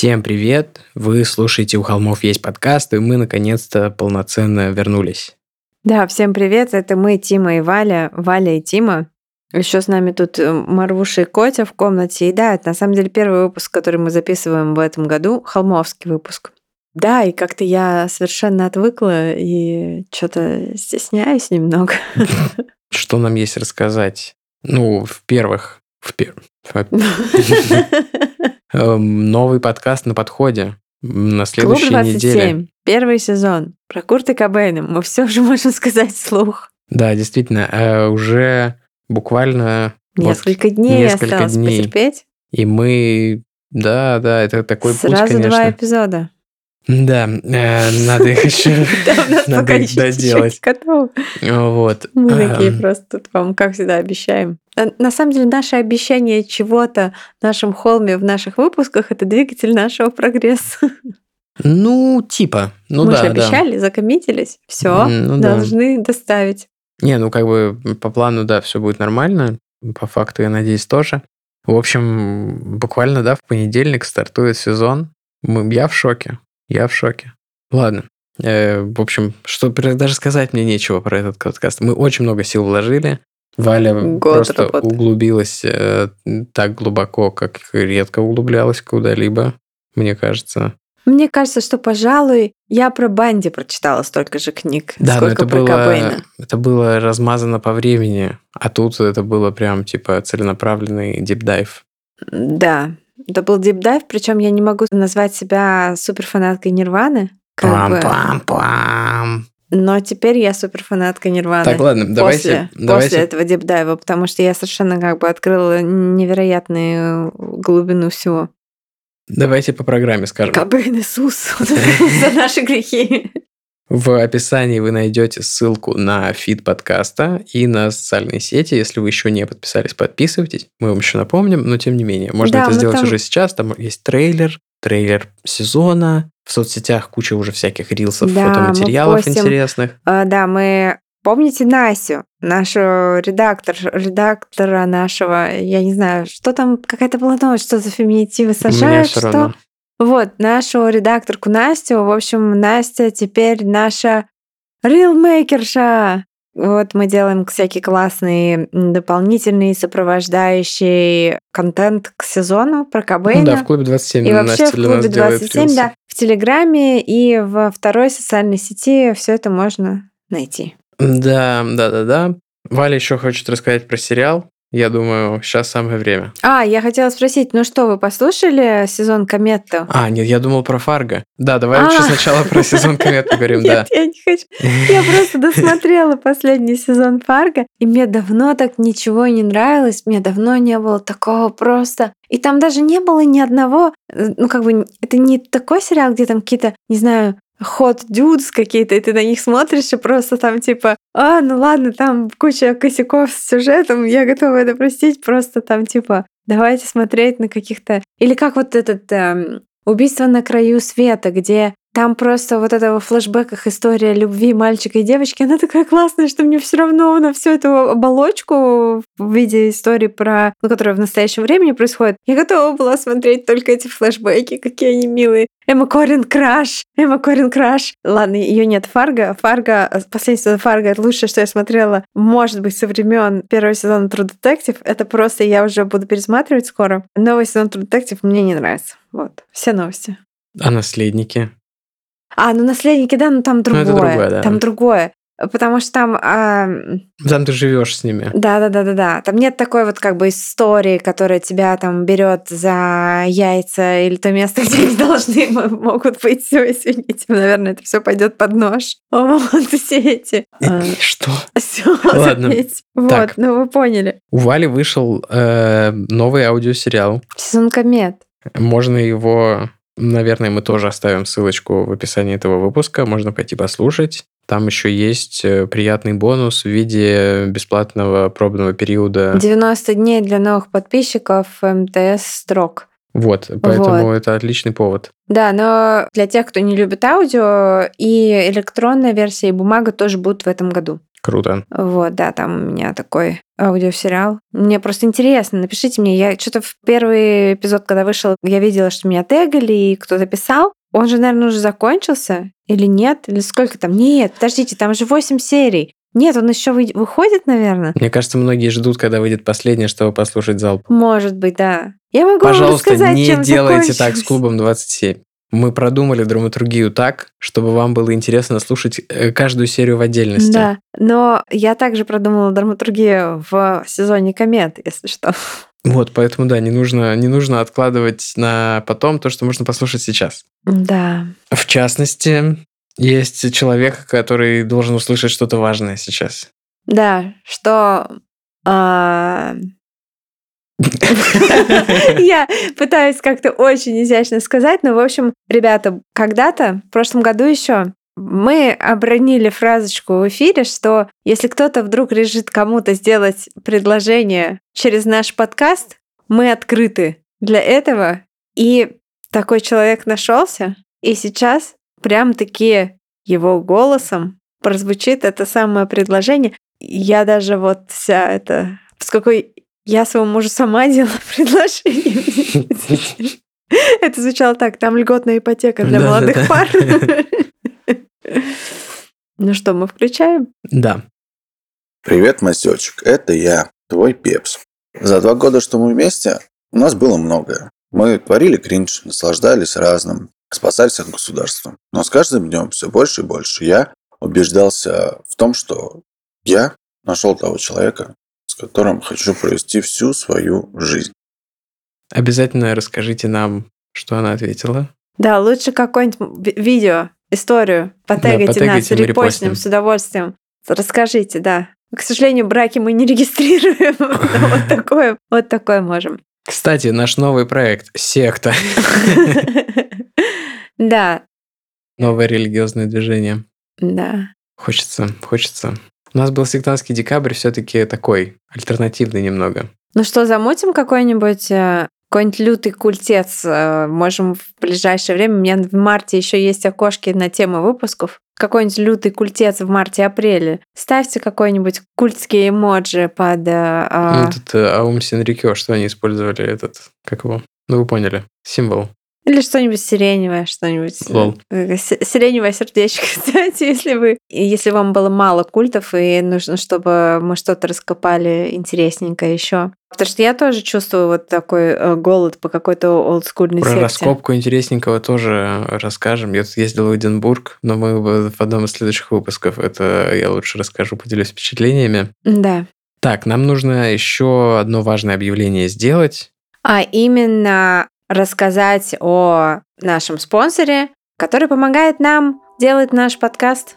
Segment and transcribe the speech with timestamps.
[0.00, 0.80] Всем привет!
[0.94, 5.36] Вы слушаете «У холмов есть подкаст», и мы наконец-то полноценно вернулись.
[5.84, 6.72] Да, всем привет!
[6.72, 9.10] Это мы, Тима и Валя, Валя и Тима.
[9.52, 12.30] Еще с нами тут э, Марвуша и Котя в комнате.
[12.30, 16.10] И да, это на самом деле первый выпуск, который мы записываем в этом году, холмовский
[16.10, 16.52] выпуск.
[16.94, 21.92] Да, и как-то я совершенно отвыкла и что-то стесняюсь немного.
[22.90, 24.34] Что нам есть рассказать?
[24.62, 25.82] Ну, в первых...
[26.00, 26.46] В первых...
[28.72, 32.66] Эм, новый подкаст на подходе на следующей Клуб 27, неделе.
[32.84, 33.74] первый сезон.
[33.88, 34.82] Про Курта Кобейна.
[34.82, 36.70] Мы все же можем сказать вслух.
[36.88, 38.76] Да, действительно, э, уже
[39.08, 41.78] буквально несколько вот, дней несколько осталось дней.
[41.78, 42.26] потерпеть.
[42.52, 45.50] И мы, да, да, это такой Сразу путь, конечно.
[45.50, 46.30] два эпизода.
[46.86, 48.86] Да, э, надо их еще
[49.48, 50.60] надо их доделать.
[51.42, 52.10] Вот.
[52.14, 54.58] Мы такие просто тут вам, как всегда, обещаем.
[54.98, 60.10] На самом деле, наше обещание чего-то в нашем холме, в наших выпусках, это двигатель нашего
[60.10, 60.90] прогресса.
[61.62, 62.72] Ну, типа.
[62.88, 63.80] Ну, Мы да, же обещали, да.
[63.80, 64.58] закоммитились.
[64.66, 66.04] Все, ну, должны да.
[66.04, 66.68] доставить.
[67.02, 69.58] Не, ну как бы по плану, да, все будет нормально.
[69.98, 71.22] По факту, я надеюсь, тоже.
[71.64, 75.10] В общем, буквально, да, в понедельник стартует сезон.
[75.42, 76.38] Я в шоке.
[76.68, 77.32] Я в шоке.
[77.70, 78.04] Ладно.
[78.42, 81.80] Э, в общем, что даже сказать мне нечего про этот подкаст.
[81.80, 83.20] Мы очень много сил вложили.
[83.60, 84.86] Валя Год просто работы.
[84.86, 86.08] углубилась э,
[86.52, 89.54] так глубоко, как редко углублялась куда-либо,
[89.94, 90.74] мне кажется.
[91.06, 95.56] Мне кажется, что, пожалуй, я про Банди прочитала столько же книг, да, сколько это про
[95.58, 96.24] было, Кобейна.
[96.38, 101.84] Это было размазано по времени, а тут это было прям типа целенаправленный дипдайв.
[102.30, 102.90] Да,
[103.26, 107.30] это был дипдайв, причем я не могу назвать себя суперфанаткой Нирваны.
[107.60, 109.44] Пам-пам-пам.
[109.70, 111.64] Но теперь я суперфанатка Нирваны.
[111.64, 113.16] Так, ладно, после, давайте, после давайте.
[113.16, 118.48] этого дипдайва, потому что я совершенно как бы открыла невероятную глубину всего.
[119.28, 120.52] Давайте по программе скажем.
[120.54, 123.30] Кобейн Иисус за наши грехи.
[123.88, 128.74] В описании вы найдете ссылку на фид подкаста и на социальные сети.
[128.74, 130.68] Если вы еще не подписались, подписывайтесь.
[130.78, 132.30] Мы вам еще напомним, но тем не менее.
[132.32, 133.52] Можно Да, это сделать там- уже сейчас.
[133.52, 136.29] Там есть трейлер, трейлер сезона.
[136.44, 139.42] В соцсетях куча уже всяких рилсов, Да, фотоматериалов постим.
[139.42, 139.92] интересных.
[140.04, 140.98] А, Да, мы...
[141.22, 142.80] Помните Насю, нашу
[143.18, 149.08] редактор, редактора нашего, я не знаю, что там, какая-то была новость, что за феминитивы сажают,
[149.10, 149.20] что...
[149.20, 149.54] равно.
[149.98, 154.24] Вот, нашу редакторку Настю, в общем, Настя теперь наша
[154.82, 156.24] рилмейкерша.
[156.54, 163.40] Вот мы делаем всякий классный м, дополнительный сопровождающий контент к сезону про Кобейна.
[163.40, 165.76] Ну да, в клубе 27 и Настя вообще в для нас клубе делает 27, рилсы.
[165.76, 170.74] да, в Телеграме и во второй социальной сети все это можно найти.
[170.98, 172.34] Да, да, да, да.
[172.68, 174.46] Валя еще хочет рассказать про сериал.
[174.72, 176.32] Я думаю, сейчас самое время.
[176.42, 179.88] А, я хотела спросить, ну что, вы послушали сезон Кометто?
[179.90, 181.24] А, нет, я думал про Фарго.
[181.38, 181.84] Да, давай А.
[181.84, 183.80] лучше сначала про сезон комет поговорим, да.
[183.80, 184.46] Нет, я не хочу.
[184.92, 190.56] Я просто досмотрела последний сезон Фарго, и мне давно так ничего не нравилось, мне давно
[190.56, 192.12] не было такого просто.
[192.28, 196.12] И там даже не было ни одного, э, ну как бы это не такой сериал,
[196.12, 200.36] где там какие-то, не знаю, ход дюдс какие-то, и ты на них смотришь, и просто
[200.36, 205.60] там типа, а, ну ладно, там куча косяков с сюжетом, я готова это простить, просто
[205.60, 208.02] там типа, давайте смотреть на каких-то...
[208.18, 213.00] Или как вот этот эм, «Убийство на краю света», где там просто вот это во
[213.00, 217.50] флешбеках история любви мальчика и девочки, она такая классная, что мне все равно на всю
[217.50, 222.16] эту оболочку в виде истории про, ну, которая в настоящем времени происходит.
[222.26, 225.46] Я готова была смотреть только эти флешбеки, какие они милые.
[225.66, 227.94] Эмма Корин краш, Эмма Корин краш.
[228.04, 229.36] Ладно, ее нет Фарго.
[229.40, 234.06] Фарго, последний сезон Фарго, это лучшее, что я смотрела, может быть, со времен первого сезона
[234.06, 234.78] True Detective.
[234.84, 237.04] Это просто я уже буду пересматривать скоро.
[237.16, 238.96] Новый сезон True Detective мне не нравится.
[239.12, 240.18] Вот, все новости.
[240.60, 241.50] А наследники?
[242.36, 243.82] А, ну наследники, да, но там другое.
[243.82, 244.42] это другое, да.
[244.42, 245.12] Там другое.
[245.52, 246.18] потому что там...
[246.20, 246.68] А...
[247.28, 248.30] Там ты живешь с ними.
[248.34, 249.22] Да, да, да, да, да.
[249.22, 254.30] Там нет такой вот как бы истории, которая тебя там берет за яйца или то
[254.32, 256.44] место, где они должны могут быть.
[256.44, 258.96] Все, извините, наверное, это все пойдет под нож.
[259.10, 260.44] Вот все эти.
[260.62, 261.30] А, что?
[261.56, 262.52] Все, Ладно.
[262.94, 264.20] Вот, ну вы поняли.
[264.30, 267.22] У Вали вышел э, новый аудиосериал.
[267.36, 268.16] Сезон комет.
[268.54, 269.68] Можно его
[270.00, 273.04] Наверное, мы тоже оставим ссылочку в описании этого выпуска.
[273.04, 274.24] Можно пойти послушать.
[274.46, 279.38] Там еще есть э, приятный бонус в виде бесплатного пробного периода.
[279.40, 282.88] 90 дней для новых подписчиков МТС строк.
[283.12, 284.12] Вот, поэтому вот.
[284.14, 285.10] это отличный повод.
[285.26, 290.42] Да, но для тех, кто не любит аудио, и электронная версия, и бумага тоже будут
[290.42, 291.00] в этом году.
[291.22, 291.64] Круто.
[291.70, 294.40] Вот, да, там у меня такой аудиосериал.
[294.52, 296.16] Мне просто интересно, напишите мне.
[296.16, 300.72] Я что-то в первый эпизод, когда вышел, я видела, что меня тегали, и кто-то писал.
[300.92, 303.24] Он же, наверное, уже закончился или нет?
[303.26, 303.92] Или сколько там?
[303.92, 305.94] Нет, подождите, там же 8 серий.
[306.12, 306.90] Нет, он еще вы...
[306.94, 307.92] выходит, наверное.
[307.94, 310.88] Мне кажется, многие ждут, когда выйдет последнее, чтобы послушать залп.
[310.88, 311.94] Может быть, да.
[312.10, 315.18] Я могу Пожалуйста, вам рассказать, не чем делайте так с клубом 27.
[315.50, 320.52] Мы продумали драматургию так, чтобы вам было интересно слушать э, каждую серию в отдельности.
[320.52, 325.34] Да, но я также продумала драматургию в сезоне комет, если что.
[325.82, 330.44] Вот, поэтому да, не нужно, не нужно откладывать на потом то, что можно послушать сейчас.
[330.64, 331.26] Да.
[331.50, 332.58] В частности,
[332.98, 336.50] есть человек, который должен услышать что-то важное сейчас.
[336.86, 338.08] Да, что
[338.66, 339.54] а,
[342.18, 347.92] я пытаюсь как-то очень изящно сказать, но, в общем, ребята, когда-то, в прошлом году еще,
[348.16, 355.34] мы обронили фразочку в эфире, что если кто-то вдруг решит кому-то сделать предложение через наш
[355.34, 355.96] подкаст,
[356.28, 358.22] мы открыты для этого.
[358.54, 358.98] И
[359.30, 366.54] такой человек нашелся, и сейчас прям таки его голосом прозвучит это самое предложение.
[366.78, 368.78] Я даже вот вся это...
[369.10, 369.54] Какой
[369.90, 372.68] я своему мужу сама делала предложение.
[374.00, 376.68] Это звучало так, там льготная ипотека для молодых пар.
[379.38, 380.48] Ну что, мы включаем?
[380.62, 381.02] Да.
[382.02, 384.60] Привет, Масечек, это я, твой Пепс.
[385.00, 386.40] За два года, что мы вместе,
[386.72, 387.70] у нас было многое.
[387.90, 391.76] Мы творили кринж, наслаждались разным, спасались от государства.
[391.92, 396.02] Но с каждым днем все больше и больше я убеждался в том, что
[396.44, 398.14] я нашел того человека,
[398.50, 401.12] с которым хочу провести всю свою жизнь.
[402.12, 404.88] Обязательно расскажите нам, что она ответила.
[405.18, 407.92] Да, лучше какое-нибудь видео, историю.
[408.06, 410.34] Потегайте, да, нас, репостим с удовольствием.
[410.66, 411.68] Расскажите, да.
[411.96, 413.94] К сожалению, браки мы не регистрируем.
[414.50, 416.20] Вот такое, вот такое можем.
[416.44, 418.52] Кстати, наш новый проект «Секта».
[420.76, 421.24] Да.
[421.98, 423.44] Новое религиозное движение.
[423.76, 424.32] Да.
[424.56, 425.74] Хочется, хочется
[426.14, 429.70] у нас был сектантский декабрь все-таки такой, альтернативный немного.
[429.94, 435.34] Ну что, замутим какой-нибудь э, какой-нибудь лютый культец э, можем в ближайшее время.
[435.34, 438.20] У меня в марте еще есть окошки на тему выпусков.
[438.36, 440.60] Какой-нибудь лютый культец в марте-апреле.
[440.76, 443.46] Ставьте какой-нибудь культский эмоджи под...
[443.46, 447.42] Э, а, этот Аум Синрикё, что они использовали, этот, как его?
[447.68, 448.24] Ну, вы поняли.
[448.42, 448.88] Символ.
[449.26, 451.08] Или что-нибудь сиреневое, что-нибудь.
[451.10, 451.38] Лол.
[451.50, 454.18] Э, сиреневое сердечко, кстати, если вы...
[454.28, 459.72] Если вам было мало культов, и нужно, чтобы мы что-то раскопали интересненькое еще.
[459.90, 463.82] Потому что я тоже чувствую вот такой э, голод по какой-то олдскульной Про секте.
[463.82, 466.32] раскопку интересненького тоже расскажем.
[466.32, 470.58] Я тут ездил в Эдинбург, но мы в одном из следующих выпусков это я лучше
[470.58, 472.08] расскажу, поделюсь впечатлениями.
[472.24, 472.66] Да.
[473.00, 476.32] Так, нам нужно еще одно важное объявление сделать.
[476.62, 483.76] А именно рассказать о нашем спонсоре, который помогает нам делать наш подкаст.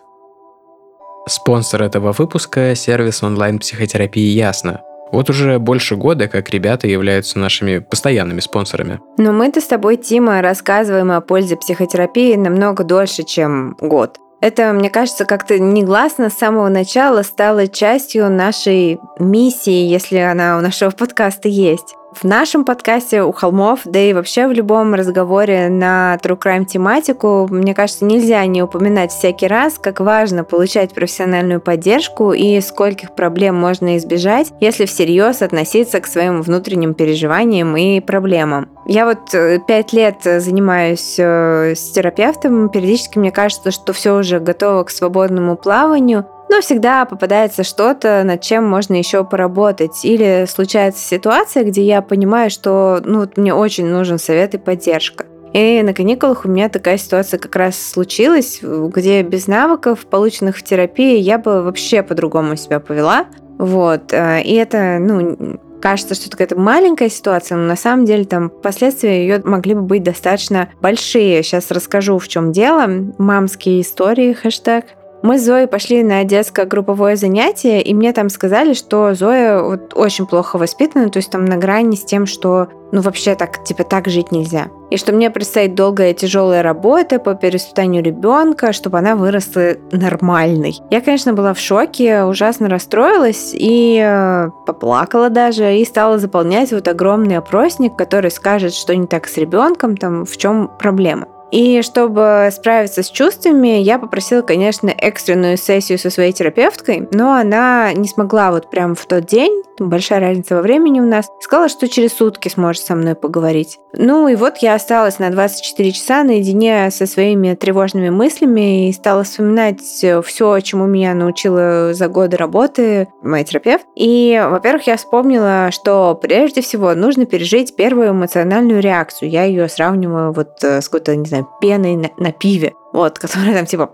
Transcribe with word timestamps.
Спонсор 1.29 1.83
этого 1.83 2.11
выпуска– 2.11 2.75
сервис 2.75 3.23
онлайн-психотерапии 3.23 4.31
«Ясно». 4.31 4.81
Вот 5.11 5.29
уже 5.29 5.59
больше 5.59 5.95
года, 5.95 6.27
как 6.27 6.49
ребята 6.49 6.87
являются 6.87 7.37
нашими 7.37 7.77
постоянными 7.77 8.39
спонсорами. 8.39 8.99
Но 9.19 9.31
мы-то 9.31 9.61
с 9.61 9.65
тобой, 9.65 9.95
Тима, 9.97 10.41
рассказываем 10.41 11.11
о 11.11 11.21
пользе 11.21 11.55
психотерапии 11.55 12.35
намного 12.35 12.83
дольше, 12.83 13.21
чем 13.23 13.77
год. 13.79 14.17
Это, 14.41 14.73
мне 14.73 14.89
кажется, 14.89 15.25
как-то 15.25 15.59
негласно 15.59 16.31
с 16.31 16.37
самого 16.37 16.67
начала 16.67 17.21
стало 17.21 17.67
частью 17.67 18.29
нашей 18.31 18.99
миссии, 19.19 19.85
если 19.85 20.17
она 20.17 20.57
у 20.57 20.61
нашего 20.61 20.89
подкаста 20.97 21.47
есть. 21.47 21.95
В 22.13 22.25
нашем 22.25 22.63
подкасте 22.63 23.23
у 23.23 23.31
холмов, 23.31 23.81
да 23.85 23.99
и 23.99 24.13
вообще 24.13 24.47
в 24.47 24.51
любом 24.51 24.93
разговоре 24.93 25.67
на 25.69 26.17
True 26.21 26.37
Crime 26.37 26.65
тематику, 26.65 27.47
мне 27.49 27.73
кажется, 27.73 28.05
нельзя 28.05 28.45
не 28.45 28.61
упоминать 28.61 29.11
всякий 29.11 29.47
раз, 29.47 29.79
как 29.79 29.99
важно 29.99 30.43
получать 30.43 30.93
профессиональную 30.93 31.59
поддержку 31.59 32.31
и 32.31 32.61
скольких 32.61 33.15
проблем 33.15 33.55
можно 33.55 33.97
избежать, 33.97 34.53
если 34.59 34.85
всерьез 34.85 35.41
относиться 35.41 35.99
к 35.99 36.07
своим 36.07 36.41
внутренним 36.41 36.93
переживаниям 36.93 37.75
и 37.75 37.99
проблемам. 37.99 38.69
Я 38.85 39.05
вот 39.05 39.33
э, 39.33 39.59
пять 39.65 39.93
лет 39.93 40.17
занимаюсь 40.23 41.15
э, 41.17 41.73
с 41.75 41.91
терапевтом, 41.91 42.69
периодически 42.69 43.17
мне 43.17 43.31
кажется, 43.31 43.71
что 43.71 43.93
все 43.93 44.17
уже 44.17 44.39
готово 44.39 44.83
к 44.83 44.89
свободному 44.89 45.55
плаванию, 45.55 46.25
но 46.53 46.61
всегда 46.61 47.05
попадается 47.05 47.63
что-то, 47.63 48.23
над 48.23 48.41
чем 48.41 48.63
можно 48.63 48.93
еще 48.93 49.23
поработать. 49.23 50.05
Или 50.05 50.45
случается 50.47 51.03
ситуация, 51.03 51.63
где 51.63 51.83
я 51.83 52.01
понимаю, 52.03 52.51
что 52.51 53.01
ну, 53.03 53.21
вот 53.21 53.37
мне 53.37 53.53
очень 53.53 53.87
нужен 53.87 54.19
совет 54.19 54.53
и 54.53 54.59
поддержка. 54.59 55.25
И 55.53 55.81
на 55.83 55.93
каникулах 55.93 56.45
у 56.45 56.49
меня 56.49 56.69
такая 56.69 56.97
ситуация 56.97 57.39
как 57.39 57.55
раз 57.55 57.75
случилась, 57.75 58.59
где 58.61 59.23
без 59.23 59.47
навыков, 59.47 60.05
полученных 60.05 60.57
в 60.57 60.63
терапии, 60.63 61.17
я 61.17 61.37
бы 61.39 61.63
вообще 61.63 62.03
по-другому 62.03 62.55
себя 62.55 62.79
повела. 62.79 63.25
Вот. 63.57 64.13
Э, 64.13 64.41
и 64.41 64.53
это, 64.53 64.97
ну, 64.99 65.59
кажется, 65.81 66.15
что 66.15 66.29
какая-то 66.29 66.59
маленькая 66.59 67.09
ситуация, 67.09 67.57
но 67.57 67.65
на 67.65 67.75
самом 67.75 68.05
деле 68.05 68.25
там 68.25 68.49
последствия 68.49 69.21
ее 69.21 69.41
могли 69.43 69.73
бы 69.73 69.81
быть 69.81 70.03
достаточно 70.03 70.69
большие. 70.81 71.41
Сейчас 71.41 71.71
расскажу, 71.71 72.19
в 72.19 72.27
чем 72.27 72.51
дело. 72.51 72.85
Мамские 73.17 73.81
истории, 73.81 74.33
хэштег. 74.33 74.85
Мы 75.23 75.39
с 75.39 75.45
Зоей 75.45 75.67
пошли 75.67 76.03
на 76.03 76.25
детское 76.25 76.65
групповое 76.65 77.15
занятие, 77.15 77.81
и 77.81 77.93
мне 77.93 78.11
там 78.11 78.27
сказали, 78.27 78.73
что 78.73 79.13
Зоя 79.13 79.61
вот 79.63 79.93
очень 79.95 80.27
плохо 80.27 80.57
воспитана, 80.57 81.09
то 81.09 81.15
есть 81.15 81.31
там 81.31 81.45
на 81.45 81.55
грани 81.55 81.95
с 81.95 82.03
тем, 82.03 82.25
что 82.25 82.67
ну 82.91 82.99
вообще 82.99 83.33
так, 83.35 83.63
типа 83.63 83.85
так 83.85 84.09
жить 84.09 84.33
нельзя. 84.33 84.67
И 84.91 84.97
что 84.97 85.13
мне 85.13 85.31
предстоит 85.31 85.75
долгая 85.75 86.13
тяжелая 86.13 86.61
работа 86.61 87.19
по 87.19 87.35
перевоспитанию 87.35 88.03
ребенка, 88.03 88.73
чтобы 88.73 88.97
она 88.97 89.15
выросла 89.15 89.77
нормальной. 89.93 90.75
Я, 90.91 90.99
конечно, 90.99 91.31
была 91.31 91.53
в 91.53 91.59
шоке, 91.59 92.23
ужасно 92.23 92.67
расстроилась 92.67 93.51
и 93.53 93.97
э, 94.05 94.49
поплакала 94.65 95.29
даже, 95.29 95.77
и 95.77 95.85
стала 95.85 96.19
заполнять 96.19 96.73
вот 96.73 96.85
огромный 96.89 97.37
опросник, 97.37 97.95
который 97.95 98.29
скажет, 98.29 98.73
что 98.73 98.93
не 98.93 99.07
так 99.07 99.27
с 99.27 99.37
ребенком, 99.37 99.95
там, 99.95 100.25
в 100.25 100.35
чем 100.35 100.69
проблема. 100.77 101.27
И 101.53 101.83
чтобы 101.83 102.49
справиться 102.51 103.03
с 103.03 103.11
чувствами, 103.11 103.77
я 103.79 103.99
попросила, 103.99 104.41
конечно, 104.41 104.89
экстренную 104.89 105.55
сессию 105.55 105.99
со 105.99 106.09
своей 106.09 106.33
терапевткой, 106.33 107.07
но 107.11 107.33
она 107.33 107.93
не 107.93 108.07
смогла 108.07 108.49
вот 108.49 108.71
прям 108.71 108.95
в 108.95 109.05
тот 109.05 109.27
день, 109.27 109.61
большая 109.79 110.19
разница 110.19 110.55
во 110.55 110.61
времени 110.63 110.99
у 110.99 111.05
нас, 111.05 111.27
сказала, 111.41 111.69
что 111.69 111.87
через 111.87 112.13
сутки 112.13 112.49
сможет 112.49 112.83
со 112.83 112.95
мной 112.95 113.13
поговорить. 113.13 113.79
Ну 113.95 114.27
и 114.27 114.35
вот 114.35 114.57
я 114.57 114.73
осталась 114.73 115.19
на 115.19 115.29
24 115.29 115.91
часа 115.91 116.23
наедине 116.23 116.89
со 116.89 117.05
своими 117.05 117.53
тревожными 117.53 118.09
мыслями 118.09 118.89
и 118.89 118.93
стала 118.93 119.23
вспоминать 119.23 119.81
все, 119.81 120.59
чему 120.61 120.87
меня 120.87 121.13
научила 121.13 121.93
за 121.93 122.07
годы 122.07 122.37
работы 122.37 123.07
моя 123.21 123.43
терапевт. 123.43 123.85
И, 123.95 124.41
во-первых, 124.49 124.87
я 124.87 124.97
вспомнила, 124.97 125.69
что 125.71 126.17
прежде 126.19 126.61
всего 126.61 126.95
нужно 126.95 127.25
пережить 127.25 127.75
первую 127.75 128.09
эмоциональную 128.09 128.81
реакцию. 128.81 129.29
Я 129.29 129.43
ее 129.43 129.69
сравниваю 129.69 130.33
вот 130.33 130.63
с 130.63 130.85
какой-то, 130.85 131.15
не 131.15 131.25
знаю, 131.25 131.42
пеной 131.61 131.95
на, 131.95 132.09
на 132.17 132.31
пиве, 132.31 132.73
вот, 132.93 133.19
которая 133.19 133.53
там 133.53 133.65
типа 133.65 133.91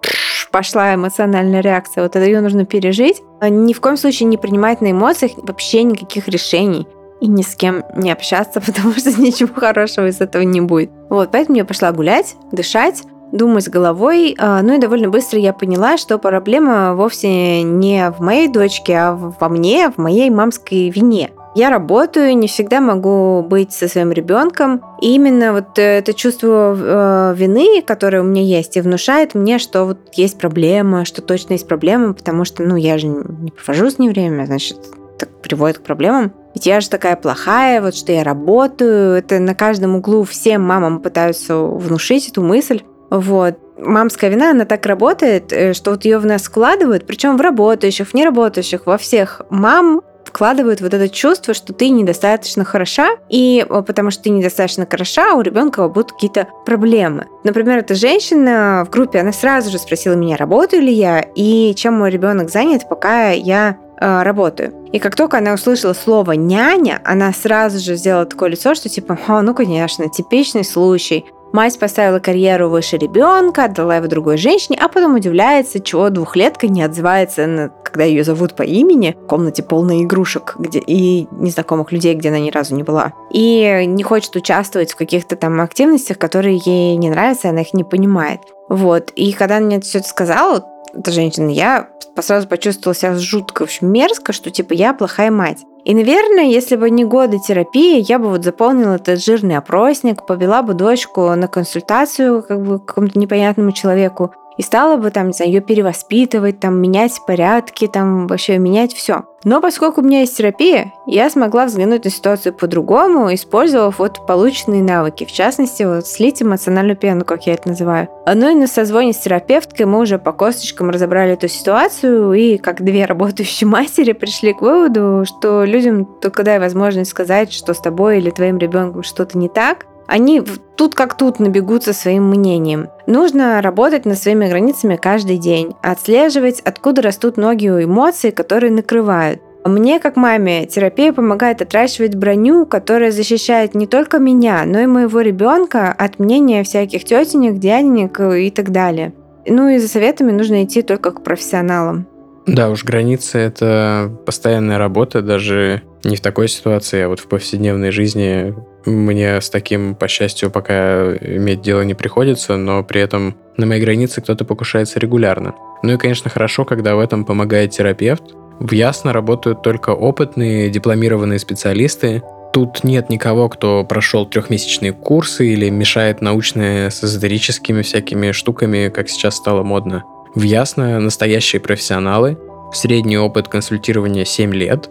пошла 0.52 0.96
эмоциональная 0.96 1.62
реакция. 1.62 2.04
Вот 2.04 2.16
это 2.16 2.26
ее 2.26 2.42
нужно 2.42 2.66
пережить. 2.66 3.22
Ни 3.42 3.74
в 3.74 3.82
коем 3.82 3.98
случае 3.98 4.28
не 4.28 4.38
принимать 4.38 4.82
на 4.82 4.92
эмоциях 4.92 5.34
вообще 5.38 5.84
никаких 5.84 6.28
решений 6.28 6.88
и 7.22 7.28
ни 7.28 7.42
с 7.42 7.56
кем 7.56 7.84
не 7.96 8.12
общаться, 8.12 8.62
потому 8.66 8.94
что 8.94 9.12
ничего 9.20 9.54
хорошего 9.54 10.08
из 10.08 10.22
этого 10.22 10.44
не 10.44 10.62
будет. 10.62 10.92
Вот, 11.10 11.32
поэтому 11.32 11.58
я 11.58 11.66
пошла 11.66 11.92
гулять, 11.92 12.36
дышать, 12.52 13.04
думать 13.32 13.70
головой. 13.70 14.36
А, 14.40 14.62
ну 14.62 14.76
и 14.76 14.80
довольно 14.80 15.10
быстро 15.10 15.40
я 15.40 15.54
поняла, 15.54 15.98
что 15.98 16.18
проблема 16.18 16.96
вовсе 16.96 17.62
не 17.62 18.12
в 18.12 18.22
моей 18.22 18.48
дочке, 18.48 18.96
а 18.96 19.14
во 19.16 19.50
мне, 19.50 19.90
в 19.90 19.98
моей 19.98 20.30
мамской 20.30 20.90
вине. 20.90 21.32
Я 21.56 21.70
работаю, 21.70 22.38
не 22.38 22.48
всегда 22.48 22.80
могу 22.80 23.42
быть 23.42 23.74
со 23.74 23.88
своим 23.88 24.12
ребенком. 24.12 24.82
И 25.02 25.16
именно 25.16 25.54
вот 25.54 25.78
это 25.78 26.14
чувство 26.14 26.76
э, 26.78 27.34
вины, 27.36 27.82
которое 27.82 28.22
у 28.22 28.26
меня 28.26 28.44
есть, 28.44 28.78
и 28.78 28.82
внушает 28.82 29.34
мне, 29.34 29.58
что 29.58 29.86
вот 29.86 29.98
есть 30.14 30.38
проблема, 30.38 31.06
что 31.06 31.22
точно 31.22 31.54
есть 31.54 31.68
проблема, 31.68 32.14
потому 32.14 32.46
что, 32.46 32.64
ну, 32.64 32.76
я 32.76 32.98
же 32.98 33.08
не 33.08 33.52
провожу 33.52 33.90
с 33.90 33.98
ней 33.98 34.10
время, 34.10 34.46
значит, 34.46 34.78
так 35.18 35.30
приводит 35.42 35.80
к 35.80 35.82
проблемам. 35.82 36.32
Ведь 36.54 36.66
я 36.66 36.82
же 36.82 36.90
такая 36.90 37.16
плохая, 37.16 37.82
вот 37.82 37.96
что 37.96 38.12
я 38.12 38.24
работаю. 38.24 39.14
Это 39.14 39.40
на 39.40 39.56
каждом 39.56 39.96
углу 39.96 40.24
всем 40.24 40.64
мамам 40.64 41.00
пытаются 41.00 41.58
внушить 41.58 42.30
эту 42.30 42.42
мысль. 42.42 42.82
Вот. 43.10 43.58
Мамская 43.78 44.30
вина, 44.30 44.52
она 44.52 44.66
так 44.66 44.86
работает, 44.86 45.52
э, 45.52 45.74
что 45.74 45.92
вот 45.92 46.06
ее 46.06 46.20
в 46.20 46.26
нас 46.26 46.44
складывают, 46.44 47.08
причем 47.08 47.38
в 47.38 47.42
работающих, 47.42 48.10
в 48.10 48.14
неработающих, 48.14 48.86
во 48.86 48.98
всех 48.98 49.42
мам 49.50 50.02
вкладывают 50.30 50.82
вот 50.82 50.94
это 50.94 51.10
чувство, 51.10 51.54
что 51.54 51.74
ты 51.74 51.90
недостаточно 51.90 52.64
хороша, 52.64 53.10
и 53.30 53.66
потому 53.70 54.12
что 54.12 54.24
ты 54.24 54.30
недостаточно 54.30 54.88
хороша, 54.90 55.34
у 55.34 55.42
ребенка 55.42 55.88
будут 55.88 56.14
какие-то 56.14 56.48
проблемы. 56.66 57.28
Например, 57.44 57.80
эта 57.80 57.96
женщина 57.96 58.86
в 58.88 58.90
группе, 58.90 59.20
она 59.20 59.32
сразу 59.32 59.70
же 59.70 59.80
спросила 59.80 60.14
меня, 60.14 60.38
работаю 60.38 60.82
ли 60.82 60.94
я, 60.94 61.26
и 61.36 61.74
чем 61.76 61.96
мой 61.96 62.10
ребенок 62.12 62.50
занят, 62.50 62.88
пока 62.88 63.32
я 63.32 63.78
э, 64.00 64.22
работаю. 64.24 64.74
И 64.92 65.00
как 65.00 65.16
только 65.16 65.38
она 65.38 65.54
услышала 65.54 65.94
слово 65.94 66.32
«няня», 66.34 67.02
она 67.04 67.32
сразу 67.34 67.80
же 67.80 67.96
сделала 67.96 68.26
такое 68.26 68.50
лицо, 68.50 68.74
что 68.76 68.90
типа, 68.90 69.18
О, 69.28 69.42
ну, 69.42 69.54
конечно, 69.54 70.10
типичный 70.10 70.64
случай. 70.64 71.26
Мать 71.52 71.80
поставила 71.80 72.20
карьеру 72.20 72.70
выше 72.70 72.98
ребенка, 72.98 73.66
отдала 73.66 73.96
его 73.96 74.08
другой 74.08 74.38
женщине, 74.38 74.78
а 74.80 74.88
потом 74.88 75.16
удивляется, 75.16 75.80
чего 75.80 76.10
двухлетка 76.10 76.68
не 76.68 76.84
отзывается, 76.84 77.48
на, 77.48 77.70
когда 77.84 78.04
ее 78.04 78.24
зовут 78.24 78.56
по 78.56 78.64
имени, 78.64 79.16
в 79.20 79.28
комнате 79.28 79.64
полной 79.64 80.04
игрушек 80.04 80.56
где, 80.60 80.80
и 80.80 81.28
незнакомых 81.32 81.92
людей, 81.92 82.14
где 82.14 82.30
она 82.30 82.40
ни 82.40 82.52
разу 82.52 82.76
не 82.76 82.84
была. 82.84 83.14
И 83.32 83.84
не 83.88 84.04
хочет 84.04 84.36
участвовать 84.36 84.92
в 84.92 84.96
каких-то 84.96 85.36
там 85.36 85.60
активностях, 85.62 86.20
которые 86.20 86.60
ей 86.64 86.96
не 86.98 87.10
нравятся, 87.10 87.50
она 87.50 87.62
их 87.62 87.74
не 87.74 87.84
понимает. 87.84 88.42
Вот. 88.70 89.12
И 89.16 89.34
когда 89.34 89.58
она 89.58 89.66
мне 89.66 89.80
все 89.82 90.00
это 90.00 90.08
сказала, 90.08 90.66
эта 90.94 91.12
женщина, 91.12 91.50
я 91.50 91.90
сразу 92.22 92.48
почувствовала 92.48 92.96
себя 92.96 93.16
жутко, 93.16 93.62
в 93.62 93.64
общем, 93.64 93.92
мерзко, 93.92 94.34
что 94.34 94.52
типа 94.52 94.74
я 94.74 94.94
плохая 94.94 95.32
мать. 95.32 95.60
И, 95.86 95.94
наверное, 95.94 96.44
если 96.44 96.76
бы 96.76 96.90
не 96.90 97.06
годы 97.06 97.40
терапии, 97.40 98.04
я 98.08 98.20
бы 98.20 98.30
вот 98.30 98.44
заполнила 98.44 98.96
этот 98.96 99.24
жирный 99.24 99.58
опросник, 99.58 100.26
повела 100.26 100.62
бы 100.62 100.74
дочку 100.74 101.34
на 101.36 101.48
консультацию 101.48 102.44
как 102.44 102.62
бы 102.62 102.80
к 102.80 102.86
какому-то 102.86 103.18
непонятному 103.18 103.72
человеку, 103.72 104.34
и 104.60 104.62
стала 104.62 104.98
бы 104.98 105.10
там, 105.10 105.28
не 105.28 105.34
знаю, 105.34 105.54
ее 105.54 105.62
перевоспитывать, 105.62 106.60
там, 106.60 106.82
менять 106.82 107.18
порядки, 107.26 107.88
там, 107.88 108.28
вообще 108.28 108.58
менять 108.58 108.94
все. 108.94 109.24
Но 109.46 109.62
поскольку 109.62 110.02
у 110.02 110.04
меня 110.04 110.20
есть 110.20 110.36
терапия, 110.36 110.92
я 111.08 111.30
смогла 111.30 111.66
взглянуть 111.66 112.04
на 112.04 112.12
ситуацию 112.12 112.54
по-другому, 112.54 113.34
использовав 113.34 114.00
вот 114.00 114.28
полученные 114.28 114.84
навыки, 114.84 115.24
в 115.24 115.32
частности, 115.32 115.84
вот 115.84 116.06
слить 116.08 116.42
эмоциональную 116.42 116.98
пену, 116.98 117.24
как 117.24 117.48
я 117.48 117.54
это 117.54 117.70
называю. 117.70 118.10
Ну 118.28 118.52
и 118.52 118.56
на 118.56 118.68
созвоне 118.68 119.14
с 119.14 119.20
терапевткой 119.20 119.86
мы 119.86 120.00
уже 120.00 120.20
по 120.20 120.34
косточкам 120.34 120.90
разобрали 120.90 121.34
эту 121.34 121.48
ситуацию, 121.48 122.34
и 122.34 122.58
как 122.58 122.84
две 122.84 123.06
работающие 123.06 123.68
матери 123.70 124.12
пришли 124.12 124.52
к 124.52 124.62
выводу, 124.62 125.24
что 125.26 125.64
людям 125.64 126.04
только 126.06 126.44
дай 126.44 126.60
возможность 126.60 127.12
сказать, 127.12 127.54
что 127.54 127.74
с 127.74 127.80
тобой 127.80 128.18
или 128.18 128.30
твоим 128.30 128.58
ребенком 128.58 129.04
что-то 129.04 129.38
не 129.38 129.48
так, 129.48 129.86
они 130.10 130.42
тут 130.76 130.96
как 130.96 131.16
тут 131.16 131.40
набегутся 131.40 131.94
своим 131.94 132.30
мнением. 132.30 132.88
Нужно 133.08 133.62
работать 133.62 134.06
над 134.06 134.18
своими 134.18 134.48
границами 134.48 134.96
каждый 134.96 135.38
день, 135.38 135.74
отслеживать, 135.82 136.62
откуда 136.62 137.02
растут 137.02 137.38
ноги 137.38 137.70
у 137.70 137.84
эмоций, 137.84 138.32
которые 138.32 138.72
накрывают. 138.72 139.42
Мне, 139.66 140.00
как 140.00 140.16
маме, 140.16 140.66
терапия 140.66 141.12
помогает 141.12 141.62
отращивать 141.62 142.16
броню, 142.16 142.66
которая 142.66 143.12
защищает 143.12 143.76
не 143.76 143.88
только 143.88 144.18
меня, 144.18 144.64
но 144.66 144.80
и 144.80 144.86
моего 144.86 145.20
ребенка 145.22 145.92
от 145.92 146.18
мнения 146.18 146.64
всяких 146.64 147.04
тетенек, 147.04 147.60
дяденек 147.60 148.20
и 148.20 148.50
так 148.52 148.72
далее. 148.72 149.14
Ну 149.46 149.68
и 149.68 149.78
за 149.78 149.88
советами 149.88 150.32
нужно 150.32 150.64
идти 150.64 150.82
только 150.82 151.12
к 151.12 151.24
профессионалам. 151.24 152.08
Да 152.48 152.70
уж, 152.70 152.84
границы— 152.84 153.38
это 153.40 154.12
постоянная 154.26 154.78
работа, 154.78 155.22
даже 155.22 155.84
не 156.04 156.16
в 156.16 156.22
такой 156.22 156.48
ситуации, 156.48 157.02
а 157.02 157.10
вот 157.10 157.20
в 157.20 157.28
повседневной 157.28 157.92
жизни 157.92 158.56
мне 158.86 159.42
с 159.42 159.50
таким, 159.50 159.96
по 159.96 160.08
счастью, 160.08 160.52
пока 160.52 161.16
иметь 161.16 161.62
дело 161.62 161.82
не 161.82 161.94
приходится, 161.94 162.58
но 162.58 162.84
при 162.84 163.02
этом 163.02 163.36
на 163.58 163.66
моей 163.66 163.82
границе 163.82 164.22
кто-то 164.22 164.46
покушается 164.46 165.00
регулярно. 165.00 165.56
Ну 165.84 165.94
и, 165.94 165.98
конечно, 165.98 166.30
хорошо, 166.30 166.66
когда 166.66 166.96
в 166.96 167.00
этом 167.00 167.26
помогает 167.26 167.72
терапевт. 167.72 168.24
В 168.60 168.72
Ясно 168.74 169.14
работают 169.14 169.62
только 169.62 169.92
опытные, 169.92 170.70
дипломированные 170.70 171.40
специалисты. 171.40 172.22
Тут 172.52 172.84
нет 172.84 173.10
никого, 173.10 173.48
кто 173.48 173.86
прошел 173.86 174.26
трехмесячные 174.26 174.92
курсы 174.92 175.48
или 175.48 175.70
мешает 175.70 176.22
научные 176.22 176.90
с 176.90 177.04
эзотерическими 177.04 177.84
всякими 177.84 178.32
штуками, 178.32 178.90
как 178.90 179.08
сейчас 179.10 179.36
стало 179.36 179.64
модно. 179.64 180.04
В 180.36 180.42
Ясно 180.42 181.00
настоящие 181.00 181.60
профессионалы, 181.60 182.38
средний 182.74 183.18
опыт 183.18 183.48
консультирования 183.48 184.26
7 184.26 184.54
лет, 184.54 184.90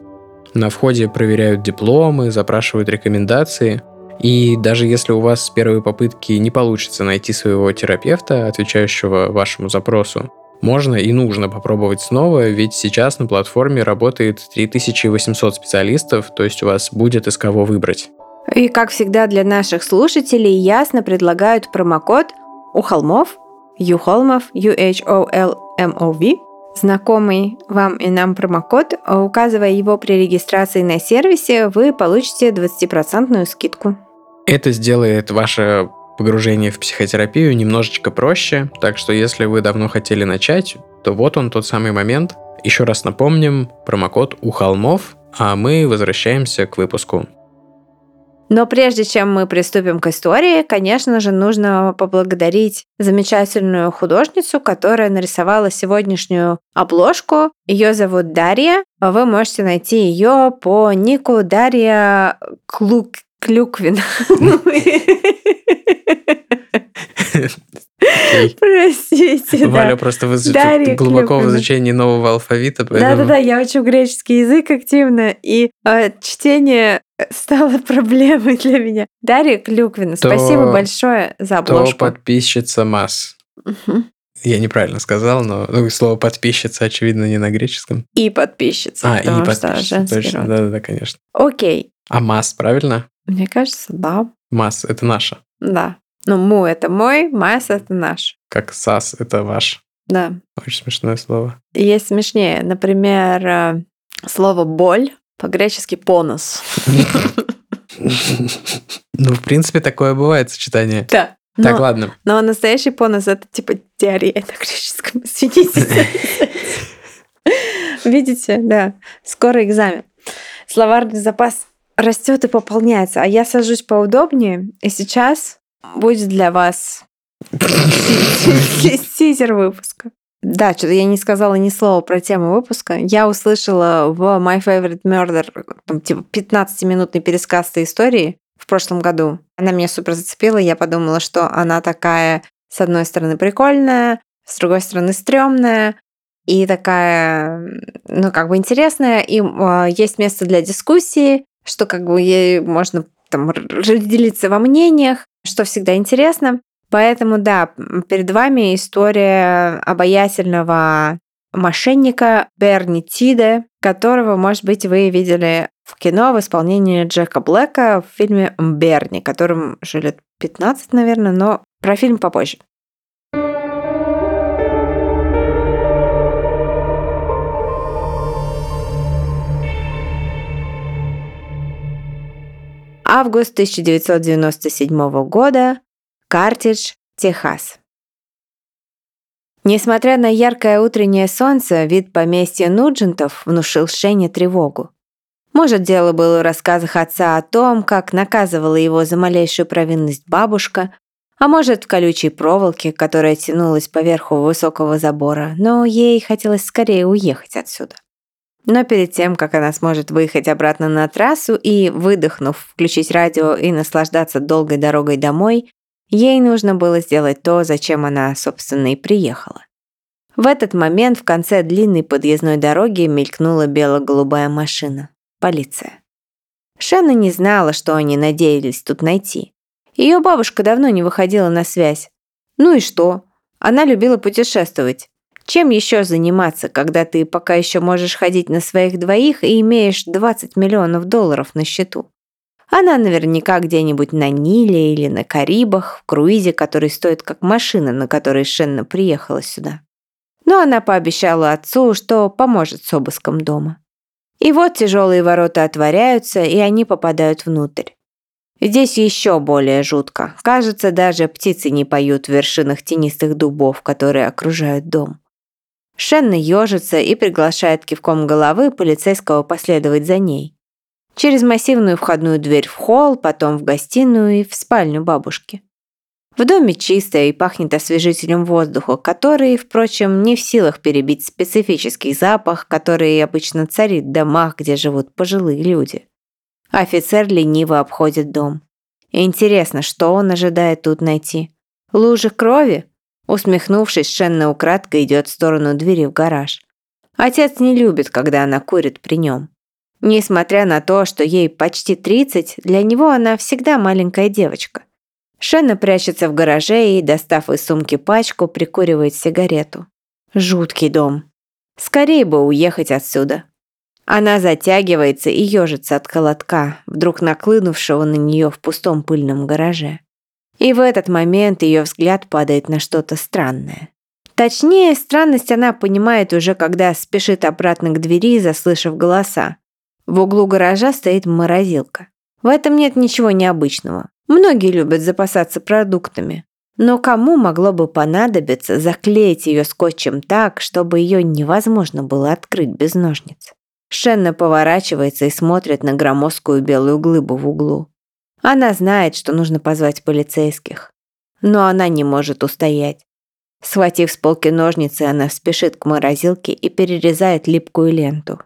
на 0.54 0.70
входе 0.70 1.08
проверяют 1.08 1.62
дипломы, 1.62 2.30
запрашивают 2.30 2.88
рекомендации. 2.88 3.82
И 4.20 4.56
даже 4.56 4.86
если 4.86 5.12
у 5.12 5.20
вас 5.20 5.46
с 5.46 5.50
первой 5.50 5.82
попытки 5.82 6.32
не 6.32 6.50
получится 6.50 7.04
найти 7.04 7.32
своего 7.32 7.70
терапевта, 7.72 8.48
отвечающего 8.48 9.30
вашему 9.30 9.68
запросу, 9.68 10.32
можно 10.60 10.96
и 10.96 11.12
нужно 11.12 11.48
попробовать 11.48 12.00
снова, 12.00 12.48
ведь 12.48 12.74
сейчас 12.74 13.20
на 13.20 13.26
платформе 13.26 13.84
работает 13.84 14.40
3800 14.52 15.54
специалистов, 15.54 16.34
то 16.34 16.42
есть 16.42 16.62
у 16.64 16.66
вас 16.66 16.90
будет 16.92 17.28
из 17.28 17.38
кого 17.38 17.64
выбрать. 17.64 18.10
И 18.54 18.68
как 18.68 18.90
всегда 18.90 19.26
для 19.26 19.44
наших 19.44 19.84
слушателей 19.84 20.56
ясно 20.56 21.02
предлагают 21.02 21.70
промокод 21.70 22.26
у 22.72 22.80
холмов, 22.80 23.38
Юхолмов, 23.78 24.44
U-H-O-L-M-O-V, 24.54 26.34
знакомый 26.74 27.58
вам 27.68 27.96
и 27.96 28.08
нам 28.08 28.34
промокод, 28.34 28.94
указывая 29.06 29.70
его 29.70 29.98
при 29.98 30.14
регистрации 30.14 30.82
на 30.82 31.00
сервисе, 31.00 31.68
вы 31.68 31.92
получите 31.92 32.50
20% 32.50 33.44
скидку. 33.46 33.96
Это 34.46 34.72
сделает 34.72 35.30
ваше 35.30 35.90
погружение 36.16 36.70
в 36.70 36.78
психотерапию 36.80 37.56
немножечко 37.56 38.10
проще, 38.10 38.70
так 38.80 38.98
что 38.98 39.12
если 39.12 39.44
вы 39.44 39.60
давно 39.60 39.88
хотели 39.88 40.24
начать, 40.24 40.76
то 41.04 41.12
вот 41.12 41.36
он 41.36 41.50
тот 41.50 41.66
самый 41.66 41.92
момент. 41.92 42.34
Еще 42.64 42.84
раз 42.84 43.04
напомним, 43.04 43.70
промокод 43.86 44.36
у 44.40 44.50
холмов, 44.50 45.16
а 45.36 45.54
мы 45.54 45.86
возвращаемся 45.86 46.66
к 46.66 46.76
выпуску. 46.76 47.26
Но 48.48 48.66
прежде 48.66 49.04
чем 49.04 49.32
мы 49.32 49.46
приступим 49.46 50.00
к 50.00 50.06
истории, 50.08 50.62
конечно 50.62 51.20
же, 51.20 51.32
нужно 51.32 51.94
поблагодарить 51.96 52.84
замечательную 52.98 53.90
художницу, 53.92 54.60
которая 54.60 55.10
нарисовала 55.10 55.70
сегодняшнюю 55.70 56.58
обложку. 56.74 57.52
Ее 57.66 57.94
зовут 57.94 58.32
Дарья. 58.32 58.84
Вы 59.00 59.26
можете 59.26 59.62
найти 59.62 59.98
ее 60.06 60.52
по 60.60 60.92
нику 60.92 61.42
Дарья 61.42 62.38
Клук... 62.66 63.16
Клюквин. 63.40 63.98
Простите, 68.58 69.66
Валя 69.66 69.90
да. 69.90 69.96
просто 69.96 70.26
в 70.26 70.34
изуч- 70.34 70.94
глубоко 70.96 71.36
в 71.36 71.42
Клюквина. 71.42 71.56
изучении 71.56 71.92
нового 71.92 72.30
алфавита, 72.32 72.84
поэтому... 72.84 73.16
Да-да-да, 73.16 73.36
я 73.36 73.60
учу 73.60 73.82
греческий 73.82 74.40
язык 74.40 74.70
активно, 74.70 75.34
и 75.42 75.70
э, 75.84 76.10
чтение 76.20 77.00
стало 77.30 77.78
проблемой 77.78 78.56
для 78.56 78.78
меня. 78.78 79.06
Дарья 79.22 79.58
Клюквина, 79.58 80.16
То- 80.16 80.28
спасибо 80.28 80.72
большое 80.72 81.34
за 81.38 81.56
То 81.62 81.74
обложку. 81.74 81.98
подписчица 81.98 82.84
масс. 82.84 83.36
Мгм. 83.64 84.10
Я 84.44 84.60
неправильно 84.60 85.00
сказал, 85.00 85.42
но 85.44 85.66
ну, 85.68 85.90
слово 85.90 86.14
подписчица, 86.16 86.84
очевидно, 86.84 87.24
не 87.28 87.38
на 87.38 87.50
греческом. 87.50 88.06
И 88.14 88.30
подписчица, 88.30 89.14
А, 89.14 89.18
и 89.18 89.44
подписчица, 89.44 90.06
точно. 90.08 90.44
Да-да-да, 90.46 90.78
конечно. 90.80 91.18
Окей, 91.32 91.90
А 92.08 92.20
масс, 92.20 92.54
правильно? 92.54 93.06
мне 93.26 93.46
кажется, 93.48 93.86
да, 93.88 94.30
Масс– 94.50 94.84
это 94.88 95.04
наша. 95.04 95.38
да. 95.60 95.96
Ну, 96.26 96.36
му 96.36 96.66
это 96.66 96.88
мой, 96.90 97.28
масс 97.28 97.70
это 97.70 97.94
наш. 97.94 98.36
Как 98.50 98.72
сас– 98.72 99.14
это 99.18 99.42
ваш. 99.44 99.80
Да. 100.06 100.32
Очень 100.60 100.82
смешное 100.84 101.16
слово. 101.16 101.60
Есть 101.74 102.08
смешнее. 102.08 102.62
Например, 102.62 103.46
э, 103.46 103.82
слово 104.26 104.64
боль 104.64 105.10
по-гречески 105.38 105.94
понос. 105.94 106.62
Ну, 107.98 109.34
в 109.34 109.42
принципе, 109.42 109.80
такое 109.80 110.14
бывает 110.14 110.50
сочетание. 110.50 111.06
Да. 111.10 111.36
Так, 111.60 111.74
Но- 111.76 111.82
ладно. 111.82 112.14
Но 112.24 112.40
настоящий 112.40 112.90
понос 112.90 113.26
это 113.26 113.46
типа 113.50 113.74
диарея 113.98 114.44
на 114.46 114.52
греческом. 114.52 115.22
Извините. 115.24 116.06
Видите, 118.04 118.58
да. 118.58 118.94
Скоро 119.24 119.64
экзамен. 119.64 120.04
Словарный 120.68 121.20
запас 121.20 121.66
растет 121.96 122.44
и 122.44 122.48
пополняется. 122.48 123.22
А 123.22 123.26
я 123.26 123.44
сажусь 123.44 123.82
поудобнее, 123.82 124.68
и 124.82 124.88
сейчас 124.88 125.58
будет 125.96 126.28
для 126.28 126.52
вас 126.52 127.04
тизер 129.18 129.54
выпуска. 129.54 130.10
Да, 130.42 130.72
что-то 130.72 130.92
я 130.92 131.04
не 131.04 131.16
сказала 131.16 131.54
ни 131.54 131.68
слова 131.68 132.00
про 132.00 132.20
тему 132.20 132.52
выпуска. 132.52 132.96
Я 132.96 133.28
услышала 133.28 134.12
в 134.12 134.22
My 134.22 134.62
Favorite 134.62 135.00
Murder 135.04 135.64
там, 135.84 136.00
типа 136.00 136.24
15-минутный 136.32 137.20
пересказ 137.20 137.70
этой 137.70 137.84
истории 137.84 138.38
в 138.56 138.66
прошлом 138.66 139.00
году. 139.00 139.40
Она 139.56 139.72
меня 139.72 139.88
супер 139.88 140.14
зацепила, 140.14 140.58
я 140.58 140.76
подумала, 140.76 141.18
что 141.20 141.50
она 141.50 141.80
такая, 141.80 142.42
с 142.68 142.80
одной 142.80 143.04
стороны, 143.04 143.36
прикольная, 143.36 144.20
с 144.46 144.58
другой 144.58 144.80
стороны, 144.80 145.12
стрёмная, 145.12 145.96
и 146.46 146.66
такая, 146.66 147.82
ну, 148.06 148.32
как 148.32 148.48
бы 148.48 148.56
интересная, 148.56 149.20
и 149.20 149.40
э, 149.40 149.88
есть 149.90 150.18
место 150.18 150.46
для 150.46 150.62
дискуссии, 150.62 151.44
что 151.64 151.84
как 151.84 152.04
бы 152.04 152.20
ей 152.20 152.60
можно 152.60 153.04
там 153.28 153.50
разделиться 153.50 154.48
во 154.48 154.58
мнениях, 154.58 155.26
что 155.44 155.64
всегда 155.64 155.94
интересно. 155.96 156.60
Поэтому, 156.90 157.38
да, 157.38 157.70
перед 158.08 158.30
вами 158.30 158.74
история 158.74 159.80
обаятельного 159.84 161.18
мошенника 161.52 162.48
Берни 162.56 163.02
Тиде, 163.02 163.64
которого, 163.80 164.36
может 164.36 164.64
быть, 164.64 164.86
вы 164.86 165.10
видели 165.10 165.68
в 165.84 165.96
кино 165.98 166.32
в 166.32 166.38
исполнении 166.38 167.04
Джека 167.04 167.40
Блэка 167.40 168.02
в 168.02 168.16
фильме 168.16 168.54
«Берни», 168.58 169.20
которым 169.20 169.78
уже 169.82 170.00
лет 170.00 170.20
15, 170.40 170.92
наверное, 170.92 171.32
но 171.32 171.62
про 171.80 171.96
фильм 171.96 172.18
попозже. 172.18 172.58
Август 183.10 183.54
1997 183.54 185.24
года. 185.28 185.80
Картидж, 186.30 186.92
Техас. 187.16 187.78
Несмотря 189.64 190.18
на 190.18 190.30
яркое 190.30 190.78
утреннее 190.78 191.26
солнце, 191.26 191.86
вид 191.86 192.12
поместья 192.12 192.68
Нуджентов 192.68 193.46
внушил 193.46 193.86
Шене 193.86 194.28
тревогу. 194.28 194.90
Может, 195.54 195.84
дело 195.84 196.12
было 196.12 196.40
в 196.40 196.42
рассказах 196.42 196.96
отца 196.96 197.38
о 197.38 197.42
том, 197.42 197.82
как 197.82 198.12
наказывала 198.12 198.74
его 198.74 199.06
за 199.06 199.16
малейшую 199.16 199.64
провинность 199.64 200.28
бабушка, 200.28 200.94
а 201.38 201.48
может, 201.48 201.84
в 201.84 201.86
колючей 201.86 202.28
проволоке, 202.28 202.92
которая 202.92 203.34
тянулась 203.34 203.88
поверху 203.88 204.36
высокого 204.36 204.98
забора, 204.98 205.54
но 205.56 205.86
ей 205.86 206.20
хотелось 206.20 206.66
скорее 206.66 207.06
уехать 207.06 207.56
отсюда. 207.56 207.94
Но 208.66 208.84
перед 208.84 209.12
тем, 209.12 209.34
как 209.34 209.54
она 209.54 209.72
сможет 209.72 210.10
выехать 210.10 210.46
обратно 210.46 210.90
на 210.90 211.08
трассу 211.08 211.54
и, 211.54 211.88
выдохнув, 211.88 212.58
включить 212.70 213.10
радио 213.10 213.54
и 213.54 213.72
наслаждаться 213.72 214.40
долгой 214.40 214.76
дорогой 214.76 215.16
домой, 215.16 215.70
ей 216.08 216.40
нужно 216.40 216.74
было 216.74 217.00
сделать 217.00 217.42
то, 217.42 217.64
зачем 217.64 218.04
она, 218.04 218.34
собственно, 218.34 218.92
и 218.92 218.96
приехала. 218.96 219.64
В 220.36 220.46
этот 220.46 220.72
момент 220.72 221.18
в 221.18 221.24
конце 221.24 221.62
длинной 221.62 222.04
подъездной 222.04 222.56
дороги 222.58 223.02
мелькнула 223.02 223.66
бело-голубая 223.66 224.48
машина. 224.48 225.10
Полиция. 225.40 226.02
Шенна 226.78 227.10
не 227.10 227.30
знала, 227.30 227.72
что 227.72 227.96
они 227.96 228.16
надеялись 228.16 228.82
тут 228.82 229.02
найти. 229.02 229.52
Ее 229.96 230.20
бабушка 230.20 230.62
давно 230.62 230.88
не 230.90 231.02
выходила 231.02 231.48
на 231.48 231.64
связь. 231.64 232.10
Ну 232.56 232.76
и 232.76 232.80
что? 232.80 233.24
Она 233.58 233.84
любила 233.84 234.16
путешествовать. 234.16 235.08
Чем 235.44 235.70
еще 235.70 236.04
заниматься, 236.04 236.68
когда 236.68 237.04
ты 237.04 237.24
пока 237.24 237.54
еще 237.54 237.80
можешь 237.80 238.16
ходить 238.16 238.48
на 238.48 238.60
своих 238.60 238.98
двоих 238.98 239.42
и 239.42 239.60
имеешь 239.60 240.04
20 240.04 240.56
миллионов 240.56 241.06
долларов 241.06 241.54
на 241.54 241.64
счету? 241.64 242.12
Она 242.70 242.98
наверняка 242.98 243.60
где-нибудь 243.60 244.12
на 244.12 244.30
Ниле 244.30 244.92
или 244.92 245.08
на 245.08 245.24
Карибах, 245.24 246.00
в 246.00 246.06
круизе, 246.06 246.52
который 246.52 246.90
стоит 246.90 247.22
как 247.22 247.40
машина, 247.40 247.92
на 247.92 248.06
которой 248.06 248.44
Шенна 248.44 248.84
приехала 248.84 249.42
сюда. 249.42 249.80
Но 250.44 250.60
она 250.60 250.80
пообещала 250.80 251.52
отцу, 251.52 251.94
что 251.94 252.28
поможет 252.28 252.84
с 252.84 252.92
обыском 252.92 253.40
дома. 253.40 253.78
И 254.38 254.52
вот 254.52 254.74
тяжелые 254.74 255.22
ворота 255.22 255.64
отворяются, 255.64 256.42
и 256.42 256.58
они 256.58 256.84
попадают 256.84 257.46
внутрь. 257.46 257.92
Здесь 258.60 258.98
еще 258.98 259.38
более 259.40 259.82
жутко. 259.82 260.34
Кажется, 260.42 260.90
даже 260.90 261.28
птицы 261.28 261.70
не 261.70 261.84
поют 261.84 262.26
в 262.26 262.32
вершинах 262.32 262.82
тенистых 262.82 263.34
дубов, 263.36 263.82
которые 263.82 264.26
окружают 264.26 264.88
дом. 264.88 265.20
Шенна 265.96 266.34
ежится 266.34 266.98
и 266.98 267.14
приглашает 267.14 267.84
кивком 267.84 268.26
головы 268.26 268.70
полицейского 268.70 269.42
последовать 269.42 270.06
за 270.06 270.18
ней. 270.18 270.57
Через 271.18 271.42
массивную 271.42 271.96
входную 271.96 272.38
дверь 272.38 272.68
в 272.68 272.74
холл, 272.74 273.16
потом 273.16 273.58
в 273.58 273.64
гостиную 273.64 274.38
и 274.40 274.44
в 274.44 274.54
спальню 274.54 275.02
бабушки. 275.02 275.62
В 276.36 276.44
доме 276.44 276.74
чисто 276.74 277.18
и 277.18 277.32
пахнет 277.32 277.74
освежителем 277.74 278.44
воздуха, 278.44 278.96
который, 278.96 279.56
впрочем, 279.56 280.22
не 280.22 280.36
в 280.36 280.40
силах 280.40 280.78
перебить 280.78 281.26
специфический 281.26 282.14
запах, 282.14 282.68
который 282.68 283.20
обычно 283.20 283.66
царит 283.66 284.04
в 284.04 284.12
домах, 284.12 284.54
где 284.58 284.76
живут 284.76 285.12
пожилые 285.16 285.60
люди. 285.60 286.06
Офицер 286.70 287.26
лениво 287.26 287.80
обходит 287.80 288.30
дом. 288.30 288.62
Интересно, 289.10 289.82
что 289.82 290.14
он 290.14 290.30
ожидает 290.30 290.82
тут 290.82 291.00
найти? 291.00 291.50
Лужи 291.92 292.30
крови? 292.30 292.84
Усмехнувшись, 293.26 294.08
Шенна 294.08 294.50
украдкой 294.50 295.02
идет 295.02 295.26
в 295.26 295.32
сторону 295.32 295.74
двери 295.74 296.04
в 296.04 296.12
гараж. 296.12 296.60
Отец 297.16 297.58
не 297.58 297.74
любит, 297.74 298.08
когда 298.08 298.44
она 298.44 298.60
курит 298.60 299.00
при 299.00 299.16
нем. 299.16 299.48
Несмотря 300.00 300.64
на 300.64 300.80
то, 300.80 301.04
что 301.04 301.24
ей 301.24 301.48
почти 301.48 301.96
30, 301.96 302.56
для 302.58 302.82
него 302.82 303.08
она 303.08 303.36
всегда 303.36 303.78
маленькая 303.78 304.28
девочка. 304.28 304.82
Шенна 305.40 305.76
прячется 305.76 306.28
в 306.28 306.34
гараже 306.34 306.98
и, 306.98 307.02
достав 307.02 307.48
из 307.50 307.64
сумки 307.64 307.96
пачку, 307.96 308.48
прикуривает 308.48 309.14
сигарету. 309.14 309.86
Жуткий 310.34 310.88
дом. 310.88 311.30
Скорее 311.76 312.24
бы 312.24 312.44
уехать 312.44 312.90
отсюда. 312.90 313.44
Она 314.04 314.40
затягивается 314.40 315.30
и 315.30 315.42
ежится 315.42 315.96
от 315.96 316.08
колотка, 316.08 316.80
вдруг 316.86 317.20
наклынувшего 317.20 318.04
на 318.04 318.14
нее 318.14 318.50
в 318.50 318.58
пустом 318.58 319.02
пыльном 319.02 319.46
гараже. 319.46 320.00
И 320.58 320.72
в 320.72 320.80
этот 320.80 321.08
момент 321.08 321.62
ее 321.62 321.82
взгляд 321.82 322.26
падает 322.26 322.68
на 322.68 322.80
что-то 322.80 323.16
странное. 323.16 323.90
Точнее, 324.34 324.94
странность 324.94 325.52
она 325.52 325.72
понимает 325.72 326.32
уже, 326.32 326.54
когда 326.54 326.94
спешит 326.94 327.44
обратно 327.44 327.90
к 327.90 328.00
двери, 328.00 328.38
заслышав 328.38 328.96
голоса. 328.96 329.56
В 330.08 330.20
углу 330.20 330.46
гаража 330.46 330.94
стоит 330.94 331.26
морозилка. 331.26 332.08
В 332.42 332.46
этом 332.46 332.76
нет 332.76 332.96
ничего 332.96 333.30
необычного. 333.30 334.08
Многие 334.26 334.70
любят 334.70 335.02
запасаться 335.02 335.60
продуктами. 335.60 336.46
Но 336.78 336.98
кому 336.98 337.36
могло 337.36 337.74
бы 337.74 337.86
понадобиться 337.86 338.80
заклеить 338.80 339.46
ее 339.46 339.64
скотчем 339.64 340.22
так, 340.22 340.62
чтобы 340.62 341.00
ее 341.00 341.22
невозможно 341.22 342.02
было 342.02 342.32
открыть 342.32 342.70
без 342.70 342.94
ножниц? 342.94 343.52
Шенна 343.90 344.32
поворачивается 344.32 345.26
и 345.26 345.30
смотрит 345.30 345.82
на 345.82 345.92
громоздкую 345.92 346.62
белую 346.62 346.98
глыбу 346.98 347.36
в 347.36 347.46
углу. 347.46 347.88
Она 348.40 348.72
знает, 348.72 349.14
что 349.14 349.34
нужно 349.34 349.60
позвать 349.60 350.04
полицейских. 350.04 350.90
Но 351.42 351.66
она 351.66 351.88
не 351.88 352.02
может 352.02 352.42
устоять. 352.42 353.04
Схватив 353.62 354.10
с 354.10 354.16
полки 354.16 354.48
ножницы, 354.48 355.02
она 355.02 355.28
спешит 355.28 355.76
к 355.76 355.84
морозилке 355.84 356.52
и 356.52 356.70
перерезает 356.70 357.46
липкую 357.46 357.92
ленту. 357.92 358.40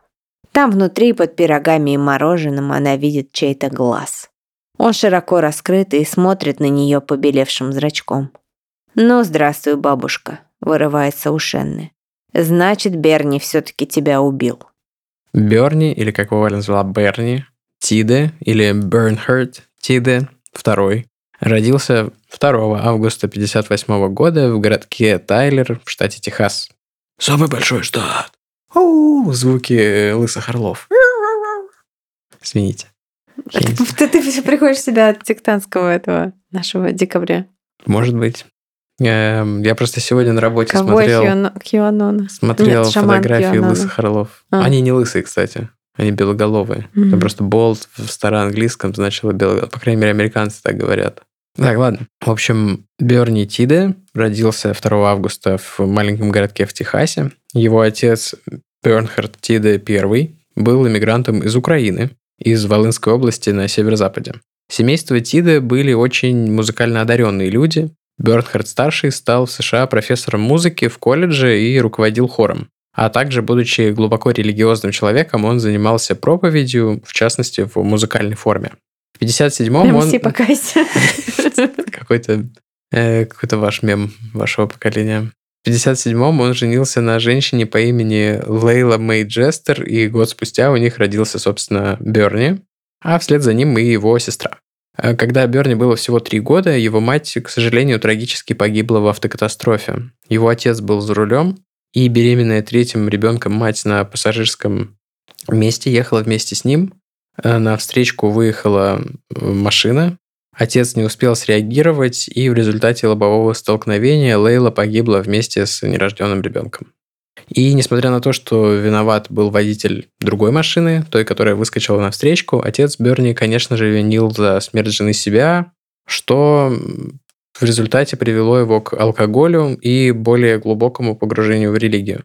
Там 0.53 0.71
внутри, 0.71 1.13
под 1.15 1.35
пирогами 1.35 1.93
и 1.93 1.97
мороженым, 1.97 2.73
она 2.73 2.97
видит 2.97 3.33
чей-то 3.33 3.71
глаз. 3.71 4.31
Он 4.79 4.93
широко 4.93 5.41
раскрыт 5.41 5.95
и 5.95 6.05
смотрит 6.05 6.61
на 6.61 6.69
нее 6.69 7.01
побелевшим 7.01 7.73
зрачком. 7.73 8.31
«Ну, 8.95 9.23
здравствуй, 9.25 9.77
бабушка»,— 9.77 10.41
вырывается 10.61 11.33
у 11.33 11.39
Шенны. 11.39 11.93
«Значит, 12.35 12.97
Берни 12.97 13.39
все-таки 13.39 13.87
тебя 13.87 14.21
убил». 14.21 14.61
Берни, 15.33 15.93
или 15.93 16.11
как 16.11 16.31
его 16.31 16.43
Валя 16.43 16.57
назвала, 16.57 16.85
Берни, 16.85 17.45
Тиде, 17.79 18.33
или 18.41 18.73
Бернхард 18.73 19.63
Тиде, 19.81 20.29
второй, 20.53 21.07
родился 21.41 22.11
2 22.39 22.81
августа 22.83 23.27
1958 23.27 24.13
года 24.13 24.53
в 24.53 24.61
городке 24.61 25.19
Тайлер 25.19 25.81
в 25.85 25.91
штате 25.91 26.21
Техас. 26.21 26.71
Самый 27.19 27.49
большой 27.49 27.83
штат. 27.83 28.33
Оу, 28.75 29.33
звуки 29.33 30.13
лысых 30.13 30.49
орлов. 30.49 30.89
Извините. 32.43 32.87
Ты, 33.99 34.09
ты 34.09 34.23
все 34.23 34.43
приходишь 34.43 34.81
себя 34.81 35.09
от 35.09 35.23
тектанского 35.25 35.93
этого 35.93 36.33
нашего 36.51 36.93
декабря. 36.93 37.47
Может 37.87 38.17
быть. 38.17 38.47
Эм, 39.01 39.63
Я 39.63 39.75
просто 39.75 40.01
сегодня 40.01 40.33
на 40.33 40.41
работе 40.41 40.73
Ковбой 40.73 41.05
смотрел, 41.05 41.23
Кьюано- 41.23 41.61
Кьюанона. 41.61 42.29
смотрел 42.29 42.85
Нет, 42.85 42.93
фотографии 42.93 43.51
Кьюанона. 43.53 43.69
лысых 43.71 43.99
орлов. 43.99 44.45
А. 44.51 44.63
Они 44.65 44.81
не 44.81 44.93
лысые, 44.93 45.23
кстати. 45.23 45.71
Они 45.97 46.11
белоголовые. 46.11 46.89
Мгм. 46.95 47.09
Это 47.09 47.17
просто 47.19 47.43
болт 47.45 47.89
в 47.97 48.07
староанглийском 48.09 48.95
значило 48.95 49.33
белоголовый. 49.33 49.71
По 49.71 49.81
крайней 49.81 50.01
мере, 50.01 50.13
американцы 50.13 50.63
так 50.63 50.77
говорят. 50.77 51.23
Так, 51.57 51.77
ладно. 51.77 52.07
В 52.21 52.31
общем, 52.31 52.87
Берни 52.99 53.47
Тиде 53.47 53.95
родился 54.15 54.73
2 54.73 55.11
августа 55.11 55.59
в 55.59 55.81
маленьком 55.81 56.31
городке 56.31 56.65
в 56.65 56.73
Техасе. 56.73 57.33
Его 57.53 57.81
отец 57.81 58.35
Бернхард 58.83 59.37
Тиде 59.41 59.83
I 59.87 60.31
был 60.57 60.87
иммигрантом 60.87 61.41
из 61.41 61.55
Украины, 61.55 62.11
из 62.39 62.65
Волынской 62.65 63.13
области 63.13 63.51
на 63.51 63.69
северо-западе. 63.69 64.35
Семейство 64.71 65.21
Тиде 65.21 65.61
были 65.61 65.93
очень 65.93 66.51
музыкально 66.51 67.03
одаренные 67.03 67.51
люди. 67.51 67.91
Бернхард-старший 68.19 69.13
стал 69.13 69.47
в 69.47 69.51
США 69.51 69.87
профессором 69.87 70.41
музыки 70.41 70.89
в 70.89 70.99
колледже 70.99 71.61
и 71.61 71.79
руководил 71.79 72.29
хором. 72.29 72.69
А 72.95 73.09
также, 73.09 73.43
будучи 73.43 73.91
глубоко 73.91 74.31
религиозным 74.31 74.93
человеком, 74.93 75.45
он 75.45 75.61
занимался 75.61 76.15
проповедью, 76.15 77.03
в 77.07 77.13
частности, 77.13 77.63
в 77.63 77.83
музыкальной 77.83 78.37
форме. 78.37 78.73
В 79.15 79.23
57-м 79.23 79.95
он... 79.95 80.21
Покайся. 80.21 80.85
Какой-то 81.93 82.49
э, 82.93 83.27
какой-то 83.27 83.59
ваш 83.59 83.83
мем 83.83 84.13
вашего 84.33 84.67
поколения. 84.67 85.33
В 85.65 85.69
57-м 85.69 86.41
он 86.41 86.55
женился 86.55 87.01
на 87.01 87.19
женщине 87.21 87.67
по 87.67 87.79
имени 87.79 88.41
Лейла 88.47 88.99
Мэй 88.99 89.25
Джестер, 89.25 89.85
и 89.85 90.09
год 90.09 90.31
спустя 90.31 90.73
у 90.73 90.77
них 90.77 90.99
родился, 90.99 91.39
собственно, 91.39 91.97
Берни, 92.01 92.61
а 93.01 93.19
вслед 93.19 93.43
за 93.43 93.55
ним 93.55 93.79
и 93.79 93.85
его 93.85 94.19
сестра. 94.19 94.59
А 94.97 95.15
Когда 95.15 95.47
Берни 95.47 95.75
было 95.75 95.97
всего 95.97 96.19
три 96.21 96.41
года, 96.41 96.77
его 96.77 97.01
мать, 97.01 97.39
к 97.43 97.49
сожалению, 97.49 98.01
трагически 98.01 98.53
погибла 98.53 98.99
в 98.99 99.07
автокатастрофе. 99.07 100.11
Его 100.29 100.49
отец 100.49 100.81
был 100.81 101.01
за 101.01 101.15
рулем, 101.15 101.59
и 101.93 102.09
беременная 102.09 102.63
третьим 102.63 103.09
ребенком 103.09 103.53
мать 103.53 103.85
на 103.85 104.05
пассажирском 104.05 104.99
месте 105.49 105.93
ехала 105.93 106.23
вместе 106.23 106.55
с 106.55 106.65
ним. 106.65 106.95
Э, 107.43 107.59
На 107.59 107.77
встречку 107.77 108.31
выехала 108.31 109.03
э, 109.35 109.45
машина, 109.45 110.19
Отец 110.55 110.97
не 110.97 111.05
успел 111.05 111.35
среагировать, 111.35 112.29
и 112.29 112.51
в 112.51 112.55
результате 112.55 113.07
лобового 113.07 113.55
столкновения 113.55 114.37
Лейла 114.37 114.71
погибла 114.71 115.19
вместе 115.19 115.65
с 115.65 115.83
нерожденным 115.83 116.43
ребенком. 116.43 116.93
И 117.49 117.73
несмотря 117.73 118.11
на 118.11 118.21
то, 118.21 118.33
что 118.33 118.75
виноват 118.75 119.27
был 119.31 119.51
водитель 119.51 120.09
другой 120.21 120.53
машины, 120.53 121.05
той, 121.11 121.25
которая 121.25 121.55
выскочила 121.55 122.01
на 122.01 122.11
встречку, 122.11 122.61
отец 122.63 122.99
Берни, 122.99 123.33
конечно 123.35 123.77
же, 123.77 123.91
винил 123.91 124.31
за 124.31 124.61
смерть 124.61 124.93
жены 124.93 125.15
себя, 125.15 125.73
что 126.07 126.77
в 127.59 127.63
результате 127.63 128.17
привело 128.17 128.59
его 128.59 128.81
к 128.83 128.93
алкоголю 128.93 129.79
и 129.81 130.11
более 130.11 130.59
глубокому 130.59 131.17
погружению 131.17 131.73
в 131.73 131.79
религию. 131.79 132.25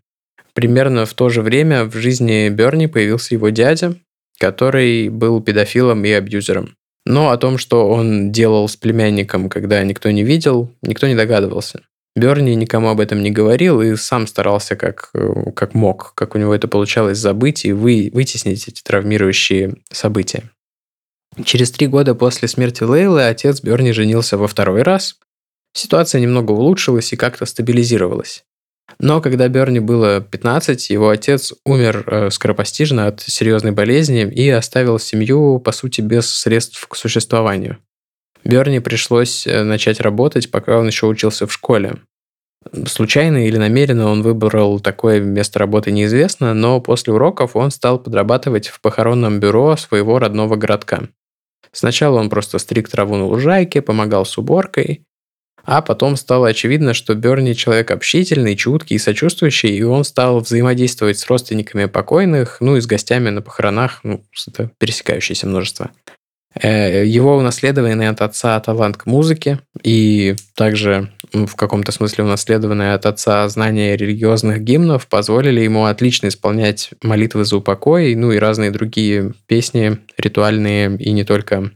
Примерно 0.54 1.06
в 1.06 1.14
то 1.14 1.30
же 1.30 1.42
время 1.42 1.86
в 1.86 1.96
жизни 1.96 2.50
Берни 2.50 2.88
появился 2.88 3.36
его 3.36 3.50
дядя, 3.50 3.96
который 4.40 5.10
был 5.10 5.42
педофилом 5.42 6.04
и 6.06 6.12
абьюзером. 6.12 6.76
Но 7.06 7.30
о 7.30 7.38
том, 7.38 7.58
что 7.58 7.90
он 7.90 8.32
делал 8.32 8.68
с 8.68 8.76
племянником, 8.76 9.50
когда 9.50 9.82
никто 9.84 10.12
не 10.12 10.24
видел, 10.24 10.74
никто 10.82 11.08
не 11.08 11.16
догадывался. 11.16 11.82
Берни 12.18 12.56
никому 12.56 12.90
об 12.90 13.00
этом 13.00 13.22
не 13.22 13.32
говорил 13.32 13.82
и 13.82 13.96
сам 13.96 14.26
старался 14.28 14.76
как, 14.76 15.12
э, 15.14 15.52
как 15.56 15.76
мог, 15.76 16.14
как 16.16 16.36
у 16.36 16.40
него 16.40 16.54
это 16.54 16.68
получалось 16.68 17.20
забыть 17.20 17.64
и 17.64 17.72
вы, 17.72 18.10
вытеснить 18.12 18.68
эти 18.68 18.82
травмирующие 18.82 19.76
события. 19.92 20.50
Через 21.46 21.72
три 21.72 21.86
года 21.88 22.16
после 22.16 22.48
смерти 22.48 22.84
Лейлы 22.84 23.24
отец 23.24 23.62
Берни 23.62 23.92
женился 23.92 24.38
во 24.38 24.48
второй 24.48 24.82
раз. 24.82 25.18
Ситуация 25.74 26.20
немного 26.20 26.52
улучшилась 26.52 27.14
и 27.14 27.18
как-то 27.18 27.46
стабилизировалась. 27.46 28.44
Но 29.00 29.22
когда 29.22 29.48
Берни 29.48 29.80
было 29.80 30.22
15, 30.22 30.90
его 30.90 31.10
отец 31.10 31.54
умер 31.66 32.04
э, 32.08 32.30
скоропостижно 32.32 33.08
от 33.08 33.22
серьезной 33.22 33.72
болезни 33.72 34.22
и 34.22 34.50
оставил 34.50 34.98
семью, 34.98 35.60
по 35.60 35.72
сути, 35.72 36.02
без 36.02 36.28
средств 36.28 36.88
к 36.88 36.96
существованию. 36.96 37.78
Берни 38.44 38.80
пришлось 38.80 39.46
э, 39.46 39.64
начать 39.64 40.00
работать, 40.00 40.50
пока 40.50 40.80
он 40.80 40.88
еще 40.88 41.06
учился 41.06 41.48
в 41.48 41.54
школе. 41.54 41.98
Случайно 42.86 43.46
или 43.46 43.58
намеренно 43.58 44.08
он 44.08 44.24
выбрал 44.24 44.80
такое 44.80 45.20
место 45.20 45.60
работы 45.60 45.92
неизвестно, 45.92 46.54
но 46.54 46.82
после 46.82 47.14
уроков 47.14 47.56
он 47.56 47.72
стал 47.72 48.00
подрабатывать 48.00 48.68
в 48.68 48.82
похоронном 48.82 49.40
бюро 49.40 49.78
своего 49.78 50.20
родного 50.20 50.56
городка. 50.56 51.04
Сначала 51.72 52.20
он 52.20 52.30
просто 52.30 52.58
стриг 52.58 52.90
траву 52.90 53.16
на 53.16 53.26
лужайке, 53.26 53.82
помогал 53.82 54.26
с 54.26 54.38
уборкой, 54.38 55.06
а 55.68 55.82
потом 55.82 56.16
стало 56.16 56.48
очевидно, 56.48 56.94
что 56.94 57.14
Берни 57.14 57.54
человек 57.54 57.92
общительный, 57.92 58.56
чуткий 58.56 58.96
и 58.96 59.00
сочувствующий, 59.00 59.76
и 59.76 59.84
он 59.84 60.06
стал 60.06 60.40
взаимодействовать 60.40 61.20
с 61.20 61.28
родственниками 61.28 61.86
покойных, 61.86 62.58
ну 62.62 62.78
и 62.78 62.82
с 62.82 62.88
гостями 62.88 63.30
на 63.30 63.42
похоронах, 63.42 64.00
ну, 64.04 64.24
это 64.48 64.72
пересекающееся 64.80 65.46
множество. 65.46 65.92
Э, 66.56 67.06
Его 67.06 67.36
унаследованный 67.36 68.08
от 68.08 68.22
отца 68.22 68.58
талант 68.62 68.96
к 68.96 69.08
музыке 69.08 69.60
и 69.84 70.38
также 70.56 71.12
в 71.34 71.56
каком-то 71.58 71.92
смысле 71.92 72.24
унаследованное 72.24 72.96
от 72.96 73.06
отца 73.06 73.48
знание 73.50 73.98
религиозных 73.98 74.62
гимнов 74.62 75.08
позволили 75.08 75.60
ему 75.60 75.84
отлично 75.84 76.28
исполнять 76.28 76.92
молитвы 77.04 77.44
за 77.44 77.58
упокой, 77.58 78.16
ну 78.16 78.32
и 78.32 78.40
разные 78.40 78.72
другие 78.72 79.34
песни, 79.48 79.98
ритуальные 80.18 80.96
и 80.98 81.12
не 81.12 81.26
только 81.26 81.72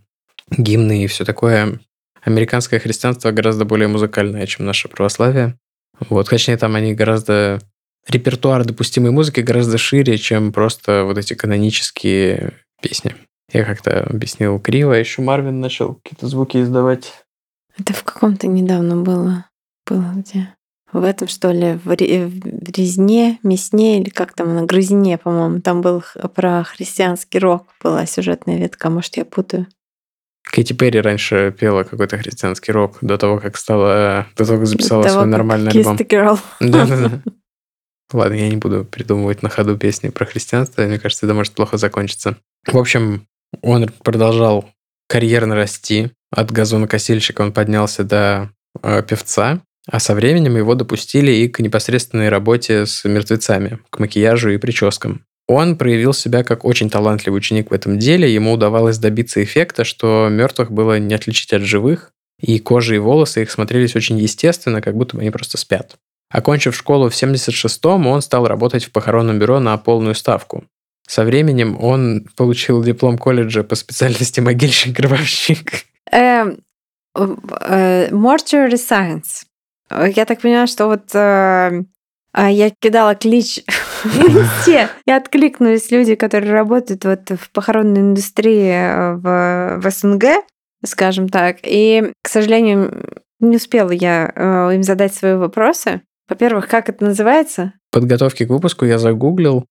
гимны 0.50 1.04
и 1.04 1.08
все 1.08 1.26
такое. 1.26 1.82
Американское 2.22 2.80
христианство 2.80 3.32
гораздо 3.32 3.66
более 3.66 3.88
музыкальное, 3.88 4.46
чем 4.46 4.66
наше 4.66 4.88
православие. 4.88 5.58
Вот, 6.10 6.30
точнее, 6.30 6.58
там 6.58 6.76
они 6.76 6.94
гораздо... 6.94 7.60
Репертуар 8.08 8.66
допустимой 8.66 9.12
музыки 9.12 9.42
гораздо 9.42 9.78
шире, 9.78 10.18
чем 10.18 10.52
просто 10.52 11.04
вот 11.04 11.20
эти 11.20 11.36
канонические 11.36 12.54
песни. 12.82 13.16
Я 13.54 13.64
как-то 13.64 14.04
объяснил 14.04 14.60
криво, 14.60 14.94
еще 14.94 15.22
Марвин 15.22 15.60
начал 15.60 15.96
какие-то 15.96 16.28
звуки 16.28 16.58
издавать. 16.58 17.14
Это 17.78 17.94
в 17.94 18.04
каком-то 18.04 18.48
недавно 18.48 18.98
было. 18.98 19.46
Было 19.88 20.14
где? 20.16 20.56
В 20.92 21.04
этом, 21.04 21.28
что 21.28 21.52
ли, 21.52 21.80
в, 21.86 21.92
ре- 21.92 22.26
в 22.26 22.70
резне, 22.76 23.40
мясне 23.44 24.02
или 24.02 24.10
как 24.10 24.34
там, 24.34 24.56
на 24.56 24.64
грызне, 24.64 25.18
по-моему. 25.18 25.62
Там 25.62 25.82
был 25.82 26.04
про 26.34 26.64
христианский 26.64 27.40
рок 27.40 27.68
была 27.84 28.06
сюжетная 28.06 28.58
ветка. 28.58 28.90
Может, 28.90 29.18
я 29.18 29.26
путаю. 29.26 29.68
Кэти 30.44 30.74
Перри 30.74 31.00
раньше 31.00 31.56
пела 31.58 31.84
какой-то 31.84 32.18
христианский 32.18 32.72
рок 32.72 32.98
до 33.02 33.18
того, 33.18 33.40
как 33.40 33.58
стала... 33.58 34.28
До 34.36 34.46
того, 34.46 34.60
как 34.60 34.68
записала 34.68 35.04
До 35.04 35.10
того, 35.10 35.22
свой 35.22 35.32
нормальный 35.32 35.72
альбом. 35.72 35.96
Да-да-да. 36.60 37.22
Ладно, 38.14 38.34
я 38.36 38.50
не 38.50 38.58
буду 38.58 38.84
придумывать 38.84 39.42
на 39.42 39.50
ходу 39.50 39.78
песни 39.78 40.10
про 40.10 40.26
христианство. 40.26 40.82
Мне 40.82 41.00
кажется, 41.00 41.26
это 41.26 41.34
может 41.34 41.54
плохо 41.54 41.78
закончиться. 41.78 42.38
В 42.68 42.78
общем, 42.78 43.26
он 43.62 43.90
продолжал 44.04 44.70
карьерно 45.08 45.56
расти. 45.56 46.12
От 46.32 46.52
газонокосильщика 46.52 47.42
он 47.42 47.54
поднялся 47.54 48.04
до 48.04 48.50
э, 48.82 49.04
певца. 49.04 49.62
А 49.88 50.00
со 50.00 50.14
временем 50.14 50.58
его 50.58 50.76
допустили 50.76 51.32
и 51.32 51.48
к 51.48 51.60
непосредственной 51.60 52.30
работе 52.30 52.86
с 52.86 53.04
мертвецами, 53.04 53.80
к 53.90 54.00
макияжу 54.00 54.52
и 54.52 54.58
прическам. 54.58 55.26
Он 55.52 55.76
проявил 55.76 56.14
себя 56.14 56.46
как 56.46 56.64
очень 56.64 56.90
талантливый 56.90 57.38
ученик 57.38 57.72
в 57.72 57.74
этом 57.74 58.00
деле. 58.00 58.34
Ему 58.34 58.54
удавалось 58.54 58.98
добиться 58.98 59.44
эффекта, 59.44 59.84
что 59.84 60.30
мертвых 60.32 60.72
было 60.72 60.98
не 60.98 61.14
отличить 61.14 61.52
от 61.52 61.64
живых, 61.64 62.14
и 62.40 62.58
кожа 62.58 62.96
и 62.96 63.00
волосы 63.00 63.42
их 63.42 63.52
смотрелись 63.52 63.94
очень 63.98 64.18
естественно, 64.18 64.82
как 64.82 64.96
будто 64.96 65.18
бы 65.18 65.24
они 65.24 65.30
просто 65.30 65.58
спят. 65.58 65.98
Окончив 66.30 66.74
школу 66.74 67.10
в 67.10 67.14
76-м, 67.14 68.08
он 68.08 68.22
стал 68.22 68.48
работать 68.48 68.86
в 68.86 68.92
похоронном 68.94 69.40
бюро 69.40 69.60
на 69.60 69.76
полную 69.76 70.16
ставку. 70.16 70.64
Со 71.06 71.26
временем 71.26 71.78
он 71.84 72.28
получил 72.38 72.82
диплом 72.82 73.18
колледжа 73.18 73.64
по 73.64 73.76
специальности 73.76 74.40
могильщик-гробовщик. 74.42 75.84
Эм, 76.14 76.60
э, 77.14 78.10
Mortuary 78.10 78.76
Science. 78.76 79.44
Я 80.16 80.24
так 80.24 80.40
понимаю, 80.40 80.68
что 80.68 80.88
вот 80.88 81.14
э, 81.14 81.82
я 82.38 82.72
кидала 82.80 83.16
клич 83.16 83.60
в 84.04 84.20
инсте, 84.20 84.90
и 85.06 85.12
откликнулись 85.12 85.92
люди, 85.92 86.16
которые 86.16 86.52
работают 86.52 87.06
вот 87.06 87.30
в 87.30 87.52
похоронной 87.52 88.02
индустрии 88.02 88.72
э, 88.72 89.14
в, 89.16 89.82
в 89.82 89.92
СНГ, 89.92 90.24
скажем 90.86 91.30
так. 91.30 91.58
И, 91.64 92.12
к 92.22 92.28
сожалению, 92.28 93.22
не 93.40 93.58
успела 93.58 93.92
я 93.92 94.32
э, 94.36 94.76
им 94.76 94.84
задать 94.84 95.14
свои 95.14 95.34
вопросы. 95.36 96.02
Во-первых, 96.30 96.68
как 96.68 96.90
это 96.90 97.04
называется? 97.04 97.74
Подготовки 97.92 98.46
к 98.46 98.50
выпуску 98.50 98.86
я 98.86 98.98
загуглил. 98.98 99.66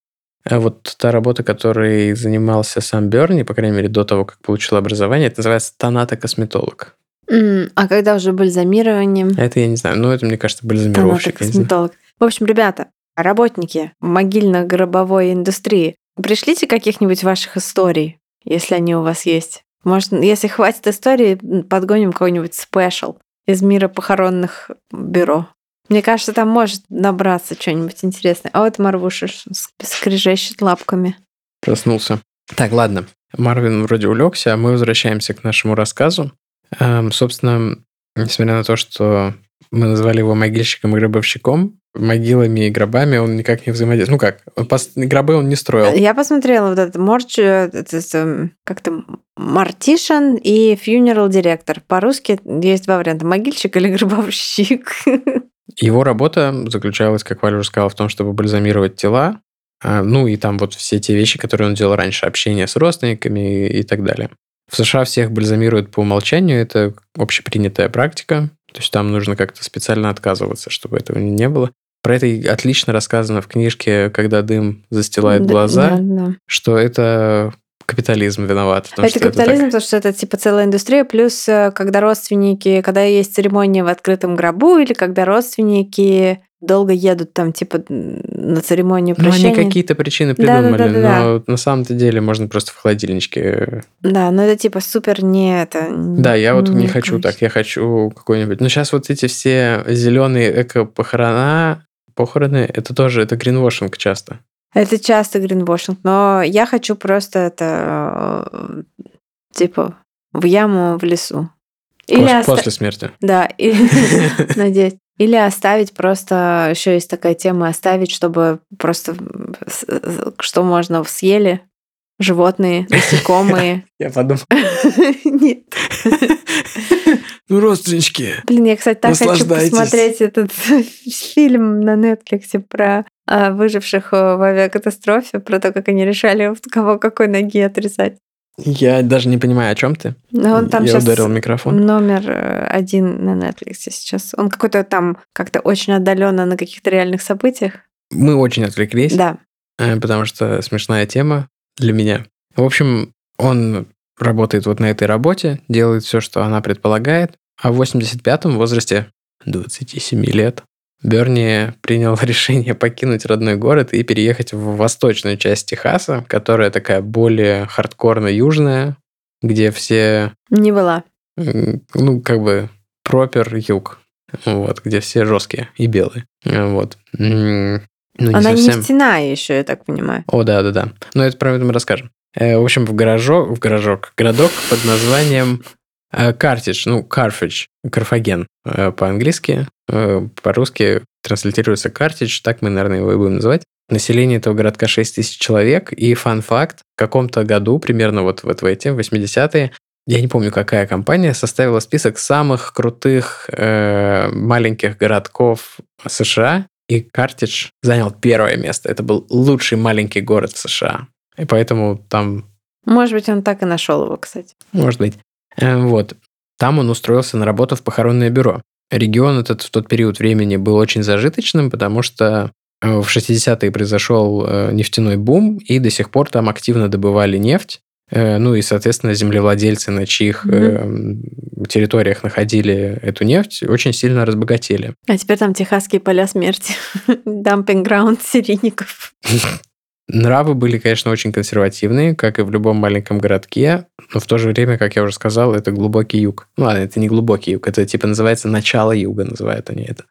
Э, 0.44 0.58
вот 0.58 0.96
та 0.98 1.10
работа, 1.10 1.42
которой 1.42 2.14
занимался 2.14 2.80
сам 2.80 3.08
Берни, 3.08 3.44
по 3.44 3.54
крайней 3.54 3.76
мере, 3.76 3.88
до 3.88 4.04
того, 4.04 4.24
как 4.24 4.38
получил 4.40 4.76
образование, 4.76 5.28
это 5.28 5.40
называется 5.40 5.72
тонатокосметолог. 5.76 6.96
М, 7.28 7.70
А 7.76 7.86
когда 7.86 8.16
уже 8.16 8.32
бальзамирование? 8.32 9.28
Это 9.36 9.60
я 9.60 9.68
не 9.68 9.76
знаю, 9.76 9.98
но 9.98 10.12
это, 10.12 10.26
мне 10.26 10.36
кажется, 10.36 10.66
бальзамировщик. 10.66 11.38
Тонатокосметолог. 11.38 11.92
В 12.18 12.24
общем, 12.24 12.46
ребята, 12.46 12.88
работники 13.22 13.92
могильно-гробовой 14.00 15.32
индустрии, 15.32 15.96
пришлите 16.20 16.66
каких-нибудь 16.66 17.24
ваших 17.24 17.56
историй, 17.56 18.18
если 18.44 18.74
они 18.74 18.94
у 18.94 19.02
вас 19.02 19.26
есть. 19.26 19.62
Может, 19.84 20.12
если 20.12 20.48
хватит 20.48 20.86
истории, 20.86 21.36
подгоним 21.62 22.12
какой-нибудь 22.12 22.54
спешл 22.54 23.16
из 23.46 23.62
мира 23.62 23.88
похоронных 23.88 24.70
бюро. 24.92 25.48
Мне 25.88 26.02
кажется, 26.02 26.32
там 26.32 26.48
может 26.48 26.82
набраться 26.88 27.54
что-нибудь 27.60 28.04
интересное. 28.04 28.50
А 28.52 28.60
вот 28.60 28.78
Марвуша 28.78 29.26
скрежещет 29.82 30.62
лапками. 30.62 31.16
Проснулся. 31.60 32.20
Так, 32.54 32.72
ладно. 32.72 33.06
Марвин 33.36 33.84
вроде 33.84 34.06
улегся, 34.06 34.54
а 34.54 34.56
мы 34.56 34.72
возвращаемся 34.72 35.34
к 35.34 35.42
нашему 35.42 35.74
рассказу. 35.74 36.32
Эм, 36.78 37.10
собственно, 37.10 37.76
несмотря 38.16 38.54
на 38.54 38.64
то, 38.64 38.76
что 38.76 39.34
мы 39.70 39.86
назвали 39.86 40.18
его 40.18 40.34
могильщиком 40.34 40.96
и 40.96 41.00
гробовщиком, 41.00 41.79
могилами 41.94 42.66
и 42.66 42.70
гробами 42.70 43.16
он 43.16 43.36
никак 43.36 43.66
не 43.66 43.72
взаимодействует. 43.72 44.20
Ну 44.20 44.26
как, 44.26 44.42
он 44.56 44.66
пос- 44.66 44.92
гробы 44.94 45.34
он 45.34 45.48
не 45.48 45.56
строил. 45.56 45.94
Я 45.94 46.14
посмотрела 46.14 46.68
вот 46.70 46.78
этот 46.78 46.96
морч, 46.96 47.38
э, 47.38 47.70
это, 47.72 47.96
это, 47.96 48.50
как-то 48.64 49.04
мартишан 49.36 50.36
и 50.36 50.74
funeral 50.74 51.28
директор. 51.28 51.82
По-русски 51.86 52.38
есть 52.62 52.84
два 52.84 52.98
варианта. 52.98 53.26
Могильщик 53.26 53.76
или 53.76 53.88
гробовщик. 53.88 54.92
Его 55.76 56.04
работа 56.04 56.64
заключалась, 56.68 57.24
как 57.24 57.42
Валя 57.42 57.58
уже 57.58 57.68
сказала, 57.68 57.90
в 57.90 57.94
том, 57.94 58.08
чтобы 58.08 58.32
бальзамировать 58.32 58.96
тела, 58.96 59.40
а, 59.82 60.02
ну 60.02 60.26
и 60.26 60.36
там 60.36 60.58
вот 60.58 60.74
все 60.74 60.98
те 60.98 61.14
вещи, 61.14 61.38
которые 61.38 61.68
он 61.68 61.74
делал 61.74 61.96
раньше, 61.96 62.26
общение 62.26 62.66
с 62.66 62.76
родственниками 62.76 63.68
и 63.68 63.82
так 63.82 64.04
далее. 64.04 64.30
В 64.70 64.76
США 64.76 65.04
всех 65.04 65.32
бальзамируют 65.32 65.90
по 65.90 66.00
умолчанию, 66.00 66.60
это 66.60 66.94
общепринятая 67.16 67.88
практика, 67.88 68.50
то 68.72 68.80
есть 68.80 68.92
там 68.92 69.10
нужно 69.10 69.36
как-то 69.36 69.62
специально 69.64 70.10
отказываться, 70.10 70.70
чтобы 70.70 70.98
этого 70.98 71.18
не 71.18 71.48
было. 71.48 71.70
Про 72.02 72.16
это 72.16 72.52
отлично 72.52 72.92
рассказано 72.92 73.42
в 73.42 73.46
книжке 73.46 74.08
«Когда 74.10 74.42
дым 74.42 74.84
застилает 74.90 75.42
Да, 75.42 75.48
глаза», 75.48 75.90
да, 75.90 75.98
да. 76.00 76.34
что 76.46 76.78
это 76.78 77.52
капитализм 77.84 78.44
виноват. 78.46 78.88
потому 78.88 79.08
Это 79.08 79.18
что 79.18 79.26
капитализм, 79.28 79.62
так. 79.62 79.66
потому 79.66 79.82
что 79.82 79.96
это 79.96 80.12
типа 80.12 80.36
целая 80.36 80.64
индустрия, 80.64 81.04
плюс 81.04 81.48
э, 81.48 81.72
когда 81.74 82.00
родственники, 82.00 82.82
когда 82.82 83.02
есть 83.02 83.34
церемония 83.34 83.82
в 83.82 83.88
открытом 83.88 84.36
гробу, 84.36 84.78
или 84.78 84.92
когда 84.92 85.24
родственники 85.24 86.40
долго 86.60 86.92
едут 86.92 87.32
там 87.32 87.52
типа 87.52 87.82
на 87.88 88.60
церемонию 88.60 89.14
Ну, 89.18 89.24
прощания. 89.24 89.54
они 89.54 89.64
какие-то 89.64 89.94
причины 89.94 90.34
придумали, 90.34 90.88
но 90.98 91.42
на 91.46 91.56
самом-то 91.56 91.94
деле 91.94 92.20
можно 92.20 92.48
просто 92.48 92.72
в 92.72 92.76
холодильничке 92.76 93.82
Да, 94.02 94.30
но 94.30 94.42
это 94.42 94.56
типа 94.60 94.80
супер 94.80 95.24
не 95.24 95.62
это. 95.62 95.88
Да, 95.90 96.34
я 96.34 96.54
вот 96.54 96.68
не 96.68 96.86
хочу 96.86 97.12
конечно. 97.12 97.30
так, 97.32 97.40
я 97.42 97.48
хочу 97.48 98.10
какой-нибудь. 98.14 98.60
Но 98.60 98.68
сейчас 98.68 98.92
вот 98.92 99.08
эти 99.10 99.26
все 99.26 99.84
зеленые 99.88 100.62
эко-похорона, 100.62 101.86
похороны, 102.14 102.68
это 102.72 102.94
тоже, 102.94 103.22
это 103.22 103.36
гринвошинг 103.36 103.96
часто. 103.96 104.40
Это 104.74 104.98
часто 104.98 105.40
гринвошинг, 105.40 105.98
но 106.04 106.42
я 106.42 106.66
хочу 106.66 106.94
просто 106.94 107.38
это 107.40 108.48
э, 108.52 108.82
типа 109.54 109.96
в 110.32 110.44
яму 110.44 110.96
в 110.98 111.02
лесу. 111.04 111.48
Или 112.06 112.24
Пос- 112.24 112.40
оста- 112.40 112.52
После 112.56 112.72
смерти. 112.72 113.10
Да, 113.20 113.46
и- 113.58 113.74
надеюсь. 114.56 114.94
Или 115.20 115.36
оставить 115.36 115.92
просто, 115.92 116.68
еще 116.70 116.94
есть 116.94 117.10
такая 117.10 117.34
тема, 117.34 117.68
оставить, 117.68 118.10
чтобы 118.10 118.60
просто, 118.78 119.14
что 120.38 120.62
можно 120.62 121.04
съели, 121.04 121.60
животные, 122.18 122.86
насекомые. 122.88 123.84
Я 123.98 124.08
подумал. 124.08 124.40
Нет. 125.24 125.64
Ну, 127.50 127.60
родственнички. 127.60 128.30
Блин, 128.46 128.64
я, 128.64 128.76
кстати, 128.78 128.98
так 128.98 129.14
хочу 129.14 129.46
посмотреть 129.46 130.22
этот 130.22 130.52
фильм 130.52 131.82
на 131.82 131.96
Netflix 131.96 132.58
про 132.66 133.04
а, 133.26 133.50
выживших 133.50 134.14
э, 134.14 134.36
в 134.36 134.40
авиакатастрофе, 134.40 135.40
про 135.40 135.60
то, 135.60 135.70
как 135.72 135.88
они 135.88 136.06
решали, 136.06 136.54
кого 136.70 136.98
какой 136.98 137.28
ноги 137.28 137.58
отрезать. 137.58 138.16
Я 138.58 139.02
даже 139.02 139.28
не 139.28 139.38
понимаю, 139.38 139.72
о 139.72 139.74
чем 139.74 139.96
ты. 139.96 140.14
Но 140.30 140.54
он 140.54 140.68
там 140.68 140.84
Я 140.84 140.90
сейчас 140.92 141.04
ударил 141.04 141.28
микрофон. 141.28 141.76
номер 141.86 142.28
э, 142.30 142.66
один 142.66 143.24
на 143.24 143.30
Netflix 143.38 143.74
сейчас. 143.90 144.32
Он 144.36 144.50
какой-то 144.50 144.84
там 144.84 145.18
как-то 145.32 145.60
очень 145.60 145.94
отдаленно 145.94 146.44
на 146.44 146.56
каких-то 146.56 146.90
реальных 146.90 147.22
событиях. 147.22 147.74
Мы 148.10 148.34
очень 148.34 148.64
отвлеклись, 148.64 149.14
Да. 149.14 149.38
э, 149.78 149.98
потому 149.98 150.24
что 150.26 150.60
смешная 150.62 151.06
тема 151.06 151.48
для 151.78 151.92
меня. 151.92 152.26
В 152.56 152.62
общем, 152.62 153.12
он 153.38 153.86
работает 154.18 154.66
вот 154.66 154.80
на 154.80 154.90
этой 154.90 155.06
работе, 155.06 155.60
делает 155.68 156.02
все, 156.04 156.20
что 156.20 156.42
она 156.44 156.60
предполагает, 156.60 157.32
а 157.62 157.72
в 157.72 157.80
85-м, 157.80 158.52
в 158.52 158.56
возрасте 158.56 159.06
27 159.46 160.22
лет, 160.26 160.64
Берни 161.02 161.72
принял 161.80 162.16
решение 162.22 162.74
покинуть 162.74 163.24
родной 163.26 163.56
город 163.56 163.92
и 163.92 164.02
переехать 164.02 164.52
в 164.52 164.76
восточную 164.76 165.36
часть 165.36 165.68
Техаса, 165.68 166.24
которая 166.28 166.70
такая 166.70 167.00
более 167.00 167.66
хардкорно-южная, 167.66 168.96
где 169.42 169.70
все, 169.70 170.32
Не 170.50 170.72
была. 170.72 171.04
ну, 171.36 172.20
как 172.20 172.42
бы, 172.42 172.68
пропер 173.04 173.54
юг, 173.56 174.00
вот, 174.44 174.82
где 174.84 175.00
все 175.00 175.24
жесткие 175.24 175.68
и 175.76 175.86
белые, 175.86 176.26
вот. 176.44 176.98
Ну, 177.16 177.80
не 178.18 178.34
Она 178.34 178.50
совсем. 178.54 178.78
нефтяная 178.80 179.30
еще, 179.30 179.56
я 179.56 179.64
так 179.64 179.84
понимаю. 179.86 180.24
О, 180.26 180.42
да, 180.42 180.62
да, 180.62 180.72
да. 180.72 180.92
Но 181.14 181.24
это 181.24 181.38
про 181.38 181.52
это 181.54 181.64
мы 181.64 181.72
расскажем. 181.72 182.10
Э, 182.34 182.58
В 182.58 182.62
общем, 182.62 182.84
в 182.84 182.92
гаражок, 182.94 183.48
в 183.48 183.58
гаражок, 183.58 184.12
городок 184.16 184.50
под 184.68 184.84
названием 184.84 185.62
э, 186.12 186.32
Картидж, 186.32 186.84
ну, 186.86 187.00
Carthage, 187.08 187.66
Карфаген 187.90 188.46
э, 188.64 188.92
по-английски, 188.92 189.66
э, 189.88 190.28
по-русски 190.42 191.02
транслитерируется 191.22 191.90
Картидж, 191.90 192.40
так 192.42 192.62
мы, 192.62 192.70
наверное, 192.70 192.98
его 192.98 193.12
и 193.12 193.16
будем 193.16 193.36
называть. 193.36 193.62
Население 193.88 194.38
этого 194.38 194.54
городка 194.54 194.86
6 194.86 195.16
тысяч 195.16 195.38
человек, 195.38 195.92
и 195.92 196.14
фан-факт, 196.14 196.80
в 196.94 196.98
каком-то 196.98 197.44
году, 197.44 197.78
примерно 197.78 198.22
вот, 198.22 198.44
вот 198.44 198.62
в 198.62 198.64
эти, 198.64 198.88
в 198.88 198.98
80-е, 198.98 199.72
я 200.06 200.20
не 200.20 200.28
помню, 200.28 200.50
какая 200.50 200.86
компания 200.86 201.34
составила 201.34 201.80
список 201.80 202.18
самых 202.18 202.72
крутых 202.72 203.48
э, 203.52 204.28
маленьких 204.32 204.96
городков 204.96 205.78
США, 206.06 206.66
и 206.88 207.00
Картидж 207.00 207.68
занял 207.82 208.10
первое 208.10 208.56
место. 208.56 208.88
Это 208.88 209.02
был 209.02 209.24
лучший 209.28 209.78
маленький 209.78 210.20
город 210.20 210.52
в 210.52 210.58
США. 210.58 211.06
И 211.36 211.44
поэтому 211.44 212.04
там, 212.08 212.46
Может 212.84 213.14
быть, 213.14 213.28
он 213.28 213.42
так 213.42 213.62
и 213.62 213.66
нашел 213.66 214.04
его, 214.04 214.16
кстати. 214.16 214.54
может 214.72 214.98
быть, 214.98 215.14
э, 215.14 215.18
вот. 215.56 216.14
Там 216.58 216.78
он 216.78 216.90
устроился 216.90 217.36
на 217.36 217.46
работу 217.46 217.74
в 217.74 217.82
похоронное 217.82 218.30
бюро. 218.30 218.60
Регион 218.90 219.38
этот 219.38 219.62
в 219.62 219.70
тот 219.70 219.88
период 219.88 220.18
времени 220.18 220.56
был 220.56 220.76
очень 220.76 221.02
зажиточным, 221.02 221.70
потому 221.70 222.02
что 222.02 222.50
э, 222.82 223.00
в 223.00 223.06
60-е 223.06 223.70
произошел 223.70 224.44
э, 224.46 224.70
нефтяной 224.72 225.16
бум, 225.16 225.58
и 225.58 225.78
до 225.78 225.90
сих 225.90 226.10
пор 226.10 226.28
там 226.28 226.48
активно 226.48 226.88
добывали 226.88 227.38
нефть. 227.38 227.80
Э, 228.10 228.38
Ну 228.38 228.54
и, 228.54 228.62
соответственно, 228.62 229.14
землевладельцы, 229.14 229.90
на 229.90 230.06
чьих 230.06 230.44
э, 230.46 231.14
территориях 231.68 232.24
находили 232.24 232.98
эту 233.00 233.24
нефть, 233.24 233.62
очень 233.62 233.92
сильно 233.92 234.26
разбогатели. 234.26 234.94
А 235.08 235.16
теперь 235.16 235.38
там 235.38 235.54
техасские 235.54 236.00
поля 236.00 236.26
смерти. 236.26 236.74
Дампинг-граунд 237.24 238.20
серийников. 238.22 239.14
Нравы 240.08 240.54
были, 240.54 240.78
конечно, 240.78 241.10
очень 241.10 241.32
консервативные, 241.32 242.16
как 242.16 242.38
и 242.38 242.42
в 242.42 242.50
любом 242.50 242.76
маленьком 242.78 243.18
городке, 243.18 243.86
но 244.12 244.18
в 244.20 244.26
то 244.26 244.38
же 244.38 244.48
время, 244.48 244.76
как 244.76 244.96
я 244.96 245.02
уже 245.04 245.12
сказал, 245.14 245.54
это 245.54 245.70
глубокий 245.70 246.18
юг. 246.18 246.48
Ну 246.56 246.64
ладно, 246.64 246.80
это 246.80 246.98
не 246.98 247.06
глубокий 247.06 247.52
юг, 247.52 247.68
это 247.68 247.86
типа 247.86 248.08
называется 248.08 248.48
начало 248.48 248.92
юга, 248.92 249.24
называют 249.24 249.70
они 249.70 249.84
это. 249.84 250.04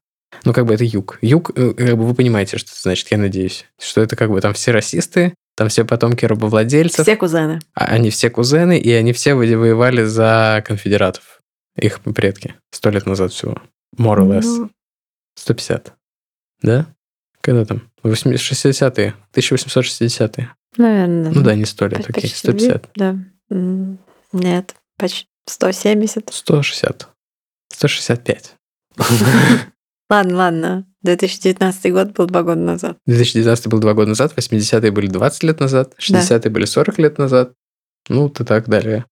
Ну, 0.45 0.53
как 0.53 0.65
бы 0.67 0.73
это 0.73 0.85
юг. 0.85 1.17
Юг, 1.21 1.51
э, 1.57 1.73
как 1.73 1.97
бы 1.97 2.05
вы 2.07 2.13
понимаете, 2.15 2.57
что 2.57 2.71
это 2.71 2.81
значит, 2.81 3.11
я 3.11 3.17
надеюсь. 3.17 3.65
Что 3.81 3.99
это 4.01 4.15
как 4.15 4.29
бы 4.29 4.39
там 4.39 4.53
все 4.53 4.71
расисты, 4.71 5.33
Там 5.57 5.67
все 5.67 5.83
потомки 5.83 6.23
рабовладельцев. 6.23 7.01
Все 7.05 7.17
кузены. 7.17 7.59
А 7.73 7.85
Они 7.85 8.09
все 8.09 8.29
кузены, 8.29 8.77
и 8.77 8.89
они 8.93 9.11
все 9.11 9.33
во- 9.33 9.41
воевали 9.41 10.03
за 10.03 10.63
конфедератов. 10.65 11.41
Их 11.75 11.99
предки. 11.99 12.55
Сто 12.71 12.89
лет 12.89 13.05
назад 13.05 13.33
всего. 13.33 13.57
More 13.97 14.19
or 14.19 14.27
less. 14.29 14.43
Ну, 14.45 14.69
150. 15.35 15.93
Да? 16.61 16.87
Когда 17.41 17.65
там? 17.65 17.81
80 18.03 18.39
60-е. 18.51 19.15
1860-е. 19.33 20.49
наверное. 20.77 21.31
Ну 21.31 21.41
да, 21.41 21.55
не 21.55 21.65
сто 21.65 21.87
лет, 21.87 22.05
Почти 22.05 22.19
окей. 22.19 22.29
две, 22.53 22.69
150. 22.79 22.89
Да. 22.95 23.17
Нет, 24.33 24.75
почти 24.97 25.27
170. 25.47 26.29
160. 26.31 27.07
165. 27.73 28.55
Ладно, 30.09 30.37
ладно. 30.37 30.85
2019 31.03 31.91
год 31.93 32.11
был 32.11 32.25
два 32.25 32.43
года 32.43 32.59
назад. 32.61 32.97
2019 33.05 33.67
был 33.67 33.79
два 33.79 33.93
года 33.93 34.09
назад, 34.09 34.33
80-е 34.35 34.91
были 34.91 35.07
20 35.07 35.43
лет 35.43 35.59
назад, 35.59 35.93
60-е 35.99 36.49
были 36.51 36.65
40 36.65 36.97
лет 36.99 37.17
назад. 37.17 37.53
Ну, 38.09 38.27
и 38.27 38.43
так 38.43 38.67
далее. 38.67 39.05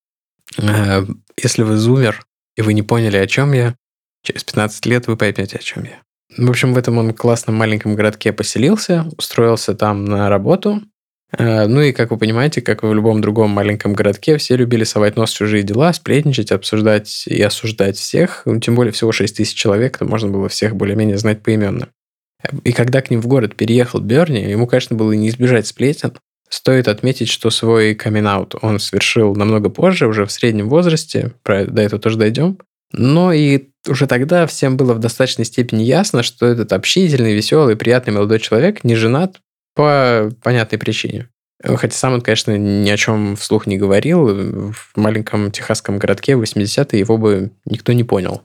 Э, 0.58 1.06
Если 1.42 1.64
вы 1.64 1.78
зумер, 1.78 2.26
и 2.56 2.62
вы 2.62 2.74
не 2.74 2.82
поняли, 2.82 3.18
о 3.18 3.28
чем 3.28 3.54
я, 3.54 3.76
через 4.24 4.44
15 4.44 4.86
лет 4.88 5.08
вы 5.08 5.16
поймете, 5.18 5.58
о 5.58 5.60
чем 5.60 5.84
я. 5.84 6.02
В 6.36 6.50
общем, 6.50 6.74
в 6.74 6.78
этом 6.78 6.98
он 6.98 7.14
классном 7.14 7.56
маленьком 7.56 7.96
городке 7.96 8.34
поселился, 8.34 9.06
устроился 9.18 9.74
там 9.74 10.06
на 10.06 10.30
работу. 10.30 10.82
Э, 11.38 11.68
Ну 11.68 11.82
и, 11.82 11.94
как 11.94 12.12
вы 12.12 12.18
понимаете, 12.18 12.62
как 12.62 12.84
и 12.84 12.88
в 12.88 12.94
любом 12.94 13.22
другом 13.22 13.52
маленьком 13.52 13.94
городке, 13.94 14.38
все 14.38 14.56
любили 14.56 14.84
совать 14.84 15.16
нос 15.16 15.32
в 15.32 15.38
чужие 15.38 15.64
дела, 15.64 15.94
сплетничать, 15.94 16.52
обсуждать 16.52 17.24
и 17.28 17.42
осуждать 17.42 17.98
всех. 17.98 18.42
Ну, 18.46 18.60
Тем 18.60 18.76
более 18.76 18.92
всего 18.92 19.12
6 19.12 19.38
тысяч 19.38 19.56
человек, 19.56 19.98
то 19.98 20.06
можно 20.06 20.30
было 20.30 20.50
всех 20.50 20.76
более-менее 20.76 21.18
знать 21.18 21.44
поименно. 21.44 21.90
И 22.64 22.72
когда 22.72 23.02
к 23.02 23.10
ним 23.10 23.22
в 23.22 23.28
город 23.28 23.56
переехал 23.56 24.00
Берни, 24.00 24.42
ему, 24.42 24.68
конечно, 24.68 24.96
было 24.96 25.12
не 25.14 25.30
избежать 25.30 25.68
сплетен. 25.68 26.14
Стоит 26.50 26.88
отметить, 26.88 27.28
что 27.30 27.50
свой 27.50 27.94
камин 27.94 28.28
он 28.62 28.80
совершил 28.80 29.36
намного 29.36 29.70
позже, 29.70 30.08
уже 30.08 30.26
в 30.26 30.32
среднем 30.32 30.70
возрасте, 30.70 31.34
про, 31.44 31.66
до 31.66 31.82
этого 31.82 32.02
тоже 32.02 32.18
дойдем. 32.18 32.60
Но 32.94 33.34
и 33.34 33.70
уже 33.88 34.08
тогда 34.08 34.46
всем 34.48 34.78
было 34.78 34.94
в 34.94 35.00
достаточной 35.00 35.46
степени 35.46 35.84
ясно, 35.84 36.24
что 36.24 36.46
этот 36.46 36.74
общительный, 36.74 37.34
веселый, 37.34 37.76
приятный 37.76 38.14
молодой 38.14 38.40
человек 38.40 38.84
не 38.84 38.96
женат 38.96 39.42
по 39.76 40.32
понятной 40.42 40.80
причине. 40.80 41.30
Хотя 41.64 41.96
сам 41.96 42.14
он, 42.14 42.22
конечно, 42.22 42.56
ни 42.58 42.90
о 42.90 42.98
чем 42.98 43.36
вслух 43.36 43.66
не 43.68 43.78
говорил. 43.78 44.72
В 44.72 44.92
маленьком 44.96 45.52
техасском 45.52 45.98
городке 45.98 46.36
в 46.36 46.42
80-е 46.44 47.00
его 47.00 47.18
бы 47.18 47.52
никто 47.66 47.94
не 47.94 48.04
понял. 48.04 48.44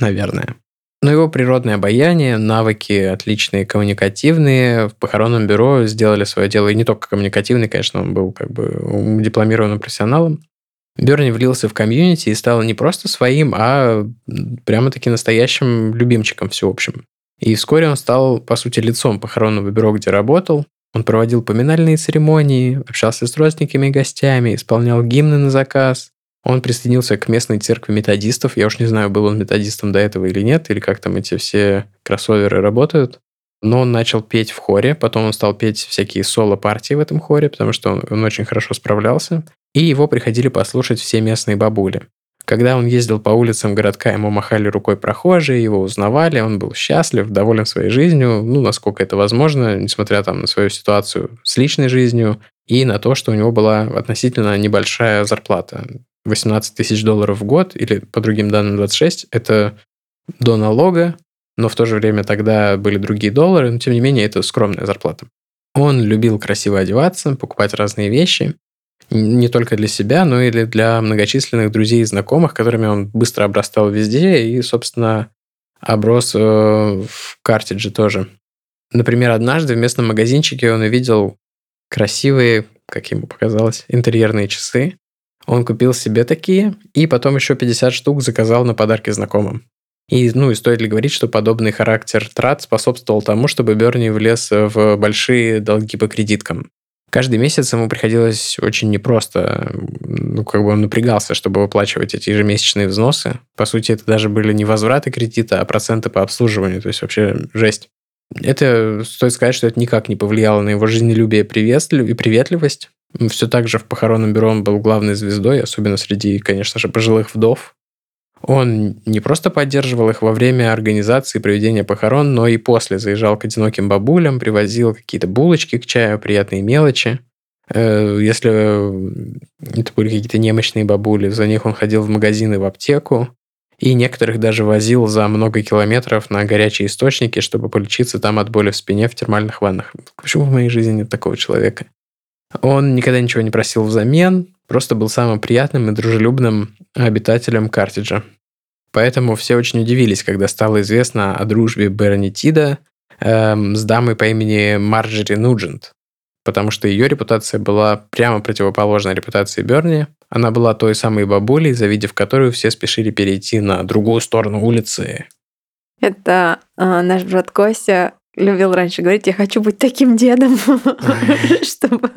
Наверное. 0.00 0.56
Но 1.00 1.12
его 1.12 1.28
природное 1.28 1.76
обаяние, 1.76 2.38
навыки 2.38 2.92
отличные 2.92 3.64
коммуникативные 3.64 4.88
в 4.88 4.96
похоронном 4.96 5.46
бюро 5.46 5.86
сделали 5.86 6.24
свое 6.24 6.48
дело. 6.48 6.68
И 6.68 6.74
не 6.74 6.84
только 6.84 7.08
коммуникативный, 7.08 7.68
конечно, 7.68 8.00
он 8.00 8.14
был 8.14 8.32
как 8.32 8.50
бы 8.50 9.20
дипломированным 9.22 9.78
профессионалом. 9.78 10.42
Берни 10.98 11.30
влился 11.30 11.68
в 11.68 11.74
комьюнити 11.74 12.28
и 12.28 12.34
стал 12.34 12.62
не 12.62 12.74
просто 12.74 13.08
своим, 13.08 13.54
а 13.56 14.04
прямо-таки 14.64 15.08
настоящим 15.08 15.94
любимчиком 15.94 16.48
всеобщим. 16.48 17.04
И 17.38 17.54
вскоре 17.54 17.88
он 17.88 17.96
стал, 17.96 18.40
по 18.40 18.56
сути, 18.56 18.80
лицом 18.80 19.20
похоронного 19.20 19.70
бюро, 19.70 19.92
где 19.92 20.10
работал. 20.10 20.66
Он 20.94 21.04
проводил 21.04 21.42
поминальные 21.42 21.96
церемонии, 21.96 22.82
общался 22.88 23.26
с 23.26 23.36
родственниками 23.36 23.86
и 23.86 23.90
гостями, 23.90 24.54
исполнял 24.54 25.02
гимны 25.04 25.38
на 25.38 25.50
заказ. 25.50 26.10
Он 26.44 26.60
присоединился 26.62 27.16
к 27.16 27.28
местной 27.28 27.58
церкви 27.58 27.92
методистов. 27.92 28.56
Я 28.56 28.66
уж 28.66 28.80
не 28.80 28.86
знаю, 28.86 29.10
был 29.10 29.26
он 29.26 29.38
методистом 29.38 29.92
до 29.92 30.00
этого 30.00 30.26
или 30.26 30.40
нет, 30.40 30.70
или 30.70 30.80
как 30.80 30.98
там 30.98 31.16
эти 31.16 31.36
все 31.36 31.86
кроссоверы 32.02 32.60
работают. 32.60 33.20
Но 33.60 33.80
он 33.80 33.92
начал 33.92 34.22
петь 34.22 34.50
в 34.50 34.58
хоре, 34.58 34.94
потом 34.94 35.24
он 35.24 35.32
стал 35.32 35.54
петь 35.54 35.78
всякие 35.78 36.24
соло-партии 36.24 36.94
в 36.94 37.00
этом 37.00 37.20
хоре, 37.20 37.48
потому 37.48 37.72
что 37.72 37.92
он, 37.92 38.04
он 38.08 38.24
очень 38.24 38.44
хорошо 38.44 38.74
справлялся. 38.74 39.44
И 39.74 39.84
его 39.84 40.08
приходили 40.08 40.48
послушать 40.48 41.00
все 41.00 41.20
местные 41.20 41.56
бабули. 41.56 42.08
Когда 42.44 42.78
он 42.78 42.86
ездил 42.86 43.20
по 43.20 43.28
улицам 43.28 43.74
городка, 43.74 44.10
ему 44.10 44.30
махали 44.30 44.68
рукой 44.68 44.96
прохожие, 44.96 45.62
его 45.62 45.82
узнавали, 45.82 46.40
он 46.40 46.58
был 46.58 46.72
счастлив, 46.72 47.28
доволен 47.28 47.66
своей 47.66 47.90
жизнью, 47.90 48.42
ну, 48.42 48.62
насколько 48.62 49.02
это 49.02 49.16
возможно, 49.16 49.76
несмотря 49.76 50.22
там 50.22 50.40
на 50.40 50.46
свою 50.46 50.70
ситуацию 50.70 51.38
с 51.42 51.58
личной 51.58 51.88
жизнью 51.88 52.40
и 52.66 52.86
на 52.86 52.98
то, 52.98 53.14
что 53.14 53.32
у 53.32 53.34
него 53.34 53.52
была 53.52 53.82
относительно 53.82 54.56
небольшая 54.56 55.26
зарплата. 55.26 55.86
18 56.24 56.74
тысяч 56.74 57.02
долларов 57.04 57.40
в 57.40 57.44
год, 57.44 57.76
или 57.76 57.98
по 57.98 58.22
другим 58.22 58.50
данным 58.50 58.76
26, 58.76 59.26
это 59.30 59.78
до 60.40 60.56
налога, 60.56 61.16
но 61.58 61.68
в 61.68 61.74
то 61.74 61.84
же 61.84 61.96
время 61.96 62.24
тогда 62.24 62.78
были 62.78 62.96
другие 62.96 63.32
доллары, 63.32 63.70
но 63.70 63.78
тем 63.78 63.92
не 63.92 64.00
менее 64.00 64.24
это 64.24 64.40
скромная 64.40 64.86
зарплата. 64.86 65.26
Он 65.74 66.02
любил 66.02 66.38
красиво 66.38 66.78
одеваться, 66.78 67.36
покупать 67.36 67.74
разные 67.74 68.08
вещи, 68.08 68.54
не 69.10 69.48
только 69.48 69.76
для 69.76 69.88
себя, 69.88 70.24
но 70.24 70.42
и 70.42 70.50
для 70.50 71.00
многочисленных 71.00 71.70
друзей 71.70 72.02
и 72.02 72.04
знакомых, 72.04 72.54
которыми 72.54 72.86
он 72.86 73.06
быстро 73.08 73.44
обрастал 73.44 73.90
везде 73.90 74.42
и, 74.46 74.60
собственно, 74.62 75.30
оброс 75.80 76.34
э, 76.34 76.38
в 76.38 77.38
картидже 77.42 77.90
тоже. 77.90 78.28
Например, 78.92 79.30
однажды 79.30 79.74
в 79.74 79.78
местном 79.78 80.08
магазинчике 80.08 80.72
он 80.72 80.80
увидел 80.80 81.36
красивые, 81.90 82.66
как 82.86 83.10
ему 83.10 83.26
показалось, 83.26 83.84
интерьерные 83.88 84.48
часы. 84.48 84.98
Он 85.46 85.64
купил 85.64 85.94
себе 85.94 86.24
такие 86.24 86.74
и 86.94 87.06
потом 87.06 87.36
еще 87.36 87.54
50 87.54 87.92
штук 87.92 88.22
заказал 88.22 88.64
на 88.64 88.74
подарки 88.74 89.10
знакомым. 89.10 89.64
И, 90.08 90.30
ну, 90.30 90.50
и 90.50 90.54
стоит 90.54 90.80
ли 90.80 90.88
говорить, 90.88 91.12
что 91.12 91.28
подобный 91.28 91.70
характер 91.70 92.28
трат 92.32 92.62
способствовал 92.62 93.20
тому, 93.20 93.46
чтобы 93.46 93.74
Берни 93.74 94.08
влез 94.08 94.50
в 94.50 94.96
большие 94.96 95.60
долги 95.60 95.98
по 95.98 96.08
кредиткам. 96.08 96.70
Каждый 97.10 97.38
месяц 97.38 97.72
ему 97.72 97.88
приходилось 97.88 98.58
очень 98.60 98.90
непросто. 98.90 99.72
Ну, 100.00 100.44
как 100.44 100.62
бы 100.62 100.68
он 100.68 100.82
напрягался, 100.82 101.34
чтобы 101.34 101.62
выплачивать 101.62 102.14
эти 102.14 102.30
ежемесячные 102.30 102.86
взносы. 102.86 103.38
По 103.56 103.64
сути, 103.64 103.92
это 103.92 104.04
даже 104.04 104.28
были 104.28 104.52
не 104.52 104.64
возвраты 104.64 105.10
кредита, 105.10 105.60
а 105.60 105.64
проценты 105.64 106.10
по 106.10 106.22
обслуживанию. 106.22 106.82
То 106.82 106.88
есть 106.88 107.00
вообще 107.00 107.36
жесть. 107.54 107.88
Это 108.42 109.02
стоит 109.04 109.32
сказать, 109.32 109.54
что 109.54 109.66
это 109.66 109.80
никак 109.80 110.08
не 110.08 110.16
повлияло 110.16 110.60
на 110.60 110.70
его 110.70 110.86
жизнелюбие 110.86 111.42
и 111.42 112.14
приветливость. 112.14 112.90
Все 113.30 113.48
так 113.48 113.68
же 113.68 113.78
в 113.78 113.84
похоронном 113.84 114.34
бюро 114.34 114.50
он 114.50 114.64
был 114.64 114.78
главной 114.78 115.14
звездой, 115.14 115.62
особенно 115.62 115.96
среди, 115.96 116.38
конечно 116.38 116.78
же, 116.78 116.88
пожилых 116.88 117.34
вдов. 117.34 117.74
Он 118.42 119.00
не 119.04 119.20
просто 119.20 119.50
поддерживал 119.50 120.10
их 120.10 120.22
во 120.22 120.32
время 120.32 120.72
организации 120.72 121.38
проведения 121.38 121.84
похорон, 121.84 122.34
но 122.34 122.46
и 122.46 122.56
после 122.56 122.98
заезжал 122.98 123.36
к 123.36 123.44
одиноким 123.44 123.88
бабулям, 123.88 124.38
привозил 124.38 124.94
какие-то 124.94 125.26
булочки 125.26 125.78
к 125.78 125.86
чаю, 125.86 126.18
приятные 126.18 126.62
мелочи. 126.62 127.18
Если 127.74 128.50
это 129.78 129.92
были 129.94 130.08
какие-то 130.08 130.38
немощные 130.38 130.84
бабули, 130.84 131.28
за 131.28 131.46
них 131.46 131.66
он 131.66 131.74
ходил 131.74 132.02
в 132.02 132.08
магазины, 132.08 132.58
в 132.58 132.64
аптеку, 132.64 133.28
и 133.78 133.94
некоторых 133.94 134.40
даже 134.40 134.64
возил 134.64 135.06
за 135.06 135.28
много 135.28 135.62
километров 135.62 136.30
на 136.30 136.44
горячие 136.44 136.86
источники, 136.86 137.40
чтобы 137.40 137.68
полечиться 137.68 138.18
там 138.18 138.38
от 138.38 138.50
боли 138.50 138.70
в 138.70 138.76
спине 138.76 139.08
в 139.08 139.14
термальных 139.14 139.60
ваннах. 139.62 139.92
Почему 140.16 140.44
в 140.44 140.52
моей 140.52 140.68
жизни 140.68 140.92
нет 140.92 141.10
такого 141.10 141.36
человека? 141.36 141.86
Он 142.62 142.94
никогда 142.94 143.20
ничего 143.20 143.42
не 143.42 143.50
просил 143.50 143.84
взамен, 143.84 144.54
просто 144.68 144.94
был 144.94 145.08
самым 145.08 145.40
приятным 145.40 145.88
и 145.90 145.94
дружелюбным 145.94 146.76
обитателем 146.94 147.68
Картиджа. 147.68 148.22
Поэтому 148.92 149.34
все 149.34 149.56
очень 149.56 149.80
удивились, 149.80 150.22
когда 150.22 150.48
стало 150.48 150.80
известно 150.82 151.34
о 151.34 151.44
дружбе 151.44 151.88
Берни 151.88 152.30
Тида 152.30 152.78
эм, 153.20 153.74
с 153.76 153.84
дамой 153.84 154.16
по 154.16 154.24
имени 154.24 154.76
Марджери 154.76 155.34
Нуджент, 155.34 155.92
потому 156.44 156.70
что 156.70 156.88
ее 156.88 157.08
репутация 157.08 157.58
была 157.58 158.06
прямо 158.10 158.40
противоположной 158.40 159.14
репутации 159.14 159.62
Берни. 159.62 160.06
Она 160.30 160.50
была 160.50 160.74
той 160.74 160.94
самой 160.94 161.26
бабулей, 161.26 161.72
завидев 161.72 162.12
которую 162.12 162.52
все 162.52 162.70
спешили 162.70 163.10
перейти 163.10 163.60
на 163.60 163.82
другую 163.82 164.20
сторону 164.20 164.64
улицы. 164.64 165.26
Это 166.00 166.60
э, 166.76 167.02
наш 167.02 167.24
брат 167.24 167.50
Костя 167.50 168.14
любил 168.36 168.72
раньше 168.72 169.02
говорить, 169.02 169.26
я 169.26 169.32
хочу 169.32 169.60
быть 169.60 169.78
таким 169.78 170.16
дедом, 170.16 170.58
чтобы 171.62 172.10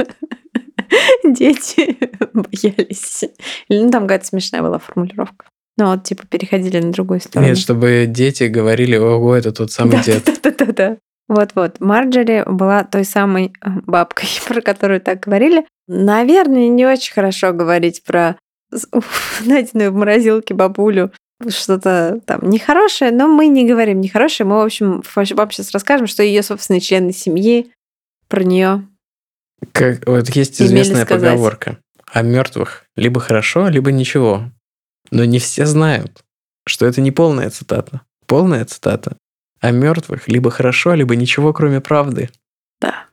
дети 1.23 1.97
боялись. 2.33 3.23
Или 3.67 3.83
ну, 3.83 3.91
там 3.91 4.03
какая-то 4.03 4.25
смешная 4.25 4.61
была 4.61 4.79
формулировка. 4.79 5.45
Ну, 5.77 5.87
вот, 5.91 6.03
типа, 6.03 6.25
переходили 6.27 6.79
на 6.79 6.91
другую 6.91 7.21
сторону. 7.21 7.49
Нет, 7.49 7.57
чтобы 7.57 8.05
дети 8.07 8.43
говорили, 8.43 8.97
ого, 8.97 9.35
это 9.35 9.51
тот 9.51 9.71
самый 9.71 9.97
да, 9.97 10.03
дед. 10.03 10.39
Да-да-да. 10.43 10.97
Вот-вот. 11.27 11.79
Марджери 11.79 12.43
была 12.45 12.83
той 12.83 13.05
самой 13.05 13.53
бабкой, 13.63 14.27
про 14.47 14.61
которую 14.61 15.01
так 15.01 15.21
говорили. 15.21 15.65
Наверное, 15.87 16.67
не 16.67 16.85
очень 16.85 17.13
хорошо 17.13 17.53
говорить 17.53 18.03
про 18.03 18.37
найденную 19.45 19.91
в 19.91 19.95
морозилке 19.95 20.53
бабулю 20.53 21.11
что-то 21.49 22.19
там 22.25 22.47
нехорошее, 22.49 23.11
но 23.11 23.27
мы 23.27 23.47
не 23.47 23.65
говорим 23.65 23.99
нехорошее. 23.99 24.45
Мы, 24.47 24.57
в 24.57 24.65
общем, 24.65 25.01
вам 25.35 25.51
сейчас 25.51 25.71
расскажем, 25.71 26.07
что 26.07 26.21
ее 26.21 26.43
собственные 26.43 26.81
члены 26.81 27.13
семьи 27.13 27.71
про 28.27 28.43
нее. 28.43 28.87
Как, 29.71 30.07
вот 30.07 30.29
есть 30.29 30.61
известная 30.61 31.05
поговорка. 31.05 31.77
О 32.11 32.23
мертвых 32.23 32.85
либо 32.95 33.19
хорошо, 33.19 33.69
либо 33.69 33.91
ничего. 33.91 34.51
Но 35.11 35.23
не 35.23 35.39
все 35.39 35.65
знают, 35.65 36.23
что 36.67 36.85
это 36.85 37.01
не 37.01 37.11
полная 37.11 37.49
цитата. 37.49 38.01
Полная 38.25 38.65
цитата. 38.65 39.17
О 39.59 39.71
мертвых 39.71 40.27
либо 40.27 40.51
хорошо, 40.51 40.93
либо 40.93 41.15
ничего, 41.15 41.53
кроме 41.53 41.81
правды. 41.81 42.29
Да. 42.79 43.05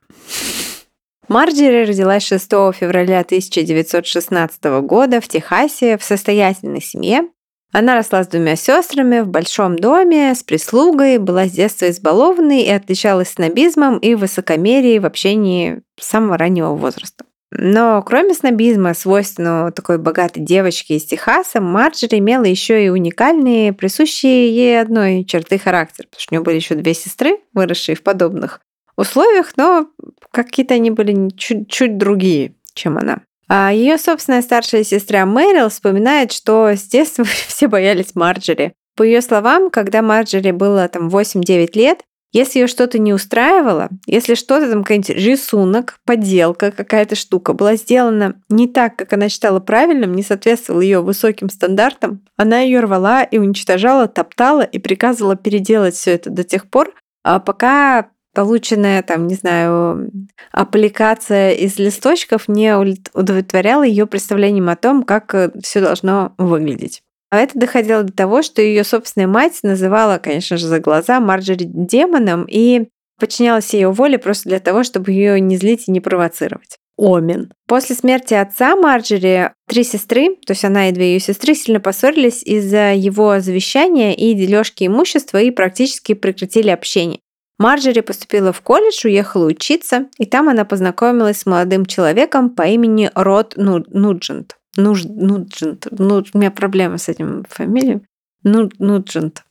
Марджери 1.28 1.84
родилась 1.86 2.26
6 2.26 2.44
февраля 2.74 3.20
1916 3.20 4.64
года 4.82 5.20
в 5.20 5.28
Техасе 5.28 5.98
в 5.98 6.02
состоятельной 6.02 6.80
семье. 6.80 7.28
Она 7.72 7.94
росла 7.94 8.24
с 8.24 8.28
двумя 8.28 8.56
сестрами 8.56 9.20
в 9.20 9.28
большом 9.28 9.76
доме, 9.76 10.34
с 10.34 10.42
прислугой, 10.42 11.18
была 11.18 11.46
с 11.46 11.52
детства 11.52 11.90
избалованной 11.90 12.62
и 12.62 12.70
отличалась 12.70 13.30
снобизмом 13.30 13.98
и 13.98 14.14
высокомерием 14.14 15.02
в 15.02 15.06
общении 15.06 15.82
с 16.00 16.06
самого 16.06 16.38
раннего 16.38 16.74
возраста. 16.74 17.24
Но 17.50 18.02
кроме 18.02 18.34
снобизма, 18.34 18.92
свойственного 18.92 19.72
такой 19.72 19.98
богатой 19.98 20.42
девочке 20.42 20.96
из 20.96 21.04
Техаса, 21.04 21.60
Марджери 21.60 22.18
имела 22.18 22.44
еще 22.44 22.84
и 22.84 22.90
уникальные, 22.90 23.72
присущие 23.72 24.54
ей 24.54 24.80
одной 24.80 25.24
черты 25.24 25.58
характера, 25.58 26.06
потому 26.06 26.20
что 26.20 26.32
у 26.32 26.34
нее 26.34 26.44
были 26.44 26.56
еще 26.56 26.74
две 26.74 26.92
сестры, 26.92 27.38
выросшие 27.54 27.96
в 27.96 28.02
подобных 28.02 28.60
условиях, 28.96 29.52
но 29.56 29.88
какие-то 30.30 30.74
они 30.74 30.90
были 30.90 31.30
чуть-чуть 31.36 31.96
другие, 31.96 32.54
чем 32.74 32.98
она. 32.98 33.20
А 33.48 33.72
ее 33.72 33.98
собственная 33.98 34.42
старшая 34.42 34.84
сестра 34.84 35.24
Мэрил 35.24 35.70
вспоминает, 35.70 36.32
что 36.32 36.68
с 36.68 36.82
детства 36.82 37.24
все 37.48 37.68
боялись 37.68 38.14
Марджери. 38.14 38.74
По 38.96 39.02
ее 39.02 39.22
словам, 39.22 39.70
когда 39.70 40.02
Марджери 40.02 40.50
было 40.50 40.88
там 40.88 41.08
8-9 41.08 41.70
лет, 41.74 42.00
если 42.30 42.58
ее 42.58 42.66
что-то 42.66 42.98
не 42.98 43.14
устраивало, 43.14 43.88
если 44.06 44.34
что-то 44.34 44.68
там 44.68 44.82
какой-нибудь 44.82 45.10
рисунок, 45.10 45.98
подделка, 46.04 46.70
какая-то 46.70 47.14
штука 47.14 47.54
была 47.54 47.76
сделана 47.76 48.42
не 48.50 48.68
так, 48.68 48.96
как 48.96 49.14
она 49.14 49.30
считала 49.30 49.60
правильным, 49.60 50.12
не 50.12 50.22
соответствовала 50.22 50.82
ее 50.82 51.00
высоким 51.00 51.48
стандартам, 51.48 52.22
она 52.36 52.60
ее 52.60 52.80
рвала 52.80 53.22
и 53.22 53.38
уничтожала, 53.38 54.08
топтала 54.08 54.60
и 54.60 54.78
приказывала 54.78 55.36
переделать 55.36 55.94
все 55.94 56.12
это 56.12 56.28
до 56.28 56.44
тех 56.44 56.68
пор, 56.68 56.92
а 57.24 57.38
пока 57.38 58.10
полученная, 58.38 59.02
там, 59.02 59.26
не 59.26 59.34
знаю, 59.34 60.12
аппликация 60.52 61.54
из 61.54 61.76
листочков 61.76 62.46
не 62.46 62.72
удовлетворяла 63.12 63.82
ее 63.82 64.06
представлением 64.06 64.68
о 64.68 64.76
том, 64.76 65.02
как 65.02 65.34
э, 65.34 65.50
все 65.60 65.80
должно 65.80 66.34
выглядеть. 66.38 67.02
А 67.30 67.38
это 67.38 67.58
доходило 67.58 68.04
до 68.04 68.12
того, 68.12 68.42
что 68.42 68.62
ее 68.62 68.84
собственная 68.84 69.26
мать 69.26 69.58
называла, 69.64 70.18
конечно 70.18 70.56
же, 70.56 70.68
за 70.68 70.78
глаза 70.78 71.18
Марджери 71.18 71.64
демоном 71.64 72.46
и 72.48 72.90
подчинялась 73.18 73.74
ее 73.74 73.90
воле 73.90 74.20
просто 74.20 74.50
для 74.50 74.60
того, 74.60 74.84
чтобы 74.84 75.10
ее 75.10 75.40
не 75.40 75.56
злить 75.56 75.88
и 75.88 75.90
не 75.90 75.98
провоцировать. 75.98 76.78
Омен. 76.96 77.52
После 77.66 77.96
смерти 77.96 78.34
отца 78.34 78.76
Марджери 78.76 79.50
три 79.66 79.82
сестры, 79.82 80.36
то 80.46 80.52
есть 80.52 80.64
она 80.64 80.90
и 80.90 80.92
две 80.92 81.14
ее 81.14 81.18
сестры, 81.18 81.56
сильно 81.56 81.80
поссорились 81.80 82.44
из-за 82.44 82.92
его 82.92 83.40
завещания 83.40 84.12
и 84.12 84.32
дележки 84.34 84.84
имущества 84.86 85.38
и 85.42 85.50
практически 85.50 86.14
прекратили 86.14 86.70
общение. 86.70 87.18
Марджери 87.58 88.00
поступила 88.00 88.52
в 88.52 88.60
колледж, 88.60 89.04
уехала 89.04 89.46
учиться, 89.46 90.06
и 90.18 90.26
там 90.26 90.48
она 90.48 90.64
познакомилась 90.64 91.40
с 91.40 91.46
молодым 91.46 91.86
человеком 91.86 92.50
по 92.50 92.62
имени 92.62 93.10
Род 93.14 93.54
Нуджент. 93.56 94.56
Нуж, 94.76 95.04
Нуджент. 95.04 95.88
Ну, 95.90 96.24
у 96.32 96.38
меня 96.38 96.50
проблемы 96.52 96.98
с 96.98 97.08
этим 97.08 97.44
фамилией. 97.48 98.02
Ну, 98.44 98.70
Нуджент. 98.78 99.44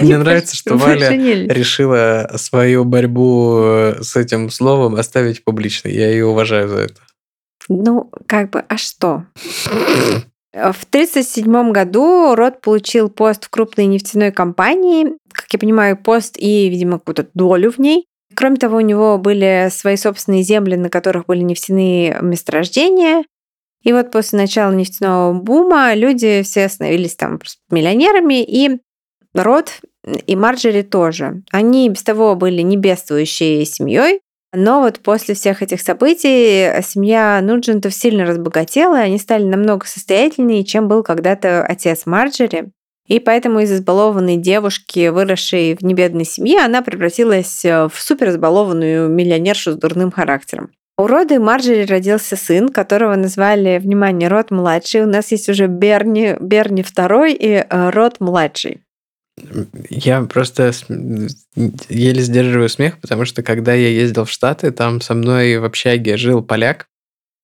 Мне 0.00 0.18
нравится, 0.18 0.54
что 0.54 0.76
Валя 0.76 1.10
решила 1.10 2.30
свою 2.36 2.84
борьбу 2.84 3.60
э, 3.62 4.02
с 4.02 4.16
этим 4.16 4.50
словом 4.50 4.96
оставить 4.96 5.44
публичной. 5.44 5.92
Я 5.92 6.10
ее 6.10 6.26
уважаю 6.26 6.68
за 6.68 6.76
это. 6.76 7.00
Ну, 7.68 8.10
как 8.26 8.50
бы, 8.50 8.60
а 8.60 8.76
что? 8.76 9.24
В 10.56 10.84
1937 10.88 11.70
году 11.70 12.34
Рот 12.34 12.62
получил 12.62 13.10
пост 13.10 13.44
в 13.44 13.50
крупной 13.50 13.84
нефтяной 13.84 14.32
компании, 14.32 15.18
как 15.30 15.52
я 15.52 15.58
понимаю, 15.58 15.98
пост 15.98 16.36
и, 16.38 16.70
видимо, 16.70 16.98
какую-то 16.98 17.28
долю 17.34 17.70
в 17.70 17.78
ней. 17.78 18.06
Кроме 18.34 18.56
того, 18.56 18.78
у 18.78 18.80
него 18.80 19.18
были 19.18 19.68
свои 19.70 19.96
собственные 19.96 20.42
земли, 20.42 20.76
на 20.76 20.88
которых 20.88 21.26
были 21.26 21.40
нефтяные 21.40 22.20
месторождения. 22.22 23.24
И 23.82 23.92
вот 23.92 24.10
после 24.10 24.38
начала 24.38 24.72
нефтяного 24.72 25.34
бума 25.34 25.92
люди 25.94 26.40
все 26.42 26.70
становились 26.70 27.16
там 27.16 27.38
миллионерами, 27.70 28.42
и 28.42 28.80
Рот 29.34 29.80
и 30.26 30.36
Марджери 30.36 30.82
тоже. 30.82 31.42
Они 31.50 31.88
без 31.90 32.02
того 32.02 32.34
были 32.34 32.62
не 32.62 32.78
бедствующей 32.78 33.66
семьей, 33.66 34.20
но 34.52 34.80
вот 34.80 35.00
после 35.00 35.34
всех 35.34 35.62
этих 35.62 35.80
событий 35.80 36.82
семья 36.82 37.40
Нуджентов 37.42 37.94
сильно 37.94 38.24
разбогатела, 38.24 38.96
и 39.00 39.04
они 39.04 39.18
стали 39.18 39.44
намного 39.44 39.86
состоятельнее, 39.86 40.64
чем 40.64 40.88
был 40.88 41.02
когда-то 41.02 41.64
отец 41.64 42.06
Марджери. 42.06 42.70
И 43.06 43.20
поэтому 43.20 43.60
из 43.60 43.72
избалованной 43.72 44.36
девушки, 44.36 45.08
выросшей 45.08 45.76
в 45.76 45.82
небедной 45.82 46.24
семье, 46.24 46.60
она 46.64 46.82
превратилась 46.82 47.64
э, 47.64 47.88
в 47.88 48.00
супер 48.00 48.30
избалованную 48.30 49.08
миллионершу 49.08 49.72
с 49.72 49.76
дурным 49.76 50.10
характером. 50.10 50.70
У 50.98 51.06
Роды 51.06 51.38
Марджери 51.38 51.84
родился 51.84 52.36
сын, 52.36 52.68
которого 52.70 53.14
назвали, 53.14 53.78
внимание, 53.78 54.28
Род 54.28 54.50
младший. 54.50 55.02
У 55.02 55.06
нас 55.06 55.30
есть 55.30 55.48
уже 55.48 55.66
Берни, 55.66 56.36
Берни 56.40 56.82
второй 56.82 57.34
и 57.34 57.64
э, 57.68 57.90
Род 57.90 58.18
младший. 58.18 58.80
Я 59.90 60.22
просто 60.22 60.72
еле 61.88 62.22
сдерживаю 62.22 62.68
смех, 62.68 62.98
потому 63.00 63.24
что 63.24 63.42
когда 63.42 63.74
я 63.74 63.88
ездил 63.88 64.24
в 64.24 64.30
Штаты, 64.30 64.70
там 64.70 65.00
со 65.00 65.14
мной 65.14 65.58
в 65.58 65.64
общаге 65.64 66.16
жил 66.16 66.42
поляк 66.42 66.88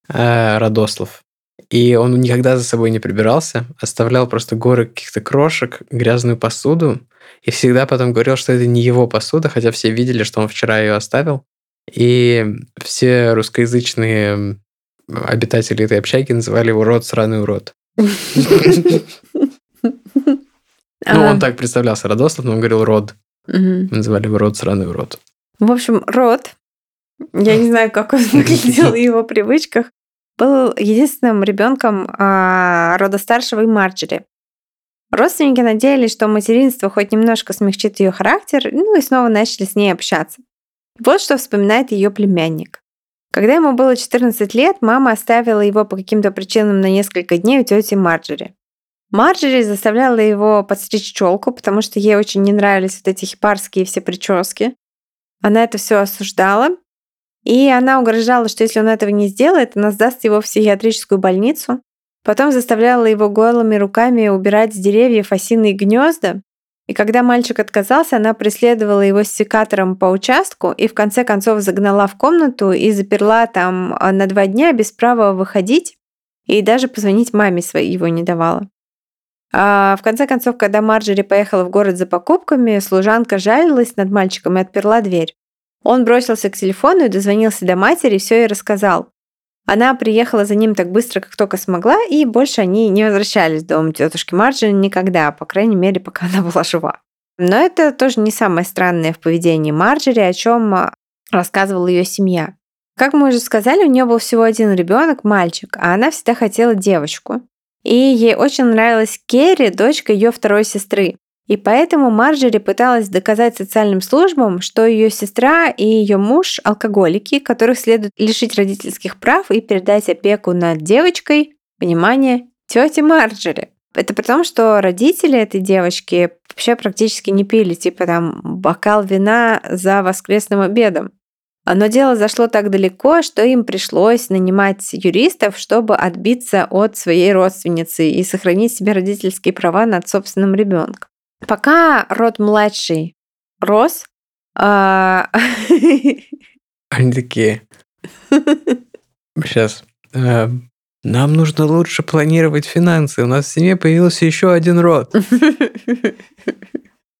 э, 0.08 0.58
Радослав. 0.58 1.22
И 1.70 1.94
он 1.94 2.20
никогда 2.20 2.56
за 2.56 2.64
собой 2.64 2.90
не 2.90 2.98
прибирался, 2.98 3.66
оставлял 3.80 4.26
просто 4.26 4.56
горы 4.56 4.86
каких-то 4.86 5.20
крошек, 5.20 5.82
грязную 5.90 6.36
посуду, 6.36 7.00
и 7.42 7.50
всегда 7.50 7.86
потом 7.86 8.12
говорил, 8.12 8.36
что 8.36 8.52
это 8.52 8.66
не 8.66 8.82
его 8.82 9.06
посуда, 9.06 9.48
хотя 9.48 9.70
все 9.70 9.90
видели, 9.90 10.22
что 10.22 10.40
он 10.40 10.48
вчера 10.48 10.80
ее 10.80 10.94
оставил. 10.94 11.44
И 11.92 12.46
все 12.82 13.32
русскоязычные 13.32 14.58
обитатели 15.08 15.84
этой 15.84 15.98
общаги 15.98 16.32
называли 16.32 16.68
его 16.68 16.84
род 16.84 17.04
сраный 17.04 17.42
урод. 17.42 17.74
Ну, 21.06 21.22
он 21.24 21.40
так 21.40 21.56
представлялся, 21.56 22.08
Радослав, 22.08 22.44
но 22.44 22.52
он 22.52 22.58
говорил 22.58 22.84
род. 22.84 23.14
Мы 23.46 23.88
называли 23.90 24.26
его 24.26 24.38
род 24.38 24.56
сраный 24.56 24.88
урод. 24.88 25.18
В 25.58 25.70
общем, 25.70 26.02
род, 26.06 26.54
я 27.32 27.56
не 27.56 27.70
знаю, 27.70 27.90
как 27.90 28.12
он 28.12 28.20
выглядел 28.32 28.90
в 28.90 28.96
его 28.96 29.24
привычках, 29.24 29.86
был 30.38 30.74
единственным 30.76 31.44
ребенком 31.44 32.08
а, 32.18 32.96
рода 32.98 33.18
старшего 33.18 33.62
и 33.62 33.66
Марджери. 33.66 34.24
Родственники 35.10 35.60
надеялись, 35.60 36.12
что 36.12 36.26
материнство 36.26 36.88
хоть 36.88 37.12
немножко 37.12 37.52
смягчит 37.52 38.00
ее 38.00 38.10
характер, 38.10 38.70
ну 38.72 38.96
и 38.96 39.02
снова 39.02 39.28
начали 39.28 39.66
с 39.66 39.74
ней 39.74 39.92
общаться. 39.92 40.40
Вот 40.98 41.20
что 41.20 41.36
вспоминает 41.36 41.92
ее 41.92 42.10
племянник. 42.10 42.82
Когда 43.30 43.54
ему 43.54 43.72
было 43.72 43.96
14 43.96 44.54
лет, 44.54 44.76
мама 44.80 45.12
оставила 45.12 45.60
его 45.60 45.84
по 45.84 45.96
каким-то 45.96 46.30
причинам 46.32 46.80
на 46.80 46.90
несколько 46.90 47.38
дней 47.38 47.60
у 47.60 47.64
тети 47.64 47.94
Марджери. 47.94 48.54
Марджери 49.12 49.62
заставляла 49.62 50.18
его 50.18 50.64
подстричь 50.64 51.12
челку, 51.12 51.52
потому 51.52 51.82
что 51.82 52.00
ей 52.00 52.16
очень 52.16 52.42
не 52.42 52.52
нравились 52.52 52.96
вот 52.96 53.08
эти 53.08 53.24
хипарские 53.24 53.84
все 53.84 54.00
прически. 54.00 54.74
Она 55.42 55.62
это 55.62 55.78
все 55.78 55.96
осуждала 55.96 56.76
и 57.44 57.68
она 57.68 58.00
угрожала, 58.00 58.48
что 58.48 58.62
если 58.62 58.80
он 58.80 58.88
этого 58.88 59.10
не 59.10 59.28
сделает, 59.28 59.76
она 59.76 59.90
сдаст 59.90 60.24
его 60.24 60.40
в 60.40 60.44
психиатрическую 60.44 61.18
больницу. 61.18 61.80
Потом 62.24 62.52
заставляла 62.52 63.06
его 63.06 63.28
голыми 63.28 63.74
руками 63.76 64.28
убирать 64.28 64.74
с 64.74 64.78
деревьев 64.78 65.32
осиные 65.32 65.72
гнезда. 65.72 66.40
И 66.86 66.94
когда 66.94 67.22
мальчик 67.22 67.58
отказался, 67.58 68.16
она 68.16 68.34
преследовала 68.34 69.00
его 69.00 69.24
с 69.24 69.28
секатором 69.28 69.96
по 69.96 70.06
участку 70.06 70.72
и 70.72 70.86
в 70.86 70.94
конце 70.94 71.24
концов 71.24 71.60
загнала 71.62 72.06
в 72.06 72.16
комнату 72.16 72.72
и 72.72 72.92
заперла 72.92 73.46
там 73.46 73.96
а, 73.98 74.12
на 74.12 74.26
два 74.26 74.46
дня 74.46 74.72
без 74.72 74.92
права 74.92 75.32
выходить 75.32 75.96
и 76.46 76.60
даже 76.60 76.88
позвонить 76.88 77.32
маме 77.32 77.62
своей 77.62 77.92
его 77.92 78.08
не 78.08 78.22
давала. 78.22 78.68
А 79.52 79.96
в 79.98 80.02
конце 80.02 80.26
концов, 80.26 80.56
когда 80.56 80.80
Марджери 80.80 81.22
поехала 81.22 81.64
в 81.64 81.70
город 81.70 81.98
за 81.98 82.06
покупками, 82.06 82.78
служанка 82.78 83.38
жалилась 83.38 83.96
над 83.96 84.10
мальчиком 84.10 84.56
и 84.56 84.62
отперла 84.62 85.00
дверь. 85.02 85.34
Он 85.84 86.04
бросился 86.04 86.48
к 86.48 86.56
телефону 86.56 87.04
и 87.04 87.08
дозвонился 87.08 87.66
до 87.66 87.76
матери, 87.76 88.18
все 88.18 88.40
ей 88.40 88.46
рассказал. 88.46 89.08
Она 89.66 89.94
приехала 89.94 90.44
за 90.44 90.54
ним 90.54 90.74
так 90.74 90.90
быстро, 90.90 91.20
как 91.20 91.36
только 91.36 91.56
смогла, 91.56 91.96
и 92.08 92.24
больше 92.24 92.62
они 92.62 92.88
не 92.88 93.04
возвращались 93.04 93.62
в 93.62 93.66
дом 93.66 93.92
тетушки 93.92 94.34
Марджин 94.34 94.80
никогда, 94.80 95.30
по 95.30 95.44
крайней 95.44 95.76
мере, 95.76 96.00
пока 96.00 96.26
она 96.26 96.42
была 96.42 96.64
жива. 96.64 97.00
Но 97.38 97.56
это 97.56 97.92
тоже 97.92 98.20
не 98.20 98.30
самое 98.30 98.66
странное 98.66 99.12
в 99.12 99.18
поведении 99.18 99.70
Марджери, 99.70 100.20
о 100.20 100.32
чем 100.32 100.74
а, 100.74 100.94
рассказывала 101.30 101.86
ее 101.86 102.04
семья. 102.04 102.54
Как 102.96 103.14
мы 103.14 103.28
уже 103.28 103.38
сказали, 103.38 103.84
у 103.84 103.90
нее 103.90 104.04
был 104.04 104.18
всего 104.18 104.42
один 104.42 104.72
ребенок, 104.74 105.24
мальчик, 105.24 105.76
а 105.78 105.94
она 105.94 106.10
всегда 106.10 106.34
хотела 106.34 106.74
девочку. 106.74 107.42
И 107.82 107.94
ей 107.94 108.34
очень 108.34 108.64
нравилась 108.64 109.20
Керри, 109.26 109.70
дочка 109.70 110.12
ее 110.12 110.30
второй 110.30 110.64
сестры. 110.64 111.16
И 111.48 111.56
поэтому 111.56 112.10
Марджери 112.10 112.58
пыталась 112.58 113.08
доказать 113.08 113.56
социальным 113.56 114.00
службам, 114.00 114.60
что 114.60 114.86
ее 114.86 115.10
сестра 115.10 115.68
и 115.68 115.84
ее 115.84 116.16
муж– 116.16 116.60
алкоголики, 116.64 117.40
которых 117.40 117.78
следует 117.78 118.12
лишить 118.16 118.54
родительских 118.54 119.18
прав 119.18 119.50
и 119.50 119.60
передать 119.60 120.08
опеку 120.08 120.52
над 120.52 120.78
девочкой, 120.78 121.56
внимание, 121.80 122.46
тете 122.68 123.02
Марджери. 123.02 123.70
Это 123.94 124.14
при 124.14 124.22
том, 124.22 124.44
что 124.44 124.80
родители 124.80 125.38
этой 125.38 125.60
девочки 125.60 126.30
вообще 126.48 126.76
практически 126.76 127.30
не 127.30 127.44
пили, 127.44 127.74
типа 127.74 128.06
там 128.06 128.40
бокал 128.42 129.02
вина 129.04 129.60
за 129.68 130.02
воскресным 130.02 130.60
обедом. 130.60 131.12
Но 131.64 131.86
дело 131.86 132.16
зашло 132.16 132.48
так 132.48 132.70
далеко, 132.70 133.22
что 133.22 133.44
им 133.44 133.64
пришлось 133.64 134.30
нанимать 134.30 134.92
юристов, 134.92 135.56
чтобы 135.56 135.94
отбиться 135.94 136.66
от 136.68 136.96
своей 136.96 137.32
родственницы 137.32 138.10
и 138.10 138.24
сохранить 138.24 138.74
себе 138.74 138.92
родительские 138.92 139.54
права 139.54 139.86
над 139.86 140.08
собственным 140.08 140.54
ребенком. 140.54 141.08
Пока 141.46 142.06
род 142.08 142.38
младший 142.38 143.14
рос, 143.60 144.06
а, 144.54 145.30
Они 146.90 147.12
такие, 147.12 147.62
сейчас, 149.42 149.82
э, 150.12 150.48
нам 151.02 151.32
нужно 151.32 151.64
лучше 151.64 152.02
планировать 152.02 152.66
финансы. 152.66 153.22
У 153.22 153.26
нас 153.26 153.46
в 153.46 153.52
семье 153.52 153.76
появился 153.76 154.26
еще 154.26 154.52
один 154.52 154.78
род. 154.78 155.14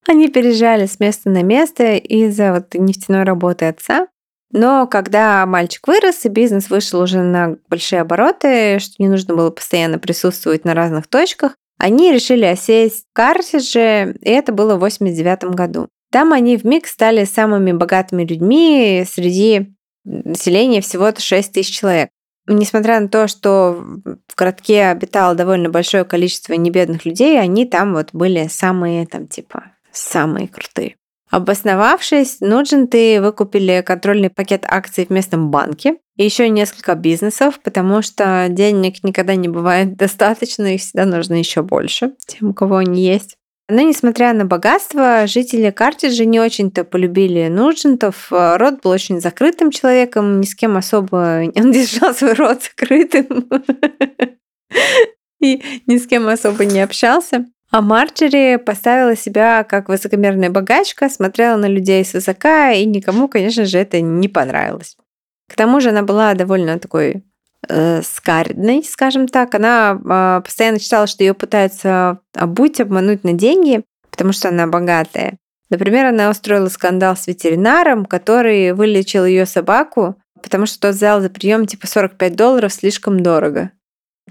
Они 0.07 0.29
переезжали 0.29 0.87
с 0.87 1.01
места 1.01 1.31
на 1.31 1.43
место 1.43 1.95
из-за 1.95 2.53
вот 2.53 2.75
нефтяной 2.75 3.23
работы 3.23 3.65
отца. 3.65 4.09
Но 4.53 4.87
когда 4.87 5.45
мальчик 5.47 5.89
вырос 5.89 6.25
и 6.27 6.29
бизнес 6.29 6.69
вышел 6.69 7.01
уже 7.01 7.23
на 7.23 7.57
большие 7.69 8.03
обороты, 8.03 8.79
что 8.79 8.95
не 8.99 9.09
нужно 9.09 9.35
было 9.35 9.51
постоянно 9.51 9.99
присутствовать 9.99 10.65
на 10.65 10.75
разных 10.75 11.09
точках, 11.09 11.57
они 11.79 12.13
решили 12.13 12.45
осесть 12.45 13.07
в 13.11 13.15
Картидже, 13.15 14.15
и 14.21 14.31
это 14.31 14.53
было 14.53 14.77
в 14.77 14.81
89 14.81 15.45
году. 15.55 15.89
Там 16.13 16.35
они 16.35 16.59
в 16.59 16.65
миг 16.65 16.87
стали 16.87 17.25
самыми 17.25 17.73
богатыми 17.73 18.25
людьми 18.25 19.05
среди 19.09 19.75
населения 20.05 20.83
всего-то 20.83 21.23
6 21.23 21.53
тысяч 21.53 21.75
человек. 21.75 22.11
Несмотря 22.47 23.01
на 23.01 23.09
то, 23.09 23.29
что 23.29 23.83
в 23.83 24.37
городке 24.37 24.87
обитало 24.87 25.35
довольно 25.35 25.71
большое 25.71 26.05
количество 26.05 26.53
небедных 26.55 27.07
людей, 27.07 27.41
они 27.41 27.65
там 27.67 27.95
вот 27.95 28.11
были 28.13 28.49
самые, 28.49 29.07
там, 29.07 29.29
типа, 29.29 29.73
самые 29.93 30.49
крутые. 30.49 30.97
Обосновавшись, 31.33 32.41
Нудженты 32.41 33.19
выкупили 33.23 33.83
контрольный 33.87 34.29
пакет 34.29 34.67
акций 34.69 35.07
в 35.07 35.11
местном 35.11 35.51
банке 35.51 35.97
и 36.17 36.25
еще 36.25 36.51
несколько 36.51 36.95
бизнесов, 36.95 37.59
потому 37.61 38.03
что 38.03 38.49
денег 38.51 39.03
никогда 39.03 39.35
не 39.35 39.49
бывает 39.49 39.97
достаточно, 39.97 40.75
их 40.75 40.83
всегда 40.83 41.07
нужно 41.07 41.35
еще 41.35 41.63
больше 41.63 42.13
тем, 42.27 42.51
у 42.51 42.55
кого 42.55 42.77
они 42.77 43.03
есть. 43.03 43.37
Но 43.71 43.81
несмотря 43.81 44.35
на 44.35 44.45
богатство, 44.45 45.27
жители 45.27 45.71
Картиджа 45.71 46.27
не 46.27 46.39
очень-то 46.39 46.85
полюбили 46.85 47.49
Нуджентов. 47.49 48.27
Род 48.31 48.83
был 48.83 48.91
очень 48.91 49.19
закрытым 49.19 49.71
человеком, 49.71 50.39
ни 50.39 50.45
с 50.45 50.55
кем 50.55 50.77
особо... 50.77 51.45
Он 51.57 51.73
держал 51.73 52.15
свой 52.15 52.35
род 52.35 52.63
закрытым 52.63 53.49
и 55.41 55.63
ни 55.87 55.97
с 55.97 56.07
кем 56.07 56.29
особо 56.29 56.67
не 56.67 56.81
общался. 56.81 57.47
А 57.73 57.81
Марджери 57.81 58.57
поставила 58.57 59.17
себя 59.17 59.65
как 59.65 59.89
высокомерная 59.89 60.51
богачка, 60.51 61.09
смотрела 61.09 61.57
на 61.57 61.65
людей 61.65 62.05
свысока, 62.05 62.71
и 62.73 62.85
никому, 62.85 63.29
конечно 63.29 63.65
же, 63.65 63.79
это 63.79 64.03
не 64.03 64.29
понравилось. 64.29 64.99
К 65.49 65.57
тому 65.57 65.81
же 65.81 65.89
она 65.89 66.03
была 66.03 66.35
довольно 66.35 66.79
такой 66.79 67.25
э, 67.67 68.03
скаридной, 68.03 68.85
скажем 68.85 69.27
так. 69.27 69.55
Она 69.55 69.99
э, 69.99 70.43
постоянно 70.45 70.79
считала, 70.79 71.07
что 71.07 71.25
ее 71.25 71.33
пытаются 71.33 72.19
обуть, 72.35 72.79
обмануть 72.79 73.25
на 73.25 73.33
деньги, 73.33 73.83
потому 74.11 74.33
что 74.33 74.51
она 74.51 74.67
богатая. 74.67 75.39
Например, 75.71 76.05
она 76.05 76.29
устроила 76.29 76.69
скандал 76.69 77.17
с 77.17 77.27
ветеринаром, 77.27 78.05
который 78.05 78.75
вылечил 78.75 79.25
ее 79.25 79.47
собаку, 79.47 80.17
потому 80.43 80.67
что 80.67 80.79
тот 80.79 80.95
взял 80.97 81.23
за 81.23 81.31
прием 81.31 81.67
типа 81.67 81.87
45 81.87 82.37
долларов 82.37 82.71
слишком 82.71 83.23
дорого. 83.23 83.71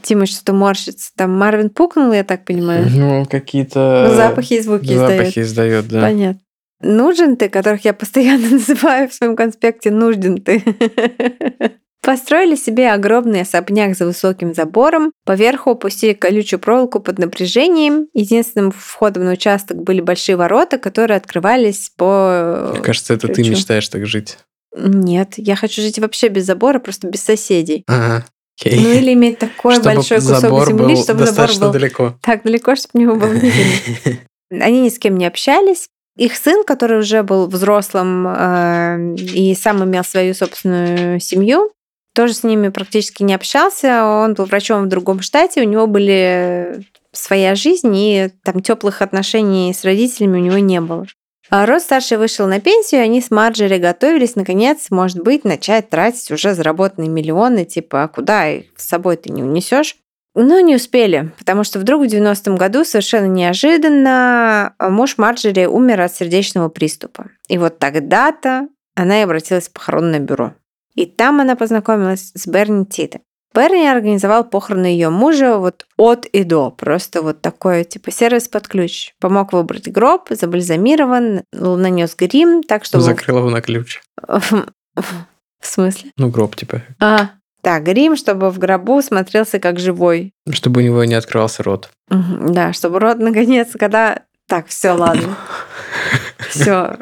Тима 0.01 0.25
что-то 0.25 0.53
морщится. 0.53 1.11
Там 1.15 1.37
Марвин 1.37 1.69
пукнул, 1.69 2.11
я 2.13 2.23
так 2.23 2.45
понимаю. 2.45 2.87
Ну, 2.89 3.25
какие-то... 3.25 4.07
Ну, 4.09 4.15
запахи 4.15 4.53
и 4.53 4.61
звуки 4.61 4.93
Запахи 4.93 5.39
издает. 5.39 5.83
издает, 5.83 5.87
да. 5.89 6.01
Понятно. 6.01 6.41
Нужен 6.81 7.37
ты, 7.37 7.49
которых 7.49 7.85
я 7.85 7.93
постоянно 7.93 8.49
называю 8.51 9.09
в 9.09 9.13
своем 9.13 9.35
конспекте 9.35 9.91
нужен 9.91 10.41
ты. 10.41 10.63
Построили 12.01 12.55
себе 12.55 12.91
огромный 12.91 13.41
особняк 13.41 13.95
за 13.95 14.07
высоким 14.07 14.55
забором, 14.55 15.11
поверху 15.23 15.69
опустили 15.69 16.13
колючую 16.13 16.59
проволоку 16.59 16.99
под 16.99 17.19
напряжением. 17.19 18.07
Единственным 18.15 18.71
входом 18.71 19.25
на 19.25 19.33
участок 19.33 19.83
были 19.83 20.01
большие 20.01 20.35
ворота, 20.35 20.79
которые 20.79 21.17
открывались 21.17 21.91
по... 21.95 22.71
Мне 22.73 22.81
кажется, 22.81 23.13
это 23.13 23.27
ты 23.27 23.35
ключу. 23.35 23.51
мечтаешь 23.51 23.87
так 23.87 24.07
жить. 24.07 24.39
Нет, 24.75 25.33
я 25.37 25.55
хочу 25.55 25.83
жить 25.83 25.99
вообще 25.99 26.29
без 26.29 26.45
забора, 26.45 26.79
просто 26.79 27.07
без 27.07 27.21
соседей. 27.21 27.83
Ага. 27.87 28.25
Окей. 28.61 28.79
Ну 28.79 28.91
или 28.91 29.13
иметь 29.13 29.39
такой 29.39 29.73
Чтобы 29.75 29.95
большой 29.95 30.17
кусок 30.17 30.67
земли, 30.67 30.95
был 30.95 31.03
чтобы 31.03 31.25
забор 31.25 31.59
был 31.59 31.71
далеко. 31.71 32.15
так 32.21 32.43
далеко, 32.43 32.75
чтобы 32.75 33.03
него 33.03 33.15
было 33.15 33.33
не 33.33 33.49
видно. 33.49 34.19
Они 34.65 34.81
ни 34.81 34.89
с 34.89 34.99
кем 34.99 35.17
не 35.17 35.25
общались. 35.25 35.87
Их 36.17 36.35
сын, 36.35 36.63
который 36.63 36.99
уже 36.99 37.23
был 37.23 37.47
взрослым 37.47 38.27
э, 38.27 39.15
и 39.15 39.55
сам 39.55 39.83
имел 39.83 40.03
свою 40.03 40.33
собственную 40.33 41.19
семью, 41.21 41.71
тоже 42.13 42.33
с 42.33 42.43
ними 42.43 42.69
практически 42.69 43.23
не 43.23 43.33
общался. 43.33 44.05
Он 44.05 44.33
был 44.33 44.45
врачом 44.45 44.83
в 44.83 44.89
другом 44.89 45.21
штате, 45.21 45.61
у 45.61 45.65
него 45.65 45.87
были 45.87 46.83
своя 47.13 47.55
жизнь, 47.55 47.95
и 47.95 48.29
там 48.43 48.61
теплых 48.61 49.01
отношений 49.01 49.73
с 49.73 49.83
родителями 49.83 50.37
у 50.37 50.41
него 50.41 50.57
не 50.57 50.81
было. 50.81 51.07
А 51.51 51.65
Рот 51.65 51.81
старший 51.81 52.17
вышел 52.17 52.47
на 52.47 52.61
пенсию, 52.61 53.01
они 53.01 53.19
с 53.19 53.29
Марджери 53.29 53.77
готовились, 53.77 54.37
наконец, 54.37 54.87
может 54.89 55.21
быть, 55.21 55.43
начать 55.43 55.89
тратить 55.89 56.31
уже 56.31 56.53
заработанные 56.53 57.09
миллионы, 57.09 57.65
типа, 57.65 58.03
а 58.03 58.07
куда 58.07 58.47
их 58.47 58.67
с 58.77 58.87
собой 58.87 59.17
ты 59.17 59.33
не 59.33 59.43
унесешь? 59.43 59.97
Но 60.33 60.61
не 60.61 60.77
успели, 60.77 61.33
потому 61.37 61.65
что 61.65 61.79
вдруг 61.79 62.03
в 62.03 62.05
90-м 62.05 62.55
году 62.55 62.85
совершенно 62.85 63.25
неожиданно 63.25 64.75
муж 64.79 65.17
Марджери 65.17 65.65
умер 65.65 65.99
от 65.99 66.15
сердечного 66.15 66.69
приступа. 66.69 67.25
И 67.49 67.57
вот 67.57 67.79
тогда-то 67.79 68.69
она 68.95 69.19
и 69.19 69.23
обратилась 69.23 69.67
в 69.67 69.73
похоронное 69.73 70.19
бюро. 70.19 70.53
И 70.95 71.05
там 71.05 71.41
она 71.41 71.57
познакомилась 71.57 72.31
с 72.33 72.47
Берни 72.47 72.85
Титом. 72.85 73.23
Берни 73.53 73.85
организовал 73.85 74.43
похороны 74.45 74.85
ее 74.85 75.09
мужа 75.09 75.57
вот 75.57 75.85
от 75.97 76.25
и 76.25 76.43
до. 76.43 76.71
Просто 76.71 77.21
вот 77.21 77.41
такой, 77.41 77.83
типа, 77.83 78.11
сервис 78.11 78.47
под 78.47 78.67
ключ. 78.67 79.13
Помог 79.19 79.51
выбрать 79.53 79.91
гроб, 79.91 80.27
забальзамирован, 80.29 81.43
нанес 81.51 82.15
грим, 82.15 82.63
так 82.63 82.85
что... 82.85 82.99
Закрыл 83.01 83.39
его 83.39 83.49
на 83.49 83.61
ключ. 83.61 84.01
В 84.25 85.67
смысле? 85.67 86.11
Ну, 86.17 86.29
гроб, 86.29 86.55
типа. 86.55 86.81
А, 86.99 87.31
так, 87.61 87.83
грим, 87.83 88.15
чтобы 88.15 88.49
в 88.49 88.57
гробу 88.57 89.01
смотрелся 89.01 89.59
как 89.59 89.79
живой. 89.79 90.33
Чтобы 90.51 90.81
у 90.81 90.83
него 90.83 91.03
не 91.03 91.13
открывался 91.13 91.61
рот. 91.63 91.91
Да, 92.09 92.73
чтобы 92.73 92.99
рот 92.99 93.19
наконец, 93.19 93.69
когда... 93.79 94.23
Так, 94.47 94.67
все, 94.67 94.91
ладно. 94.91 95.37
Все. 96.49 96.97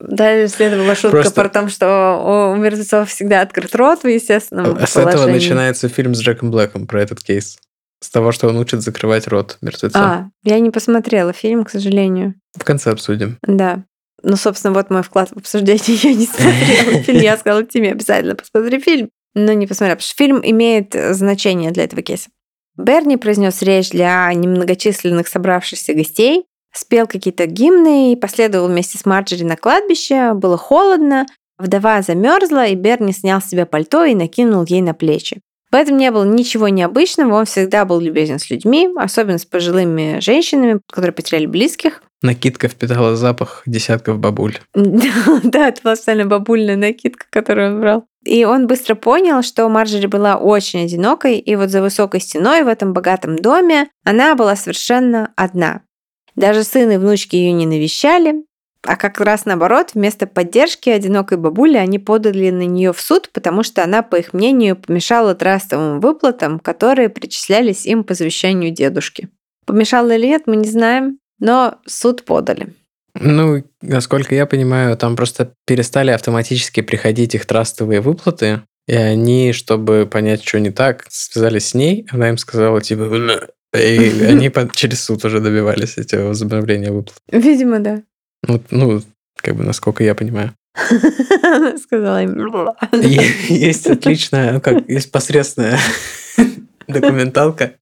Дальше 0.00 0.54
следовала 0.54 0.94
шутка 0.94 1.10
Просто- 1.10 1.40
про 1.40 1.48
то, 1.48 1.68
что 1.68 2.52
у 2.52 2.56
мертвецов 2.56 3.08
всегда 3.08 3.40
открыт 3.42 3.74
рот 3.74 4.02
в 4.02 4.08
естественном 4.08 4.76
А 4.78 4.86
С 4.86 4.96
этого 4.96 5.10
положении. 5.12 5.34
начинается 5.34 5.88
фильм 5.88 6.14
с 6.14 6.20
Джеком 6.20 6.50
Блэком 6.50 6.86
про 6.86 7.00
этот 7.02 7.22
кейс. 7.22 7.58
С 8.00 8.10
того, 8.10 8.32
что 8.32 8.48
он 8.48 8.56
учит 8.58 8.82
закрывать 8.82 9.26
рот 9.28 9.56
мертвеца. 9.62 9.98
А, 9.98 10.28
я 10.42 10.58
не 10.58 10.70
посмотрела 10.70 11.32
фильм, 11.32 11.64
к 11.64 11.70
сожалению. 11.70 12.34
В 12.58 12.64
конце 12.64 12.90
обсудим. 12.90 13.38
Да. 13.42 13.84
Ну, 14.22 14.36
собственно, 14.36 14.74
вот 14.74 14.90
мой 14.90 15.02
вклад 15.02 15.30
в 15.30 15.36
обсуждение. 15.38 15.96
Я 16.02 16.12
не 16.14 16.26
смотрела 16.26 17.02
фильм. 17.02 17.20
Я 17.20 17.36
сказала 17.38 17.62
Тиме, 17.64 17.92
обязательно 17.92 18.34
посмотри 18.34 18.80
фильм. 18.80 19.10
Но 19.34 19.52
не 19.52 19.66
посмотрела, 19.66 19.96
потому 19.96 20.06
что 20.06 20.16
фильм 20.16 20.40
имеет 20.42 20.94
э, 20.94 21.12
значение 21.14 21.70
для 21.72 21.84
этого 21.84 22.02
кейса. 22.02 22.28
Берни 22.76 23.16
произнес 23.16 23.62
речь 23.62 23.90
для 23.90 24.32
немногочисленных 24.32 25.28
собравшихся 25.28 25.94
гостей, 25.94 26.44
спел 26.74 27.06
какие-то 27.06 27.46
гимны 27.46 28.12
и 28.12 28.16
последовал 28.16 28.68
вместе 28.68 28.98
с 28.98 29.06
Марджери 29.06 29.44
на 29.44 29.56
кладбище. 29.56 30.34
Было 30.34 30.56
холодно, 30.56 31.26
вдова 31.58 32.02
замерзла, 32.02 32.66
и 32.66 32.74
Берни 32.74 33.12
снял 33.12 33.40
с 33.40 33.46
себя 33.46 33.66
пальто 33.66 34.04
и 34.04 34.14
накинул 34.14 34.64
ей 34.64 34.82
на 34.82 34.94
плечи. 34.94 35.40
В 35.74 35.76
этом 35.76 35.96
не 35.96 36.12
было 36.12 36.22
ничего 36.22 36.68
необычного, 36.68 37.34
он 37.34 37.46
всегда 37.46 37.84
был 37.84 37.98
любезен 37.98 38.38
с 38.38 38.48
людьми, 38.48 38.88
особенно 38.96 39.38
с 39.38 39.44
пожилыми 39.44 40.20
женщинами, 40.20 40.80
которые 40.88 41.12
потеряли 41.12 41.46
близких. 41.46 42.00
Накидка 42.22 42.68
впитала 42.68 43.16
запах 43.16 43.62
десятков 43.66 44.20
бабуль. 44.20 44.58
Да, 44.74 45.68
это 45.68 45.82
была 45.82 45.96
специально 45.96 46.26
бабульная 46.26 46.76
накидка, 46.76 47.26
которую 47.28 47.74
он 47.74 47.80
брал. 47.80 48.04
И 48.24 48.44
он 48.44 48.68
быстро 48.68 48.94
понял, 48.94 49.42
что 49.42 49.68
Марджери 49.68 50.06
была 50.06 50.36
очень 50.36 50.84
одинокой, 50.84 51.38
и 51.38 51.56
вот 51.56 51.70
за 51.70 51.82
высокой 51.82 52.20
стеной 52.20 52.62
в 52.62 52.68
этом 52.68 52.92
богатом 52.92 53.36
доме 53.36 53.88
она 54.04 54.36
была 54.36 54.54
совершенно 54.54 55.32
одна. 55.36 55.82
Даже 56.36 56.64
сын 56.64 56.90
и 56.90 56.96
внучки 56.96 57.36
ее 57.36 57.52
не 57.52 57.66
навещали, 57.66 58.44
а 58.86 58.96
как 58.96 59.20
раз 59.20 59.46
наоборот, 59.46 59.90
вместо 59.94 60.26
поддержки 60.26 60.90
одинокой 60.90 61.38
бабули 61.38 61.76
они 61.76 61.98
подали 61.98 62.50
на 62.50 62.66
нее 62.66 62.92
в 62.92 63.00
суд, 63.00 63.30
потому 63.32 63.62
что 63.62 63.82
она, 63.82 64.02
по 64.02 64.16
их 64.16 64.32
мнению, 64.32 64.76
помешала 64.76 65.34
трастовым 65.34 66.00
выплатам, 66.00 66.58
которые 66.58 67.08
причислялись 67.08 67.86
им 67.86 68.04
по 68.04 68.14
завещанию 68.14 68.70
дедушки. 68.72 69.28
Помешала 69.64 70.10
или 70.14 70.26
нет, 70.26 70.42
мы 70.46 70.56
не 70.56 70.68
знаем, 70.68 71.18
но 71.38 71.78
суд 71.86 72.24
подали. 72.24 72.74
Ну, 73.18 73.62
насколько 73.80 74.34
я 74.34 74.44
понимаю, 74.44 74.96
там 74.96 75.16
просто 75.16 75.54
перестали 75.66 76.10
автоматически 76.10 76.82
приходить 76.82 77.34
их 77.34 77.46
трастовые 77.46 78.00
выплаты, 78.00 78.62
и 78.86 78.94
они, 78.94 79.52
чтобы 79.52 80.06
понять, 80.10 80.46
что 80.46 80.60
не 80.60 80.70
так, 80.70 81.06
связались 81.08 81.68
с 81.68 81.74
ней, 81.74 82.06
она 82.10 82.28
им 82.28 82.36
сказала, 82.36 82.82
типа, 82.82 83.06
«Бля». 83.06 83.40
И 83.74 84.24
они 84.24 84.52
через 84.72 85.04
суд 85.04 85.24
уже 85.24 85.40
добивались 85.40 85.98
этого 85.98 86.28
возобновления 86.28 86.90
выплат. 86.90 87.18
Видимо, 87.30 87.80
да. 87.80 88.02
Ну, 88.46 88.60
ну, 88.70 89.02
как 89.40 89.56
бы, 89.56 89.64
насколько 89.64 90.04
я 90.04 90.14
понимаю. 90.14 90.52
Она 91.42 91.76
сказала 91.78 92.22
им... 92.22 92.50
Есть 93.48 93.86
отличная, 93.86 94.52
ну 94.54 94.60
как, 94.60 94.88
есть 94.88 95.10
посредственная 95.12 95.78
документалка, 96.88 97.74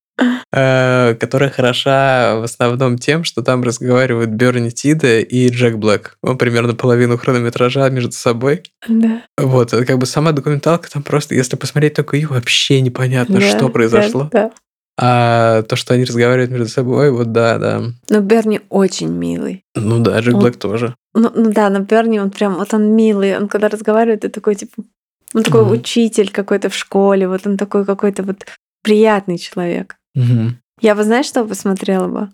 э, 0.52 1.14
которая 1.18 1.50
хороша 1.50 2.36
в 2.36 2.42
основном 2.42 2.98
тем, 2.98 3.24
что 3.24 3.42
там 3.42 3.62
разговаривают 3.62 4.30
Берни 4.30 4.70
Тида 4.70 5.20
и 5.20 5.48
Джек 5.48 5.76
Блэк. 5.76 6.16
Он 6.22 6.36
примерно 6.36 6.74
половину 6.74 7.16
хронометража 7.16 7.88
между 7.88 8.12
собой. 8.12 8.62
Да. 8.86 9.22
Вот, 9.38 9.70
как 9.70 9.98
бы 9.98 10.06
сама 10.06 10.32
документалка, 10.32 10.90
там 10.90 11.02
просто, 11.02 11.34
если 11.34 11.56
посмотреть 11.56 11.94
только 11.94 12.16
ее, 12.16 12.28
вообще 12.28 12.80
непонятно, 12.80 13.40
Да, 13.40 13.48
что 13.48 13.68
произошло. 13.68 14.28
Да, 14.30 14.48
да. 14.48 14.52
А 14.98 15.62
то, 15.62 15.74
что 15.76 15.94
они 15.94 16.04
разговаривают 16.04 16.50
между 16.50 16.68
собой, 16.68 17.10
вот 17.10 17.32
да, 17.32 17.58
да. 17.58 17.82
Но 18.10 18.20
Берни 18.20 18.60
очень 18.68 19.08
милый. 19.08 19.64
Ну 19.74 20.00
да, 20.00 20.20
Джек 20.20 20.34
Он- 20.34 20.40
Блэк 20.42 20.56
тоже. 20.58 20.94
Ну, 21.14 21.30
ну 21.34 21.50
да, 21.52 21.70
но 21.70 21.80
Берни, 21.80 22.20
он 22.20 22.30
прям, 22.30 22.56
вот 22.56 22.72
он 22.74 22.94
милый. 22.94 23.36
Он 23.36 23.48
когда 23.48 23.68
разговаривает, 23.68 24.20
ты 24.20 24.28
такой, 24.28 24.54
типа, 24.54 24.82
он 25.34 25.42
такой 25.42 25.62
Мгм. 25.62 25.72
учитель 25.72 26.30
какой-то 26.30 26.68
в 26.68 26.74
школе, 26.74 27.26
вот 27.26 27.46
он 27.46 27.56
такой 27.56 27.84
какой-то 27.86 28.22
вот 28.22 28.44
приятный 28.82 29.38
человек. 29.38 29.96
Мгм. 30.14 30.58
Я 30.80 30.94
бы, 30.94 31.04
знаешь, 31.04 31.26
что 31.26 31.44
посмотрела 31.44 32.08
бы? 32.08 32.28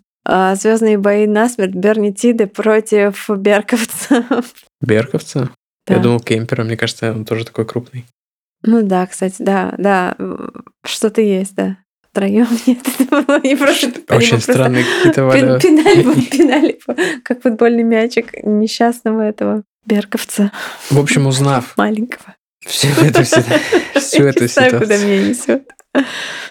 Звездные 0.55 0.97
бои 0.97 1.27
насмерть 1.27 1.73
Берни 1.73 2.13
Тиды 2.13 2.45
против 2.45 3.29
берковцев. 3.29 4.53
Берковца? 4.81 5.49
Да. 5.87 5.95
Я 5.95 5.99
думал, 6.01 6.19
Кемпера, 6.19 6.63
мне 6.63 6.75
кажется, 6.77 7.11
он 7.11 7.25
тоже 7.25 7.45
такой 7.45 7.65
крупный. 7.65 8.05
Ну 8.63 8.81
да, 8.83 9.07
кстати, 9.07 9.37
да, 9.39 9.73
да, 9.77 10.15
что-то 10.85 11.21
есть, 11.21 11.55
да. 11.55 11.77
Втроем 12.11 12.47
нет, 12.67 12.79
это 12.99 13.05
было 13.09 13.39
не 13.43 13.55
просто... 13.55 13.87
Очень 14.09 14.29
просто 14.29 14.53
странные 14.53 14.83
какие-то. 14.83 15.59
Пинали, 15.59 16.21
пинали, 16.31 16.79
как 17.23 17.41
футбольный 17.41 17.83
мячик 17.83 18.43
несчастного 18.43 19.21
этого 19.21 19.63
берковца 19.85 20.51
В 20.89 20.99
общем, 20.99 21.27
узнав 21.27 21.73
маленького. 21.77 22.35
всю 22.65 22.87
эту, 22.89 23.23
всю 23.23 24.23
эту 24.23 24.47
знаю, 24.47 24.79
куда 24.79 24.97
ситуацию, 24.97 25.07
меня 25.07 25.29
несет. 25.29 25.69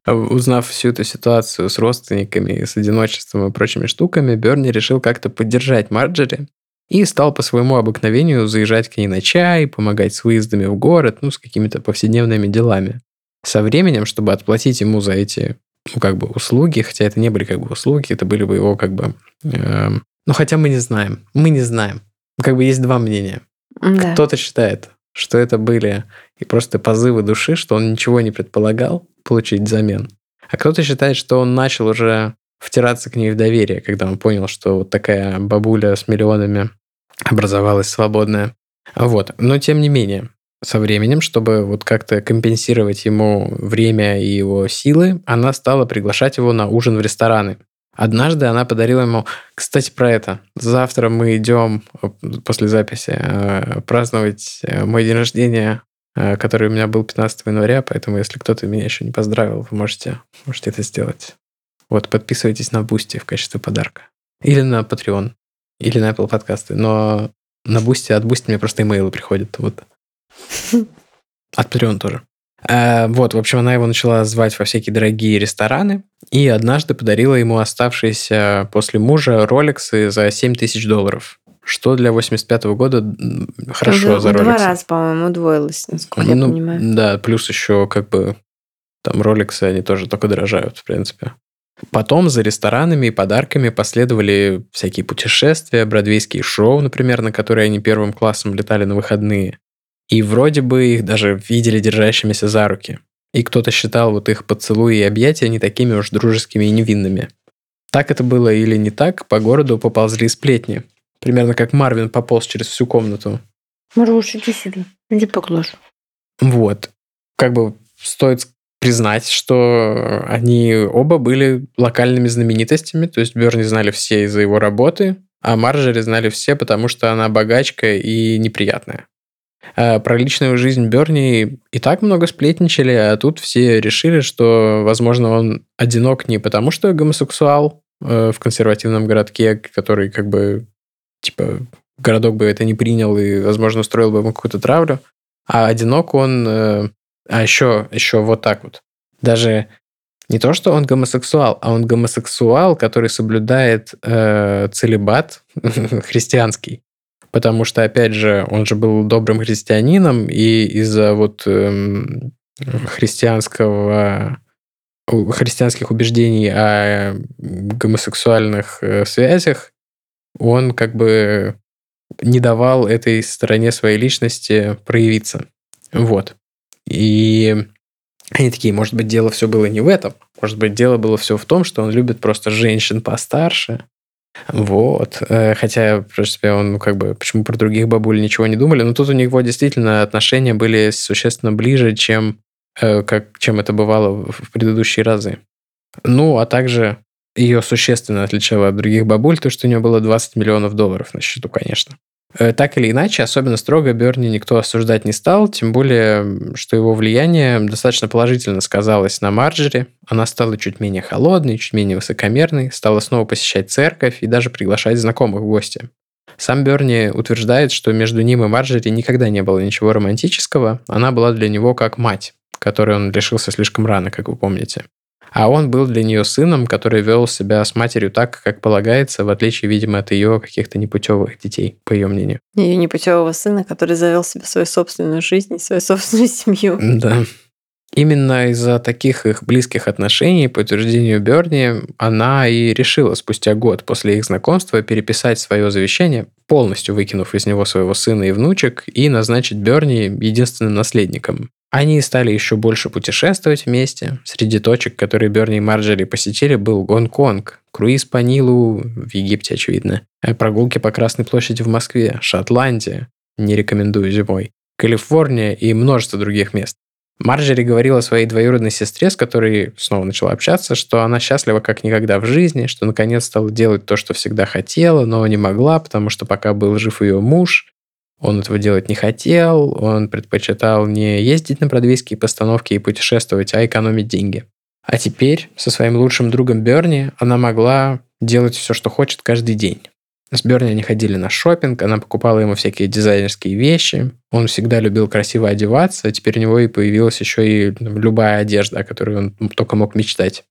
узнав 0.07 0.69
всю 0.69 0.91
эту 0.91 1.05
ситуацию 1.05 1.69
с 1.69 1.79
родственниками, 1.79 2.65
с 2.65 2.77
одиночеством 2.77 3.47
и 3.47 3.53
прочими 3.53 3.87
штуками, 3.87 4.37
Берни 4.37 4.71
решил 4.71 5.01
как-то 5.01 5.29
поддержать 5.29 5.91
Марджери 5.91 6.49
и 6.89 7.05
стал 7.05 7.35
по 7.35 7.43
своему 7.43 7.77
обыкновению 7.77 8.47
заезжать 8.47 8.89
к 8.89 8.97
ней 8.97 9.09
на 9.09 9.21
чай, 9.21 9.67
помогать 9.67 10.15
с 10.15 10.25
выездами 10.25 10.65
в 10.67 10.77
город, 10.77 11.19
ну, 11.21 11.31
с 11.31 11.39
какими-то 11.39 11.81
повседневными 11.81 12.47
делами. 12.47 13.01
Со 13.45 13.63
временем, 13.63 14.07
чтобы 14.07 14.33
отплатить 14.33 14.81
ему 14.81 15.01
за 15.01 15.13
эти, 15.13 15.57
ну, 15.95 16.01
как 16.01 16.17
бы, 16.17 16.27
услуги, 16.27 16.83
хотя 16.83 17.05
это 17.05 17.21
не 17.21 17.31
были 17.31 17.45
как 17.45 17.61
бы 17.61 17.69
услуги, 17.69 18.13
это 18.13 18.25
были 18.25 18.45
бы 18.45 18.57
его 18.57 18.77
как 18.77 18.93
бы... 18.93 19.15
эм, 19.45 20.03
ну, 20.27 20.35
хотя 20.35 20.57
мы 20.57 20.69
не 20.69 20.79
знаем. 20.79 21.27
Мы 21.35 21.51
не 21.51 21.61
знаем. 21.61 22.03
Как 22.43 22.57
бы 22.57 22.65
есть 22.65 22.83
два 22.83 22.99
мнения. 22.99 23.43
Да. 23.81 24.13
Кто-то 24.13 24.37
считает, 24.37 24.91
что 25.13 25.39
это 25.39 25.59
были 25.59 26.05
и 26.39 26.45
просто 26.45 26.79
позывы 26.79 27.23
души, 27.23 27.57
что 27.57 27.77
он 27.77 27.93
ничего 27.93 28.21
не 28.21 28.31
предполагал 28.31 29.07
получить 29.25 29.63
взамен. 29.63 30.11
А 30.51 30.57
кто-то 30.57 30.83
считает, 30.83 31.17
что 31.17 31.41
он 31.41 31.55
начал 31.55 31.87
уже 31.87 32.35
втираться 32.59 33.11
к 33.11 33.17
ней 33.17 33.31
в 33.31 33.37
доверие, 33.37 33.81
когда 33.81 34.07
он 34.07 34.19
понял, 34.19 34.49
что 34.49 34.79
вот 34.79 34.91
такая 34.91 35.39
бабуля 35.39 35.95
с 35.95 36.09
миллионами 36.09 36.71
образовалась 37.25 37.89
свободная. 37.89 38.55
Вот. 38.95 39.35
Но 39.39 39.59
тем 39.59 39.81
не 39.81 39.89
менее, 39.89 40.31
со 40.63 40.81
временем, 40.81 41.21
чтобы 41.21 41.65
вот 41.65 41.85
как-то 41.85 42.21
компенсировать 42.21 43.05
ему 43.05 43.49
время 43.57 44.21
и 44.21 44.27
его 44.27 44.69
силы, 44.69 45.23
она 45.27 45.53
стала 45.53 45.85
приглашать 45.85 46.37
его 46.37 46.53
на 46.53 46.67
ужин 46.67 46.97
в 46.97 47.01
рестораны. 47.01 47.59
Однажды 47.99 48.47
она 48.47 48.65
подарила 48.65 49.03
ему... 49.03 49.27
Кстати, 49.57 49.91
про 49.91 50.13
это. 50.13 50.41
Завтра 50.55 51.09
мы 51.09 51.37
идем 51.37 51.83
после 52.45 52.69
записи 52.69 53.13
э, 53.13 53.81
праздновать 53.81 54.61
э, 54.63 54.85
мой 54.85 55.03
день 55.03 55.17
рождения, 55.17 55.83
э, 56.15 56.37
который 56.37 56.69
у 56.69 56.71
меня 56.71 56.87
был 56.87 57.03
15 57.03 57.43
января, 57.47 57.83
поэтому 57.83 58.19
если 58.19 58.39
кто-то 58.39 58.69
меня 58.69 58.85
еще 58.85 59.05
не 59.05 59.11
поздравил, 59.11 59.67
вы 59.69 59.77
можете, 59.77 60.21
можете 60.47 60.71
это 60.71 60.83
сделать. 60.83 61.35
Вот, 61.91 62.09
подписывайтесь 62.09 62.71
на 62.71 62.83
Бусти 62.83 63.19
в 63.19 63.25
качестве 63.25 63.59
подарка. 63.59 64.03
Или 64.43 64.61
на 64.61 64.83
Patreon, 64.83 65.33
или 65.81 65.99
на 65.99 66.11
Apple 66.11 66.29
подкасты. 66.29 66.77
Но 66.77 67.33
на 67.65 67.81
Бусти, 67.81 68.13
от 68.13 68.25
Бусти 68.25 68.45
мне 68.49 68.61
просто 68.61 68.83
имейлы 68.83 69.11
приходят. 69.11 69.59
Вот. 69.59 69.83
От 71.57 71.75
Patreon 71.75 71.99
тоже. 71.99 72.23
Э, 72.69 73.07
Вот, 73.09 73.35
в 73.35 73.39
общем, 73.39 73.59
она 73.61 73.75
его 73.75 73.87
начала 73.87 74.25
звать 74.25 74.59
во 74.59 74.65
всякие 74.65 74.93
дорогие 74.93 75.39
рестораны 75.39 76.05
и 76.31 76.47
однажды 76.49 76.95
подарила 76.95 77.35
ему 77.35 77.59
оставшиеся 77.59 78.69
после 78.73 78.99
мужа 79.01 79.47
роликсы 79.47 80.11
за 80.11 80.31
7 80.31 80.55
тысяч 80.55 80.87
долларов. 80.87 81.39
Что 81.65 81.97
для 81.97 82.13
85 82.13 82.65
года 82.75 82.99
м, 82.99 83.49
хорошо 83.73 84.17
В- 84.17 84.21
за 84.21 84.31
в 84.31 84.33
Два 84.33 84.43
роликсы. 84.45 84.65
раза, 84.65 84.85
по-моему, 84.87 85.27
удвоилось, 85.27 85.87
насколько 85.89 86.29
я 86.29 86.35
Ну, 86.35 86.51
понимаю. 86.51 86.81
Да, 86.83 87.19
плюс 87.19 87.49
еще 87.49 87.87
как 87.87 88.09
бы 88.09 88.37
там 89.03 89.21
роликсы, 89.23 89.65
они 89.65 89.83
тоже 89.83 90.09
только 90.09 90.29
дорожают, 90.29 90.79
в 90.79 90.85
принципе. 90.85 91.33
Потом 91.91 92.29
за 92.31 92.43
ресторанами 92.43 93.07
и 93.07 93.11
подарками 93.11 93.69
последовали 93.69 94.65
всякие 94.73 95.05
путешествия, 95.05 95.85
бродвейские 95.85 96.43
шоу, 96.43 96.81
например, 96.81 97.23
на 97.23 97.31
которые 97.33 97.67
они 97.67 97.79
первым 97.81 98.13
классом 98.13 98.55
летали 98.55 98.85
на 98.85 98.97
выходные. 98.97 99.59
И 100.09 100.23
вроде 100.23 100.63
бы 100.63 100.87
их 100.87 101.05
даже 101.05 101.41
видели 101.49 101.81
держащимися 101.81 102.49
за 102.49 102.69
руки. 102.69 102.99
И 103.35 103.43
кто-то 103.43 103.71
считал 103.71 104.13
вот 104.13 104.29
их 104.29 104.47
поцелуи 104.47 104.99
и 104.99 105.03
объятия 105.03 105.49
не 105.49 105.59
такими 105.59 105.95
уж 105.95 106.11
дружескими 106.11 106.65
и 106.65 106.71
невинными. 106.71 107.29
Так 107.91 108.11
это 108.11 108.23
было 108.23 108.53
или 108.53 108.77
не 108.77 108.91
так, 108.91 109.27
по 109.29 109.41
городу 109.41 109.79
поползли 109.79 110.29
сплетни. 110.29 110.83
Примерно 111.21 111.55
как 111.55 111.73
Марвин 111.73 112.11
пополз 112.11 112.47
через 112.47 112.69
всю 112.69 112.87
комнату. 112.87 113.41
Маруш, 113.95 114.35
иди 114.35 114.53
сюда. 114.53 114.85
Иди 115.11 115.27
поглажу. 115.27 115.77
Вот. 116.41 116.91
Как 117.37 117.53
бы 117.53 117.75
стоит 118.01 118.47
признать, 118.81 119.29
что 119.29 120.25
они 120.29 120.75
оба 120.75 121.19
были 121.19 121.67
локальными 121.77 122.29
знаменитостями, 122.29 123.07
то 123.07 123.21
есть 123.21 123.35
Берни 123.35 123.63
знали 123.63 123.91
все 123.91 124.25
из-за 124.25 124.41
его 124.41 124.59
работы, 124.59 125.17
а 125.43 125.57
Марджери 125.57 126.01
знали 126.01 126.29
все, 126.29 126.55
потому 126.55 126.89
что 126.89 127.13
она 127.13 127.29
богачка 127.29 127.95
и 127.95 128.39
неприятная. 128.39 129.07
А 129.77 129.99
Про 129.99 130.17
личную 130.17 130.57
жизнь 130.57 130.87
Берни 130.87 131.59
и 131.73 131.79
так 131.79 132.03
много 132.03 132.27
сплетничали, 132.27 132.93
а 132.93 133.17
тут 133.17 133.39
все 133.39 133.81
решили, 133.81 134.21
что, 134.21 134.83
возможно, 134.85 135.31
он 135.31 135.67
одинок 135.77 136.29
не 136.29 136.39
потому, 136.39 136.71
что 136.71 136.93
гомосексуал 136.93 137.83
э, 138.01 138.33
в 138.33 138.39
консервативном 138.39 139.07
городке, 139.07 139.57
который 139.57 140.11
как 140.11 140.29
бы, 140.29 140.67
типа, 141.21 141.59
городок 141.99 142.37
бы 142.37 142.45
это 142.45 142.65
не 142.65 142.75
принял 142.75 143.17
и, 143.19 143.41
возможно, 143.41 143.81
устроил 143.81 144.11
бы 144.11 144.19
ему 144.19 144.33
какую-то 144.33 144.61
травлю, 144.61 145.01
а 145.47 145.67
одинок 145.67 146.15
он... 146.15 146.47
э, 146.49 146.89
а 147.29 147.43
еще, 147.43 147.89
еще 147.91 148.21
вот 148.23 148.41
так 148.43 148.65
вот. 148.65 148.83
Даже 149.21 149.69
не 150.29 150.39
то, 150.39 150.53
что 150.53 150.73
он 150.73 150.85
гомосексуал, 150.85 151.59
а 151.61 151.73
он 151.73 151.87
гомосексуал, 151.87 152.77
который 152.77 153.09
соблюдает 153.09 153.95
э, 154.03 154.69
целебат 154.73 155.43
христианский. 156.05 156.83
Потому 157.39 157.65
что, 157.65 157.85
опять 157.85 158.15
же, 158.15 158.45
он 158.51 158.67
же 158.67 158.75
был 158.75 159.05
добрым 159.05 159.39
христианином, 159.39 160.27
и 160.27 160.65
из-за 160.65 161.15
вот 161.15 161.45
эм, 161.47 162.33
христианского 162.87 164.41
христианских 165.07 165.93
убеждений 165.93 166.49
о 166.49 167.15
гомосексуальных 167.39 168.79
э, 168.83 169.05
связях, 169.05 169.73
он 170.37 170.73
как 170.73 170.97
бы 170.97 171.55
не 172.21 172.41
давал 172.41 172.89
этой 172.89 173.23
стороне 173.23 173.71
своей 173.71 173.99
личности 173.99 174.77
проявиться. 174.85 175.47
Вот. 175.93 176.35
И 176.91 177.69
они 178.33 178.51
такие, 178.51 178.75
может 178.75 178.95
быть, 178.95 179.07
дело 179.07 179.31
все 179.31 179.47
было 179.47 179.67
не 179.67 179.81
в 179.81 179.87
этом. 179.87 180.15
Может 180.43 180.59
быть, 180.59 180.75
дело 180.75 180.97
было 180.97 181.17
все 181.17 181.37
в 181.37 181.45
том, 181.45 181.63
что 181.63 181.85
он 181.85 181.93
любит 181.93 182.19
просто 182.19 182.51
женщин 182.51 183.01
постарше. 183.01 183.85
Вот. 184.49 185.23
Э, 185.29 185.55
Хотя, 185.55 186.01
в 186.01 186.05
принципе, 186.05 186.53
он, 186.53 186.73
ну, 186.73 186.79
как 186.79 186.97
бы, 186.97 187.15
почему 187.15 187.45
про 187.45 187.57
других 187.57 187.89
бабуль 187.89 188.21
ничего 188.21 188.47
не 188.47 188.57
думали, 188.57 188.83
но 188.83 188.95
тут 188.95 189.09
у 189.09 189.13
него 189.13 189.41
действительно 189.41 190.03
отношения 190.03 190.55
были 190.55 190.91
существенно 190.91 191.53
ближе, 191.53 191.95
чем, 191.95 192.39
э, 192.81 193.03
как, 193.03 193.39
чем 193.39 193.61
это 193.61 193.73
бывало 193.73 194.25
в 194.31 194.51
предыдущие 194.53 195.05
разы. 195.05 195.39
Ну, 196.05 196.39
а 196.39 196.47
также 196.47 196.99
ее 197.37 197.63
существенно 197.63 198.25
отличало 198.25 198.69
от 198.69 198.77
других 198.77 199.07
бабуль, 199.07 199.39
то, 199.39 199.51
что 199.51 199.67
у 199.67 199.71
нее 199.71 199.81
было 199.81 200.01
20 200.01 200.37
миллионов 200.37 200.75
долларов 200.75 201.15
на 201.15 201.21
счету, 201.21 201.49
конечно. 201.49 201.97
Э, 202.37 202.53
Так 202.53 202.77
или 202.77 202.91
иначе, 202.91 203.23
особенно 203.23 203.57
строго 203.57 203.93
Берни 203.93 204.29
никто 204.29 204.59
осуждать 204.59 205.05
не 205.05 205.13
стал, 205.13 205.49
тем 205.49 205.73
более, 205.73 206.55
что 206.55 206.77
его 206.77 206.95
влияние 206.95 207.61
достаточно 207.61 208.09
положительно 208.09 208.61
сказалось 208.61 209.21
на 209.21 209.31
Марджери. 209.31 209.87
Она 210.07 210.27
стала 210.27 210.57
чуть 210.57 210.81
менее 210.81 211.03
холодной, 211.03 211.59
чуть 211.59 211.73
менее 211.73 211.97
высокомерной, 211.97 212.71
стала 212.73 213.01
снова 213.01 213.25
посещать 213.25 213.71
церковь 213.71 214.19
и 214.21 214.27
даже 214.27 214.51
приглашать 214.51 214.99
знакомых 214.99 215.43
в 215.43 215.47
гости. 215.47 215.89
Сам 216.37 216.63
Берни 216.65 217.11
утверждает, 217.13 217.73
что 217.73 217.93
между 217.93 218.21
ним 218.23 218.45
и 218.45 218.49
Марджери 218.49 218.91
никогда 218.91 219.29
не 219.29 219.43
было 219.43 219.59
ничего 219.59 219.93
романтического, 219.93 220.81
она 220.87 221.11
была 221.11 221.33
для 221.33 221.49
него 221.49 221.75
как 221.75 221.99
мать, 221.99 222.35
которой 222.59 222.95
он 222.97 223.11
лишился 223.11 223.51
слишком 223.51 223.87
рано, 223.87 224.11
как 224.11 224.29
вы 224.29 224.37
помните. 224.37 224.85
А 225.33 225.49
он 225.49 225.71
был 225.71 225.87
для 225.87 226.03
нее 226.03 226.25
сыном, 226.25 226.67
который 226.67 227.03
вел 227.03 227.27
себя 227.27 227.65
с 227.65 227.75
матерью 227.75 228.11
так, 228.11 228.41
как 228.43 228.61
полагается, 228.61 229.25
в 229.25 229.29
отличие, 229.29 229.69
видимо, 229.69 229.99
от 229.99 230.11
ее 230.11 230.41
каких-то 230.41 230.79
непутевых 230.79 231.39
детей, 231.39 231.79
по 231.85 231.93
ее 231.93 232.07
мнению. 232.07 232.41
Ее 232.55 232.77
непутевого 232.77 233.33
сына, 233.33 233.65
который 233.65 233.97
завел 233.97 234.25
себе 234.25 234.45
свою 234.45 234.67
собственную 234.67 235.23
жизнь 235.23 235.55
и 235.55 235.59
свою 235.59 235.81
собственную 235.81 236.29
семью. 236.29 236.79
Да. 236.81 237.25
Именно 237.95 238.51
из-за 238.51 238.79
таких 238.79 239.27
их 239.27 239.43
близких 239.43 239.89
отношений, 239.89 240.49
по 240.49 240.61
утверждению 240.61 241.21
Берни, 241.21 241.83
она 241.97 242.47
и 242.47 242.75
решила 242.75 243.15
спустя 243.15 243.55
год 243.55 243.85
после 243.85 244.19
их 244.19 244.25
знакомства 244.25 244.83
переписать 244.83 245.39
свое 245.39 245.71
завещание, 245.71 246.27
полностью 246.47 246.95
выкинув 246.95 247.35
из 247.35 247.47
него 247.47 247.65
своего 247.65 247.95
сына 247.95 248.25
и 248.25 248.33
внучек, 248.33 248.85
и 248.87 249.09
назначить 249.09 249.59
Берни 249.59 250.03
единственным 250.05 250.75
наследником. 250.75 251.51
Они 251.71 252.01
стали 252.01 252.33
еще 252.33 252.57
больше 252.57 252.89
путешествовать 252.89 253.67
вместе. 253.67 254.21
Среди 254.25 254.59
точек, 254.59 254.97
которые 254.97 255.29
Берни 255.29 255.59
и 255.59 255.61
Марджери 255.61 256.05
посетили, 256.05 256.55
был 256.55 256.85
Гонконг, 256.85 257.61
круиз 257.73 258.07
по 258.07 258.19
Нилу 258.19 258.81
в 258.81 259.15
Египте, 259.15 259.55
очевидно, 259.55 260.03
э, 260.23 260.35
прогулки 260.35 260.79
по 260.79 260.91
Красной 260.91 261.27
площади 261.27 261.63
в 261.63 261.69
Москве, 261.69 262.19
Шотландия, 262.23 263.09
не 263.37 263.55
рекомендую 263.55 264.11
зимой, 264.11 264.53
Калифорния 264.79 265.53
и 265.53 265.75
множество 265.75 266.19
других 266.19 266.55
мест. 266.55 266.77
Марджери 267.19 267.65
говорила 267.65 268.01
своей 268.01 268.27
двоюродной 268.27 268.71
сестре, 268.71 269.11
с 269.11 269.17
которой 269.17 269.75
снова 269.77 270.05
начала 270.05 270.31
общаться, 270.31 270.75
что 270.75 271.03
она 271.03 271.19
счастлива 271.19 271.59
как 271.59 271.83
никогда 271.83 272.21
в 272.21 272.25
жизни, 272.25 272.67
что 272.67 272.87
наконец 272.87 273.25
стала 273.25 273.51
делать 273.51 273.85
то, 273.87 273.97
что 273.97 274.15
всегда 274.15 274.47
хотела, 274.47 275.05
но 275.05 275.27
не 275.27 275.37
могла, 275.37 275.81
потому 275.81 276.11
что 276.11 276.27
пока 276.27 276.55
был 276.55 276.79
жив 276.79 277.03
ее 277.03 277.21
муж, 277.21 277.75
он 278.21 278.41
этого 278.41 278.59
делать 278.59 278.89
не 278.89 278.95
хотел, 278.95 279.77
он 279.81 280.09
предпочитал 280.09 280.87
не 280.87 281.23
ездить 281.23 281.61
на 281.61 281.67
бродвейские 281.67 282.19
постановки 282.19 282.75
и 282.75 282.79
путешествовать, 282.79 283.55
а 283.55 283.65
экономить 283.65 284.09
деньги. 284.09 284.45
А 284.83 284.99
теперь 284.99 285.51
со 285.57 285.71
своим 285.71 285.97
лучшим 285.97 286.31
другом 286.31 286.63
Берни 286.63 287.11
она 287.19 287.37
могла 287.37 288.01
делать 288.21 288.55
все, 288.55 288.75
что 288.75 288.91
хочет 288.91 289.23
каждый 289.23 289.55
день. 289.55 289.83
С 290.33 290.45
Берни 290.45 290.71
они 290.71 290.83
ходили 290.83 291.17
на 291.17 291.31
шопинг, 291.31 291.81
она 291.83 291.99
покупала 291.99 292.41
ему 292.41 292.55
всякие 292.55 292.89
дизайнерские 292.89 293.55
вещи. 293.55 294.11
Он 294.31 294.47
всегда 294.47 294.81
любил 294.81 295.09
красиво 295.09 295.49
одеваться, 295.49 296.09
а 296.09 296.13
теперь 296.13 296.39
у 296.39 296.43
него 296.43 296.59
и 296.59 296.69
появилась 296.69 297.21
еще 297.21 297.49
и 297.49 297.75
любая 297.81 298.41
одежда, 298.41 298.81
о 298.81 298.85
которой 298.85 299.17
он 299.17 299.31
только 299.55 299.77
мог 299.77 299.95
мечтать. 299.95 300.45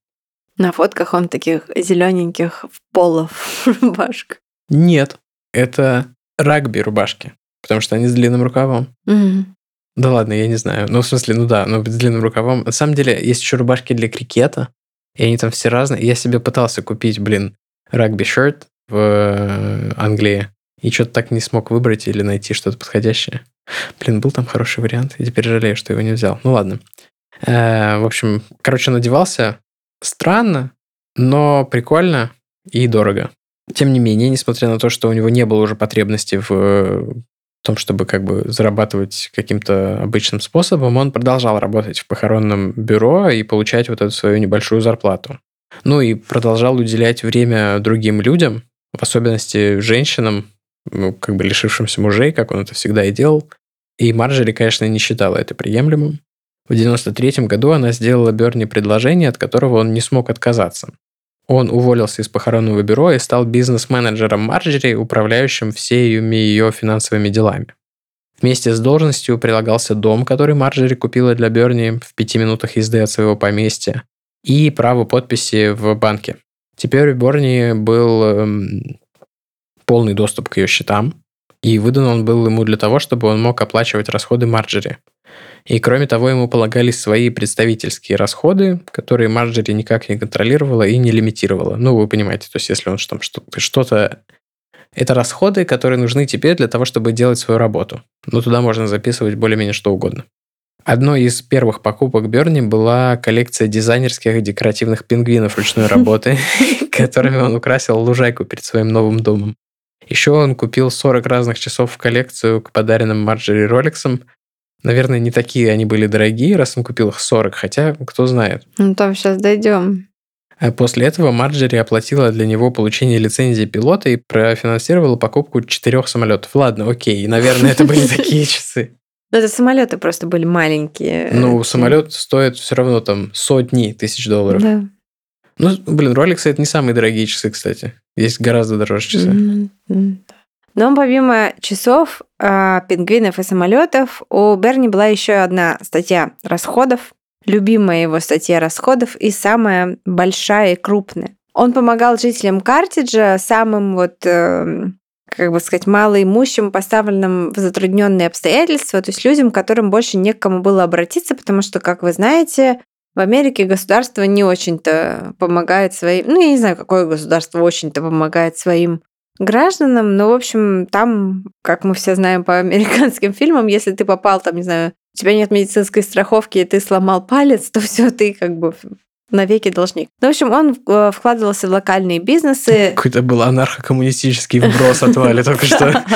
На 0.56 0.72
фотках 0.72 1.14
он 1.14 1.28
таких 1.28 1.70
зелененьких 1.76 2.64
в 2.64 2.80
полов 2.92 3.68
рубашек. 3.80 4.40
Нет, 4.68 5.18
это 5.52 6.06
рагби 6.36 6.80
рубашки, 6.80 7.34
потому 7.62 7.80
что 7.80 7.96
они 7.96 8.06
с 8.06 8.14
длинным 8.14 8.42
рукавом. 8.42 8.94
Мгм. 9.06 9.54
Да 9.96 10.12
ладно, 10.12 10.32
я 10.32 10.46
не 10.46 10.56
знаю. 10.56 10.86
Ну, 10.88 11.02
в 11.02 11.06
смысле, 11.06 11.34
ну 11.34 11.46
да, 11.46 11.66
но 11.66 11.84
с 11.84 11.96
длинным 11.96 12.22
рукавом. 12.22 12.62
На 12.62 12.72
самом 12.72 12.94
деле, 12.94 13.18
есть 13.20 13.40
еще 13.42 13.56
рубашки 13.56 13.92
для 13.94 14.08
крикета, 14.08 14.68
и 15.16 15.24
они 15.24 15.36
там 15.36 15.50
все 15.50 15.68
разные. 15.68 16.06
Я 16.06 16.14
себе 16.14 16.38
пытался 16.38 16.82
купить, 16.82 17.18
блин, 17.18 17.56
рагби-шерт 17.90 18.68
в 18.88 18.96
э, 18.96 19.92
Англии, 19.96 20.48
и 20.80 20.90
что-то 20.90 21.10
так 21.10 21.30
не 21.32 21.40
смог 21.40 21.70
выбрать 21.72 22.06
или 22.06 22.22
найти 22.22 22.54
что-то 22.54 22.78
подходящее. 22.78 23.40
Блин, 24.00 24.20
был 24.20 24.30
там 24.30 24.46
хороший 24.46 24.80
вариант, 24.80 25.16
и 25.18 25.24
теперь 25.24 25.44
жалею, 25.44 25.76
что 25.76 25.92
его 25.92 26.02
не 26.02 26.12
взял. 26.12 26.38
Ну 26.44 26.52
ладно. 26.52 26.78
Э, 27.44 27.98
В 27.98 28.06
общем, 28.06 28.42
короче, 28.62 28.92
надевался 28.92 29.58
странно, 30.00 30.70
но 31.16 31.64
прикольно 31.64 32.30
и 32.70 32.86
дорого. 32.86 33.30
Тем 33.74 33.92
не 33.92 33.98
менее, 33.98 34.30
несмотря 34.30 34.68
на 34.68 34.78
то, 34.78 34.88
что 34.88 35.08
у 35.08 35.12
него 35.12 35.28
не 35.28 35.44
было 35.44 35.60
уже 35.60 35.74
потребности 35.74 36.36
в 36.36 36.50
э, 36.50 37.12
том, 37.68 37.76
чтобы 37.76 38.06
как 38.06 38.24
бы 38.24 38.44
зарабатывать 38.46 39.30
каким-то 39.34 40.02
обычным 40.02 40.40
способом, 40.40 40.96
он 40.96 41.12
продолжал 41.12 41.58
работать 41.58 41.98
в 41.98 42.06
похоронном 42.06 42.72
бюро 42.72 43.28
и 43.28 43.42
получать 43.42 43.90
вот 43.90 44.00
эту 44.00 44.10
свою 44.10 44.38
небольшую 44.38 44.80
зарплату. 44.80 45.38
Ну 45.84 46.00
и 46.00 46.14
продолжал 46.14 46.76
уделять 46.76 47.22
время 47.22 47.78
другим 47.78 48.22
людям, 48.22 48.62
в 48.98 49.02
особенности 49.02 49.80
женщинам, 49.80 50.46
ну, 50.90 51.12
как 51.12 51.36
бы 51.36 51.44
лишившимся 51.44 52.00
мужей, 52.00 52.32
как 52.32 52.52
он 52.52 52.60
это 52.60 52.72
всегда 52.72 53.04
и 53.04 53.12
делал. 53.12 53.50
И 53.98 54.14
Марджери, 54.14 54.52
конечно, 54.52 54.88
не 54.88 54.98
считала 54.98 55.36
это 55.36 55.54
приемлемым. 55.54 56.20
В 56.70 56.74
93 56.74 57.46
году 57.46 57.72
она 57.72 57.92
сделала 57.92 58.32
Берни 58.32 58.64
предложение, 58.64 59.28
от 59.28 59.36
которого 59.36 59.80
он 59.80 59.92
не 59.92 60.00
смог 60.00 60.30
отказаться. 60.30 60.94
Он 61.48 61.70
уволился 61.70 62.20
из 62.20 62.28
похоронного 62.28 62.82
бюро 62.82 63.12
и 63.12 63.18
стал 63.18 63.46
бизнес-менеджером 63.46 64.40
Марджери, 64.40 64.94
управляющим 64.94 65.72
всеми 65.72 66.36
ее 66.36 66.70
финансовыми 66.70 67.30
делами. 67.30 67.74
Вместе 68.40 68.72
с 68.72 68.80
должностью 68.80 69.38
прилагался 69.38 69.94
дом, 69.94 70.24
который 70.24 70.54
Марджери 70.54 70.94
купила 70.94 71.34
для 71.34 71.48
Берни 71.48 71.98
в 72.00 72.14
пяти 72.14 72.38
минутах 72.38 72.76
езды 72.76 73.00
от 73.00 73.10
своего 73.10 73.34
поместья, 73.34 74.04
и 74.44 74.70
право 74.70 75.04
подписи 75.04 75.70
в 75.70 75.94
банке. 75.94 76.36
Теперь 76.76 77.10
у 77.10 77.14
Берни 77.14 77.72
был 77.72 78.22
эм, 78.22 78.98
полный 79.86 80.14
доступ 80.14 80.48
к 80.48 80.58
ее 80.58 80.66
счетам, 80.68 81.14
и 81.62 81.78
выдан 81.78 82.06
он 82.06 82.24
был 82.24 82.46
ему 82.46 82.62
для 82.64 82.76
того, 82.76 83.00
чтобы 83.00 83.28
он 83.28 83.42
мог 83.42 83.60
оплачивать 83.60 84.08
расходы 84.08 84.46
Марджери. 84.46 84.98
И 85.68 85.80
кроме 85.80 86.06
того, 86.06 86.30
ему 86.30 86.48
полагались 86.48 86.98
свои 86.98 87.28
представительские 87.28 88.16
расходы, 88.16 88.80
которые 88.90 89.28
Марджери 89.28 89.72
никак 89.72 90.08
не 90.08 90.18
контролировала 90.18 90.86
и 90.86 90.96
не 90.96 91.10
лимитировала. 91.10 91.76
Ну, 91.76 91.94
вы 91.94 92.08
понимаете, 92.08 92.48
то 92.50 92.56
есть 92.56 92.70
если 92.70 92.88
он 92.88 92.96
там 92.96 93.20
что-то... 93.20 94.22
это 94.94 95.14
расходы, 95.14 95.66
которые 95.66 95.98
нужны 95.98 96.24
тебе 96.24 96.54
для 96.54 96.68
того, 96.68 96.86
чтобы 96.86 97.12
делать 97.12 97.38
свою 97.38 97.58
работу. 97.58 98.02
Ну, 98.26 98.40
туда 98.40 98.62
можно 98.62 98.86
записывать 98.86 99.34
более-менее 99.34 99.74
что 99.74 99.92
угодно. 99.92 100.24
Одной 100.84 101.24
из 101.24 101.42
первых 101.42 101.82
покупок 101.82 102.30
Берни 102.30 102.62
была 102.62 103.18
коллекция 103.18 103.68
дизайнерских 103.68 104.40
декоративных 104.40 105.04
пингвинов 105.04 105.58
ручной 105.58 105.86
работы, 105.88 106.38
которыми 106.90 107.36
он 107.36 107.54
украсил 107.54 107.98
лужайку 107.98 108.46
перед 108.46 108.64
своим 108.64 108.88
новым 108.88 109.20
домом. 109.20 109.54
Еще 110.08 110.30
он 110.30 110.54
купил 110.54 110.90
40 110.90 111.26
разных 111.26 111.58
часов 111.58 111.92
в 111.92 111.98
коллекцию 111.98 112.62
к 112.62 112.72
подаренным 112.72 113.20
Марджери 113.20 113.64
Роликсам. 113.64 114.22
Наверное, 114.82 115.18
не 115.18 115.30
такие 115.30 115.72
они 115.72 115.84
были 115.84 116.06
дорогие, 116.06 116.56
раз 116.56 116.76
он 116.76 116.84
купил 116.84 117.08
их 117.08 117.18
40, 117.18 117.54
хотя 117.54 117.94
кто 117.94 118.26
знает. 118.26 118.64
Ну, 118.78 118.94
там 118.94 119.14
сейчас 119.14 119.38
дойдем. 119.38 120.08
А 120.60 120.72
после 120.72 121.06
этого 121.06 121.30
Марджери 121.30 121.76
оплатила 121.76 122.30
для 122.32 122.46
него 122.46 122.70
получение 122.70 123.18
лицензии 123.18 123.64
пилота 123.64 124.08
и 124.10 124.16
профинансировала 124.16 125.16
покупку 125.16 125.60
четырех 125.60 126.08
самолетов. 126.08 126.54
Ладно, 126.54 126.90
окей, 126.90 127.26
наверное, 127.26 127.72
это 127.72 127.84
были 127.84 128.06
такие 128.06 128.44
часы. 128.46 128.92
Ну, 129.30 129.38
это 129.38 129.48
самолеты 129.48 129.98
просто 129.98 130.26
были 130.26 130.44
маленькие. 130.44 131.30
Ну, 131.32 131.62
самолет 131.62 132.12
стоит 132.12 132.56
все 132.56 132.74
равно 132.74 133.00
там 133.00 133.30
сотни 133.34 133.92
тысяч 133.92 134.26
долларов. 134.26 134.62
Да. 134.62 134.84
Ну, 135.58 135.76
блин, 135.86 136.12
Rolex 136.12 136.42
это 136.44 136.60
не 136.60 136.66
самые 136.66 136.94
дорогие 136.94 137.26
часы, 137.26 137.50
кстати. 137.50 137.94
Есть 138.16 138.40
гораздо 138.40 138.78
дороже 138.78 139.08
часы. 139.08 139.70
Да. 139.88 139.96
Но 140.78 140.94
помимо 140.94 141.54
часов, 141.58 142.22
а, 142.38 142.82
пингвинов 142.82 143.40
и 143.40 143.42
самолетов, 143.42 144.22
у 144.30 144.54
Берни 144.54 144.86
была 144.86 145.06
еще 145.06 145.32
одна 145.32 145.76
статья 145.82 146.34
расходов, 146.44 147.14
любимая 147.44 148.02
его 148.02 148.20
статья 148.20 148.60
расходов 148.60 149.16
и 149.16 149.32
самая 149.32 149.98
большая 150.04 150.74
и 150.74 150.76
крупная. 150.76 151.34
Он 151.52 151.72
помогал 151.72 152.16
жителям 152.16 152.60
Картиджа, 152.60 153.38
самым 153.40 153.96
вот, 153.96 154.24
эм, 154.24 155.00
как 155.28 155.50
бы 155.50 155.58
сказать, 155.58 155.88
малоимущим, 155.88 156.70
поставленным 156.70 157.50
в 157.50 157.58
затрудненные 157.58 158.28
обстоятельства, 158.28 159.02
то 159.02 159.08
есть 159.08 159.24
людям, 159.24 159.50
которым 159.50 159.90
больше 159.90 160.16
не 160.16 160.32
к 160.32 160.38
кому 160.38 160.60
было 160.60 160.84
обратиться, 160.84 161.34
потому 161.34 161.60
что, 161.60 161.80
как 161.80 162.04
вы 162.04 162.12
знаете, 162.12 162.82
в 163.16 163.20
Америке 163.20 163.64
государство 163.64 164.22
не 164.22 164.44
очень-то 164.44 165.34
помогает 165.40 165.92
своим... 165.92 166.26
Ну, 166.28 166.40
я 166.40 166.50
не 166.50 166.56
знаю, 166.56 166.76
какое 166.76 167.04
государство 167.04 167.60
очень-то 167.62 168.00
помогает 168.00 168.56
своим 168.56 169.02
гражданам, 169.38 170.16
но, 170.16 170.28
в 170.28 170.32
общем, 170.32 170.86
там, 170.86 171.44
как 171.62 171.84
мы 171.84 171.94
все 171.94 172.14
знаем 172.14 172.44
по 172.44 172.58
американским 172.58 173.32
фильмам, 173.32 173.66
если 173.66 173.92
ты 173.92 174.04
попал 174.04 174.40
там, 174.40 174.56
не 174.56 174.62
знаю, 174.62 174.92
у 175.14 175.18
тебя 175.18 175.34
нет 175.34 175.50
медицинской 175.50 176.02
страховки, 176.02 176.58
и 176.58 176.64
ты 176.64 176.80
сломал 176.80 177.26
палец, 177.26 177.70
то 177.70 177.80
все, 177.80 178.10
ты 178.10 178.34
как 178.34 178.58
бы 178.58 178.72
навеки 179.30 179.70
должник. 179.70 180.08
Ну, 180.20 180.28
в 180.28 180.30
общем, 180.30 180.52
он 180.52 180.76
э, 180.86 181.10
вкладывался 181.14 181.68
в 181.68 181.70
локальные 181.70 182.18
бизнесы. 182.18 182.92
Какой-то 182.96 183.22
был 183.22 183.42
анархо-коммунистический 183.42 184.60
вброс 184.60 185.02
от 185.02 185.16
Вали 185.16 185.42
только 185.42 185.66
что. 185.66 186.04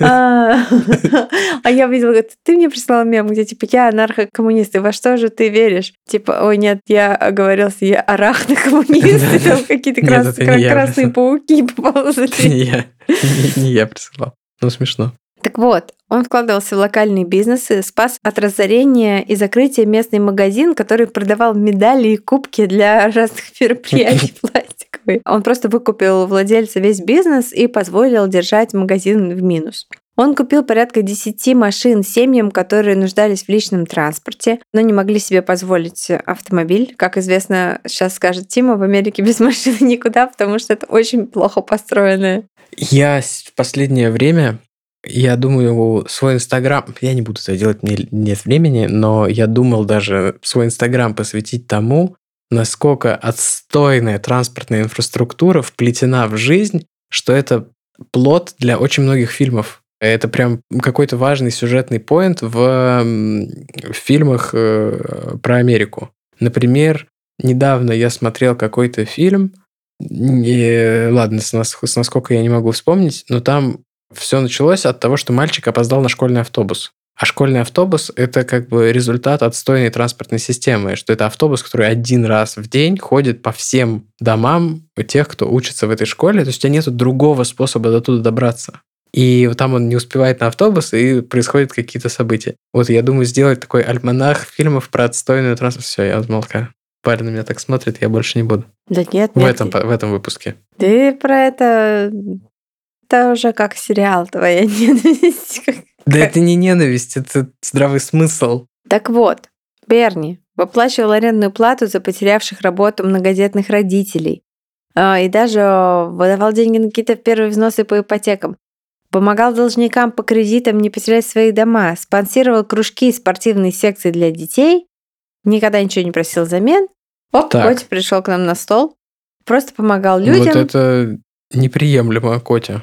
А 0.00 0.66
а 1.62 1.70
я 1.70 1.86
видела, 1.86 2.10
говорит, 2.10 2.32
ты 2.42 2.56
мне 2.56 2.68
прислал 2.68 3.04
мем, 3.04 3.28
где 3.28 3.44
типа 3.44 3.66
я 3.70 3.88
анархо-коммунист, 3.88 4.74
и 4.74 4.78
во 4.78 4.92
что 4.92 5.16
же 5.16 5.30
ты 5.30 5.48
веришь? 5.48 5.94
Типа, 6.06 6.40
ой, 6.42 6.58
нет, 6.58 6.80
я 6.86 7.14
оговорился, 7.14 7.86
я 7.86 8.00
арахно-коммунист, 8.02 9.44
там 9.44 9.64
какие-то 9.64 10.02
красные 10.02 11.08
пауки 11.08 11.62
поползли. 11.62 12.28
Не 12.48 12.64
я. 12.64 12.84
Не 13.56 13.72
я 13.72 13.86
присылал. 13.86 14.34
Ну, 14.60 14.70
смешно. 14.70 15.14
Так 15.44 15.58
вот, 15.58 15.92
он 16.08 16.24
вкладывался 16.24 16.74
в 16.74 16.78
локальные 16.78 17.26
бизнесы, 17.26 17.82
спас 17.82 18.18
от 18.22 18.38
разорения 18.38 19.22
и 19.22 19.36
закрытия 19.36 19.84
местный 19.84 20.18
магазин, 20.18 20.74
который 20.74 21.06
продавал 21.06 21.54
медали 21.54 22.08
и 22.08 22.16
кубки 22.16 22.64
для 22.64 23.06
разных 23.12 23.60
мероприятий 23.60 24.32
пластиковые. 24.40 25.20
Он 25.26 25.42
просто 25.42 25.68
выкупил 25.68 26.26
владельца 26.26 26.80
весь 26.80 27.00
бизнес 27.00 27.52
и 27.52 27.66
позволил 27.66 28.26
держать 28.26 28.72
магазин 28.72 29.34
в 29.34 29.42
минус. 29.42 29.86
Он 30.16 30.34
купил 30.34 30.64
порядка 30.64 31.02
10 31.02 31.54
машин 31.54 32.02
семьям, 32.02 32.50
которые 32.50 32.96
нуждались 32.96 33.42
в 33.42 33.48
личном 33.50 33.84
транспорте, 33.84 34.60
но 34.72 34.80
не 34.80 34.94
могли 34.94 35.18
себе 35.18 35.42
позволить 35.42 36.10
автомобиль. 36.10 36.94
Как 36.96 37.18
известно, 37.18 37.82
сейчас 37.86 38.14
скажет 38.14 38.48
Тима, 38.48 38.76
в 38.76 38.82
Америке 38.82 39.20
без 39.20 39.40
машины 39.40 39.76
никуда, 39.80 40.26
потому 40.26 40.58
что 40.58 40.72
это 40.72 40.86
очень 40.86 41.26
плохо 41.26 41.60
построенное. 41.60 42.44
Я 42.78 43.20
в 43.20 43.54
последнее 43.54 44.10
время, 44.10 44.58
я 45.06 45.36
думаю, 45.36 46.06
свой 46.08 46.34
Инстаграм, 46.34 46.84
я 47.00 47.14
не 47.14 47.22
буду 47.22 47.40
это 47.40 47.56
делать, 47.56 47.82
мне 47.82 48.08
нет 48.10 48.44
времени, 48.44 48.86
но 48.86 49.26
я 49.26 49.46
думал 49.46 49.84
даже 49.84 50.36
свой 50.42 50.66
Инстаграм 50.66 51.14
посвятить 51.14 51.66
тому, 51.66 52.16
насколько 52.50 53.14
отстойная 53.14 54.18
транспортная 54.18 54.82
инфраструктура 54.82 55.62
вплетена 55.62 56.26
в 56.26 56.36
жизнь, 56.36 56.86
что 57.10 57.32
это 57.32 57.68
плод 58.10 58.54
для 58.58 58.78
очень 58.78 59.02
многих 59.02 59.30
фильмов. 59.30 59.82
Это 60.00 60.28
прям 60.28 60.60
какой-то 60.82 61.16
важный 61.16 61.50
сюжетный 61.50 62.00
поинт 62.00 62.42
в, 62.42 63.02
в 63.02 63.92
фильмах 63.92 64.50
э, 64.52 65.36
про 65.42 65.56
Америку. 65.56 66.10
Например, 66.40 67.06
недавно 67.38 67.92
я 67.92 68.10
смотрел 68.10 68.56
какой-то 68.56 69.04
фильм, 69.04 69.54
и, 70.00 71.08
ладно, 71.10 71.40
с, 71.40 71.52
нас, 71.52 71.78
с 71.82 71.96
насколько 71.96 72.34
я 72.34 72.42
не 72.42 72.48
могу 72.48 72.72
вспомнить, 72.72 73.24
но 73.28 73.40
там 73.40 73.84
все 74.12 74.40
началось 74.40 74.86
от 74.86 75.00
того, 75.00 75.16
что 75.16 75.32
мальчик 75.32 75.66
опоздал 75.68 76.00
на 76.00 76.08
школьный 76.08 76.40
автобус. 76.40 76.92
А 77.16 77.26
школьный 77.26 77.60
автобус– 77.60 78.10
это 78.16 78.42
как 78.44 78.68
бы 78.68 78.92
результат 78.92 79.42
отстойной 79.44 79.90
транспортной 79.90 80.40
системы, 80.40 80.96
что 80.96 81.12
это 81.12 81.26
автобус, 81.26 81.62
который 81.62 81.86
один 81.86 82.24
раз 82.24 82.56
в 82.56 82.68
день 82.68 82.98
ходит 82.98 83.40
по 83.40 83.52
всем 83.52 84.08
домам 84.18 84.88
тех, 85.06 85.28
кто 85.28 85.48
учится 85.48 85.86
в 85.86 85.90
этой 85.90 86.06
школе. 86.06 86.42
То 86.42 86.48
есть 86.48 86.58
у 86.58 86.62
тебя 86.62 86.72
нет 86.72 86.88
другого 86.88 87.44
способа 87.44 87.90
до 87.90 88.00
туда 88.00 88.20
добраться. 88.20 88.80
И 89.12 89.48
там 89.56 89.74
он 89.74 89.88
не 89.88 89.94
успевает 89.94 90.40
на 90.40 90.48
автобус, 90.48 90.92
и 90.92 91.20
происходят 91.20 91.72
какие-то 91.72 92.08
события. 92.08 92.56
Вот 92.72 92.88
я 92.88 93.00
думаю 93.00 93.26
сделать 93.26 93.60
такой 93.60 93.82
альманах 93.82 94.44
фильмов 94.44 94.88
про 94.88 95.04
отстойную 95.04 95.56
транспорт. 95.56 95.86
Все, 95.86 96.02
я 96.02 96.20
замолкаю. 96.20 96.70
Парень 97.00 97.26
на 97.26 97.28
меня 97.28 97.44
так 97.44 97.60
смотрит, 97.60 97.98
я 98.00 98.08
больше 98.08 98.38
не 98.38 98.42
буду. 98.42 98.64
Да 98.88 99.04
нет, 99.12 99.30
В 99.34 99.38
нет. 99.38 99.54
этом, 99.54 99.70
в 99.70 99.90
этом 99.90 100.10
выпуске. 100.10 100.56
Ты 100.78 101.12
про 101.12 101.46
это... 101.46 102.10
Это 103.08 103.32
уже 103.32 103.52
как 103.52 103.76
сериал 103.76 104.26
твоя 104.26 104.60
ненависть. 104.64 105.62
Да 106.06 106.18
это 106.18 106.40
не 106.40 106.54
ненависть, 106.54 107.16
это 107.16 107.50
здравый 107.62 108.00
смысл. 108.00 108.66
Так 108.88 109.08
вот, 109.08 109.48
Берни 109.86 110.40
выплачивал 110.56 111.12
арендную 111.12 111.50
плату 111.50 111.86
за 111.86 112.00
потерявших 112.00 112.60
работу 112.60 113.04
многодетных 113.04 113.68
родителей. 113.70 114.42
А, 114.94 115.18
И 115.20 115.28
даже 115.28 116.06
выдавал 116.10 116.52
деньги 116.52 116.78
на 116.78 116.86
какие-то 116.88 117.16
первые 117.16 117.50
взносы 117.50 117.84
по 117.84 118.00
ипотекам. 118.00 118.56
Помогал 119.10 119.54
должникам 119.54 120.12
по 120.12 120.22
кредитам 120.22 120.78
не 120.78 120.90
потерять 120.90 121.26
свои 121.26 121.52
дома. 121.52 121.94
Спонсировал 121.96 122.64
кружки 122.64 123.08
и 123.08 123.12
спортивные 123.12 123.72
секции 123.72 124.10
для 124.10 124.30
детей. 124.30 124.86
Никогда 125.44 125.82
ничего 125.82 126.04
не 126.04 126.10
просил 126.10 126.44
взамен. 126.44 126.88
Оп. 127.32 127.50
Котя 127.50 127.86
пришел 127.88 128.22
к 128.22 128.28
нам 128.28 128.44
на 128.44 128.54
стол. 128.54 128.96
Просто 129.44 129.74
помогал 129.74 130.18
людям. 130.18 130.46
Вот 130.46 130.56
это 130.56 131.18
неприемлемо, 131.54 132.40
Котя. 132.44 132.82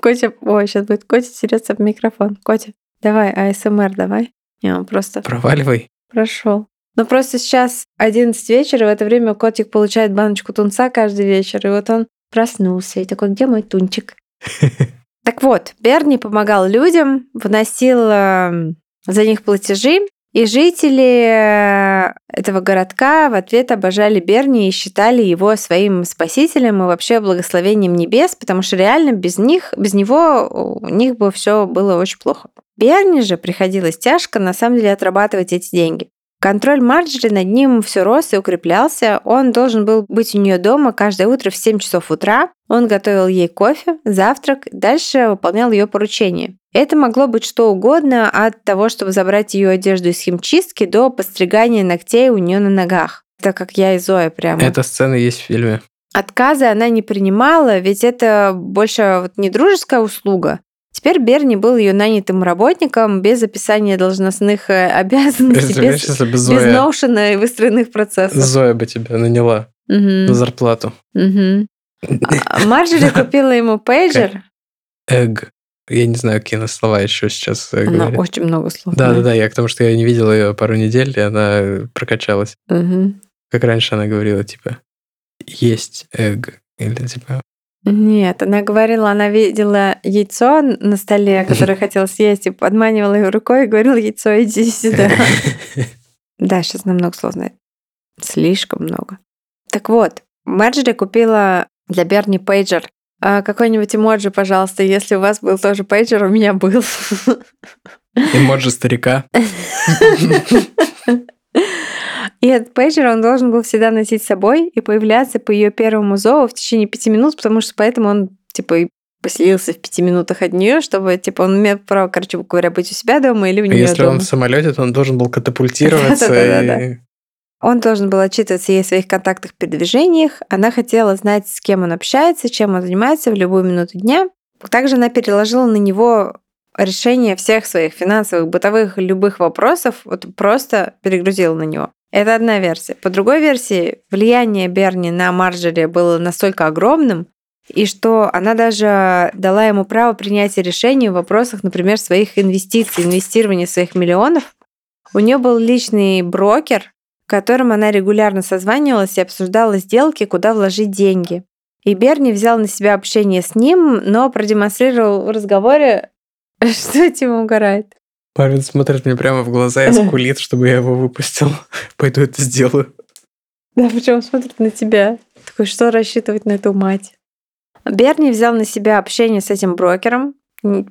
Котя, 0.00 0.32
ой, 0.40 0.66
сейчас 0.66 0.86
будет 0.86 1.04
Котя 1.04 1.28
теряться 1.28 1.72
об 1.72 1.80
микрофон. 1.80 2.36
Котя, 2.44 2.72
давай, 3.02 3.30
АСМР 3.30 3.94
давай. 3.96 4.32
Не, 4.62 4.74
он 4.74 4.84
просто 4.86 5.20
Проваливай. 5.22 5.88
прошел. 6.10 6.66
Ну 6.96 7.04
просто 7.06 7.38
сейчас 7.38 7.84
11 7.98 8.48
вечера, 8.50 8.86
в 8.86 8.88
это 8.88 9.04
время 9.04 9.34
котик 9.34 9.70
получает 9.70 10.12
баночку 10.14 10.52
тунца 10.52 10.90
каждый 10.90 11.26
вечер, 11.26 11.66
и 11.66 11.70
вот 11.70 11.90
он 11.90 12.06
проснулся 12.30 13.00
и 13.00 13.04
такой, 13.04 13.30
где 13.30 13.46
мой 13.46 13.62
тунчик? 13.62 14.16
Так 15.24 15.42
вот, 15.42 15.72
Берни 15.80 16.18
помогал 16.18 16.68
людям, 16.68 17.28
вносил 17.32 17.98
э, 18.10 18.74
за 19.06 19.24
них 19.24 19.42
платежи, 19.42 20.00
и 20.34 20.46
жители 20.46 21.28
э, 21.28 22.12
этого 22.26 22.60
городка 22.60 23.30
в 23.30 23.34
ответ 23.34 23.70
обожали 23.70 24.18
Берни 24.18 24.68
и 24.68 24.72
считали 24.72 25.22
его 25.22 25.54
своим 25.54 26.04
спасителем 26.04 26.82
и 26.82 26.86
вообще 26.86 27.20
благословением 27.20 27.94
небес, 27.94 28.34
потому 28.34 28.60
что 28.62 28.74
реально 28.74 29.12
без 29.12 29.38
них, 29.38 29.72
без 29.76 29.94
него 29.94 30.80
у 30.82 30.88
них 30.88 31.16
бы 31.16 31.30
все 31.30 31.66
было 31.66 31.96
очень 32.00 32.18
плохо. 32.18 32.48
Берни 32.76 33.22
же 33.22 33.36
приходилось 33.36 33.96
тяжко 33.96 34.40
на 34.40 34.52
самом 34.52 34.78
деле 34.78 34.92
отрабатывать 34.92 35.52
эти 35.52 35.70
деньги. 35.70 36.08
Контроль 36.40 36.82
Марджери 36.82 37.32
над 37.32 37.46
ним 37.46 37.80
все 37.80 38.02
рос 38.02 38.32
и 38.32 38.36
укреплялся. 38.36 39.20
Он 39.24 39.52
должен 39.52 39.84
был 39.84 40.04
быть 40.08 40.34
у 40.34 40.38
нее 40.38 40.58
дома 40.58 40.92
каждое 40.92 41.28
утро 41.28 41.50
в 41.50 41.56
7 41.56 41.78
часов 41.78 42.10
утра. 42.10 42.50
Он 42.68 42.88
готовил 42.88 43.28
ей 43.28 43.48
кофе, 43.48 43.98
завтрак, 44.04 44.66
дальше 44.72 45.28
выполнял 45.28 45.70
ее 45.70 45.86
поручения. 45.86 46.56
Это 46.72 46.96
могло 46.96 47.26
быть 47.26 47.44
что 47.44 47.70
угодно, 47.70 48.28
от 48.30 48.64
того, 48.64 48.88
чтобы 48.88 49.12
забрать 49.12 49.54
ее 49.54 49.70
одежду 49.70 50.08
из 50.08 50.20
химчистки, 50.20 50.86
до 50.86 51.10
постригания 51.10 51.84
ногтей 51.84 52.30
у 52.30 52.38
нее 52.38 52.58
на 52.58 52.70
ногах. 52.70 53.24
Это 53.38 53.52
как 53.52 53.72
я 53.72 53.94
и 53.94 53.98
Зоя 53.98 54.30
прямо. 54.30 54.62
Эта 54.62 54.82
сцена 54.82 55.14
есть 55.14 55.40
в 55.40 55.44
фильме. 55.44 55.82
Отказы 56.14 56.66
она 56.66 56.88
не 56.88 57.02
принимала, 57.02 57.78
ведь 57.78 58.04
это 58.04 58.52
больше 58.54 59.20
вот 59.22 59.32
не 59.36 59.50
дружеская 59.50 60.00
услуга. 60.00 60.60
Теперь 60.92 61.18
Берни 61.18 61.56
был 61.56 61.76
ее 61.76 61.92
нанятым 61.92 62.44
работником 62.44 63.20
без 63.20 63.42
описания 63.42 63.96
должностных 63.96 64.70
э, 64.70 64.86
обязанностей, 64.94 65.80
без, 65.80 66.18
бы 66.18 66.26
без 66.26 66.40
Зоя, 66.40 67.32
и 67.32 67.36
выстроенных 67.36 67.90
процессов. 67.90 68.38
Зоя 68.38 68.74
бы 68.74 68.86
тебя 68.86 69.18
наняла 69.18 69.68
Мгм. 69.88 70.26
на 70.26 70.34
зарплату. 70.34 70.92
Мгм. 71.12 71.66
А 72.46 72.64
Марджери 72.64 73.10
купила 73.10 73.50
ему 73.50 73.78
пейджер. 73.78 74.42
Эг. 75.08 75.50
Я 75.88 76.06
не 76.06 76.14
знаю, 76.14 76.40
какие 76.40 76.56
она 76.58 76.66
слова 76.66 77.00
еще 77.00 77.28
сейчас 77.28 77.74
э, 77.74 77.82
Она 77.86 78.06
говорит. 78.06 78.18
очень 78.18 78.44
много 78.44 78.70
слов. 78.70 78.94
Да, 78.94 79.12
да, 79.12 79.20
да, 79.20 79.34
я 79.34 79.50
к 79.50 79.54
тому, 79.54 79.68
что 79.68 79.84
я 79.84 79.94
не 79.94 80.04
видел 80.04 80.32
ее 80.32 80.54
пару 80.54 80.76
недель, 80.76 81.12
и 81.14 81.20
она 81.20 81.88
прокачалась. 81.92 82.56
Как 82.68 83.62
раньше 83.64 83.94
она 83.94 84.06
говорила, 84.06 84.42
типа, 84.44 84.78
есть 85.46 86.06
эг. 86.12 86.60
Или 86.78 87.06
типа, 87.06 87.42
Нет, 87.84 88.42
она 88.42 88.62
говорила, 88.62 89.10
она 89.10 89.28
видела 89.28 89.98
яйцо 90.02 90.62
на 90.62 90.96
столе, 90.96 91.44
которое 91.48 91.76
хотела 91.76 92.06
съесть, 92.06 92.46
и 92.46 92.50
подманивала 92.50 93.14
его 93.14 93.30
рукой 93.30 93.64
и 93.64 93.68
говорила, 93.68 93.96
яйцо, 93.96 94.42
иди 94.42 94.70
сюда. 94.70 95.10
Да, 96.36 96.64
сейчас 96.64 96.84
намного 96.84 97.16
знает. 97.30 97.54
Слишком 98.20 98.82
много. 98.82 99.18
Так 99.70 99.88
вот, 99.88 100.24
Марджери 100.44 100.92
купила 100.92 101.68
для 101.88 102.04
Берни 102.04 102.38
пейджер. 102.38 102.88
А 103.20 103.42
какой-нибудь 103.42 103.94
эмоджи, 103.96 104.30
пожалуйста, 104.30 104.82
если 104.82 105.14
у 105.14 105.20
вас 105.20 105.40
был 105.40 105.58
тоже 105.58 105.84
пейджер, 105.84 106.24
у 106.24 106.28
меня 106.28 106.52
был. 106.52 106.82
эмоджи 108.14 108.70
старика. 108.70 109.24
И 112.40 112.46
этот 112.48 112.74
пейджер 112.74 113.06
он 113.06 113.22
должен 113.22 113.50
был 113.50 113.62
всегда 113.62 113.90
носить 113.90 114.22
с 114.22 114.26
собой 114.26 114.68
и 114.68 114.80
появляться 114.80 115.38
по 115.38 115.50
ее 115.50 115.70
первому 115.70 116.16
зову 116.16 116.46
в 116.48 116.52
течение 116.54 116.86
пяти 116.86 117.08
минут, 117.10 117.36
потому 117.36 117.60
что 117.60 117.72
поэтому 117.76 118.08
он, 118.08 118.30
типа, 118.52 118.76
поселился 119.22 119.72
в 119.72 119.78
пяти 119.80 120.02
минутах 120.02 120.42
от 120.42 120.52
нее, 120.52 120.80
чтобы, 120.82 121.16
типа, 121.16 121.42
он 121.42 121.56
имел 121.58 121.78
право, 121.78 122.08
короче 122.08 122.36
говоря, 122.38 122.70
быть 122.70 122.90
у 122.90 122.94
себя 122.94 123.20
дома 123.20 123.48
или 123.48 123.62
у 123.62 123.64
А 123.64 123.68
нее 123.68 123.80
если 123.80 124.02
дома. 124.02 124.10
он 124.14 124.20
в 124.20 124.24
самолете, 124.24 124.72
то 124.72 124.82
он 124.82 124.92
должен 124.92 125.16
был 125.16 125.28
катапультироваться. 125.30 126.26
Он 127.64 127.80
должен 127.80 128.10
был 128.10 128.20
отчитываться 128.20 128.72
ей 128.72 128.82
о 128.82 128.84
своих 128.84 129.08
контактах, 129.08 129.54
передвижениях. 129.54 130.42
Она 130.50 130.70
хотела 130.70 131.16
знать, 131.16 131.48
с 131.48 131.62
кем 131.62 131.82
он 131.82 131.92
общается, 131.92 132.50
чем 132.50 132.74
он 132.74 132.82
занимается 132.82 133.30
в 133.30 133.34
любую 133.34 133.64
минуту 133.64 133.98
дня. 133.98 134.28
Также 134.68 134.96
она 134.96 135.08
переложила 135.08 135.64
на 135.64 135.76
него 135.76 136.36
решение 136.76 137.36
всех 137.36 137.64
своих 137.64 137.94
финансовых, 137.94 138.48
бытовых, 138.48 138.98
любых 138.98 139.40
вопросов, 139.40 140.02
вот 140.04 140.26
просто 140.36 140.92
перегрузила 141.00 141.54
на 141.54 141.62
него. 141.62 141.88
Это 142.12 142.34
одна 142.34 142.58
версия. 142.58 142.96
По 142.96 143.08
другой 143.08 143.40
версии, 143.40 144.00
влияние 144.10 144.68
Берни 144.68 145.10
на 145.10 145.32
Марджери 145.32 145.86
было 145.86 146.18
настолько 146.18 146.66
огромным, 146.66 147.28
и 147.68 147.86
что 147.86 148.28
она 148.30 148.52
даже 148.52 149.30
дала 149.32 149.64
ему 149.64 149.86
право 149.86 150.12
принятия 150.12 150.60
решений 150.60 151.08
в 151.08 151.14
вопросах, 151.14 151.62
например, 151.62 151.96
своих 151.96 152.38
инвестиций, 152.38 153.04
инвестирования 153.04 153.66
своих 153.66 153.94
миллионов. 153.94 154.54
У 155.14 155.18
нее 155.20 155.38
был 155.38 155.56
личный 155.56 156.20
брокер, 156.20 156.93
которым 157.26 157.72
она 157.72 157.90
регулярно 157.90 158.42
созванивалась 158.42 159.16
и 159.18 159.20
обсуждала 159.20 159.78
сделки, 159.78 160.24
куда 160.24 160.54
вложить 160.54 160.90
деньги. 160.90 161.44
И 161.84 161.94
Берни 161.94 162.32
взял 162.32 162.58
на 162.58 162.66
себя 162.66 162.94
общение 162.94 163.42
с 163.42 163.54
ним, 163.54 163.96
но 164.04 164.30
продемонстрировал 164.30 165.24
в 165.24 165.30
разговоре, 165.30 166.10
что 166.62 167.10
Тима 167.10 167.42
угорает. 167.42 167.94
Павел 168.34 168.62
смотрит 168.62 169.04
мне 169.04 169.16
прямо 169.16 169.42
в 169.42 169.50
глаза 169.50 169.86
и 169.86 169.92
скулит, 169.92 170.38
чтобы 170.38 170.68
я 170.68 170.76
его 170.76 170.94
выпустил. 170.94 171.50
Пойду 171.96 172.22
это 172.22 172.42
сделаю. 172.42 172.94
Да, 173.76 173.88
причем 173.88 174.22
смотрит 174.22 174.58
на 174.58 174.70
тебя. 174.70 175.18
Такой, 175.46 175.66
что 175.66 175.90
рассчитывать 175.90 176.44
на 176.44 176.52
эту 176.52 176.72
мать? 176.72 177.14
Берни 177.84 178.30
взял 178.30 178.54
на 178.54 178.64
себя 178.64 178.98
общение 178.98 179.40
с 179.40 179.50
этим 179.50 179.76
брокером, 179.76 180.34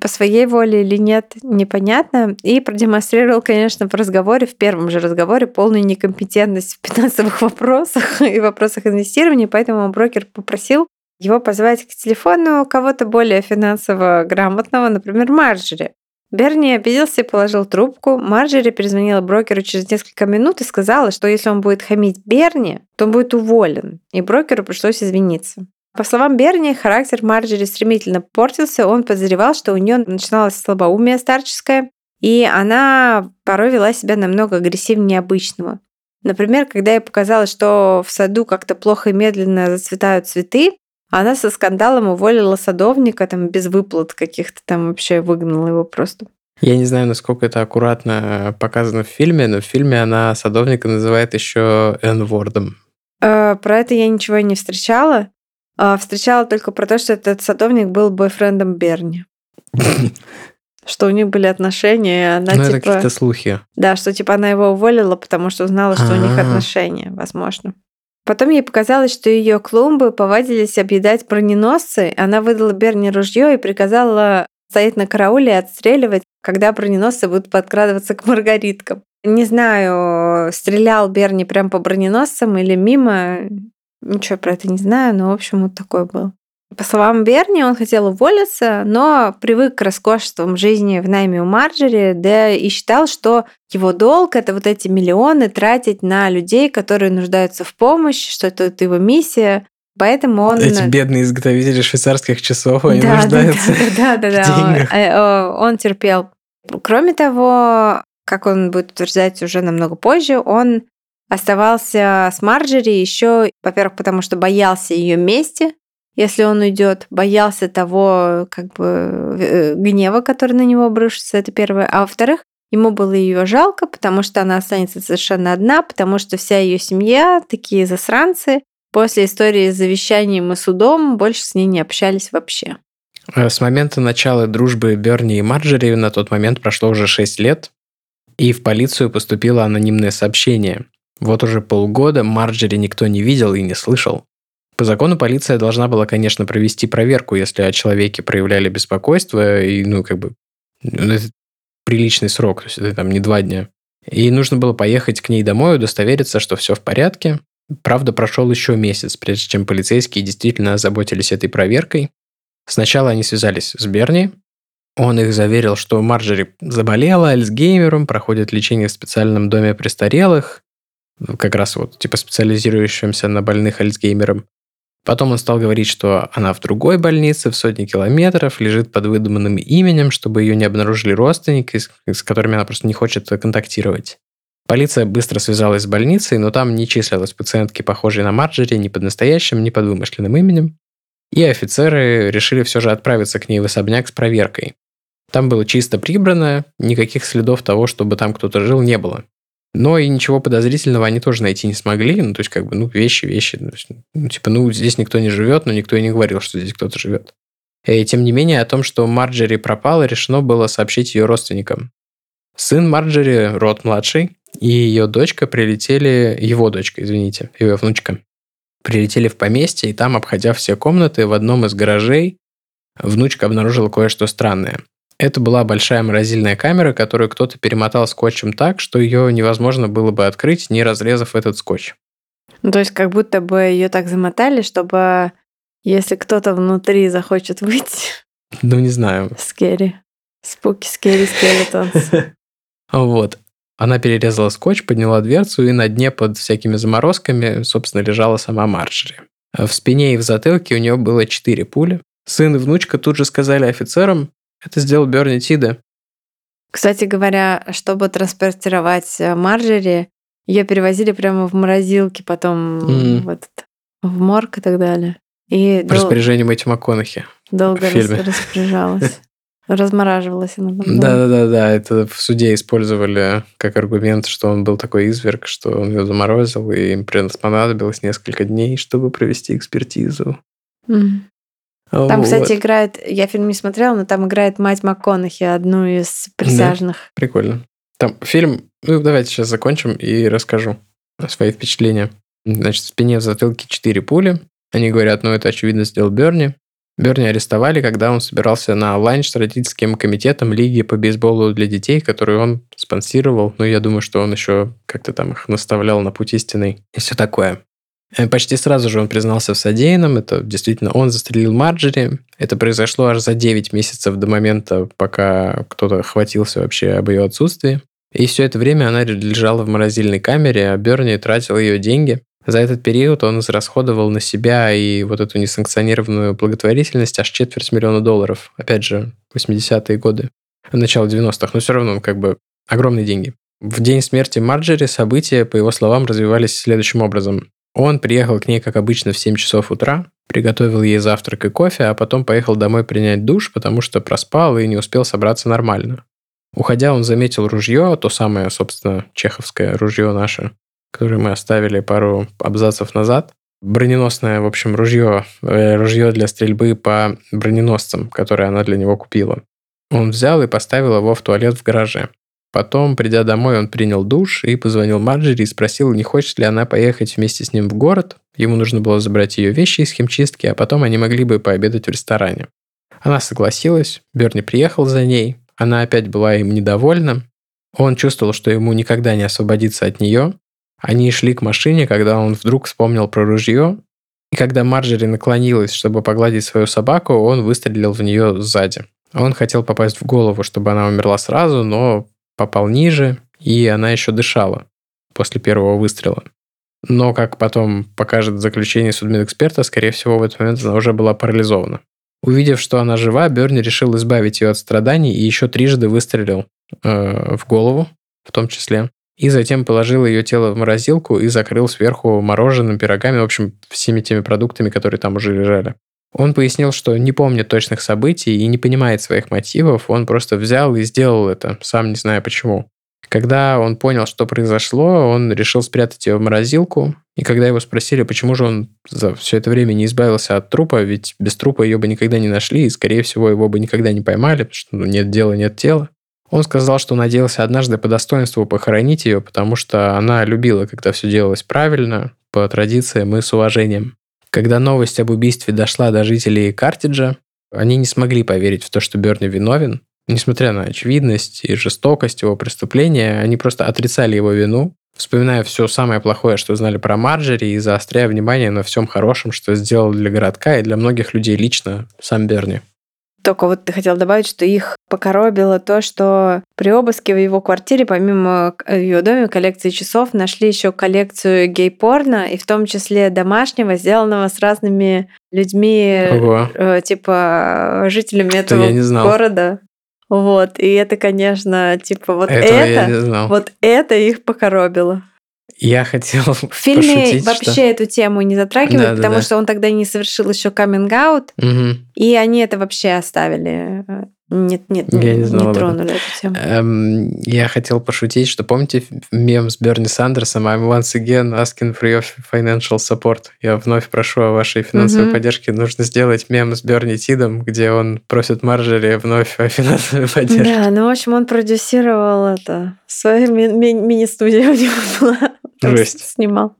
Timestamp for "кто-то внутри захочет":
236.16-237.60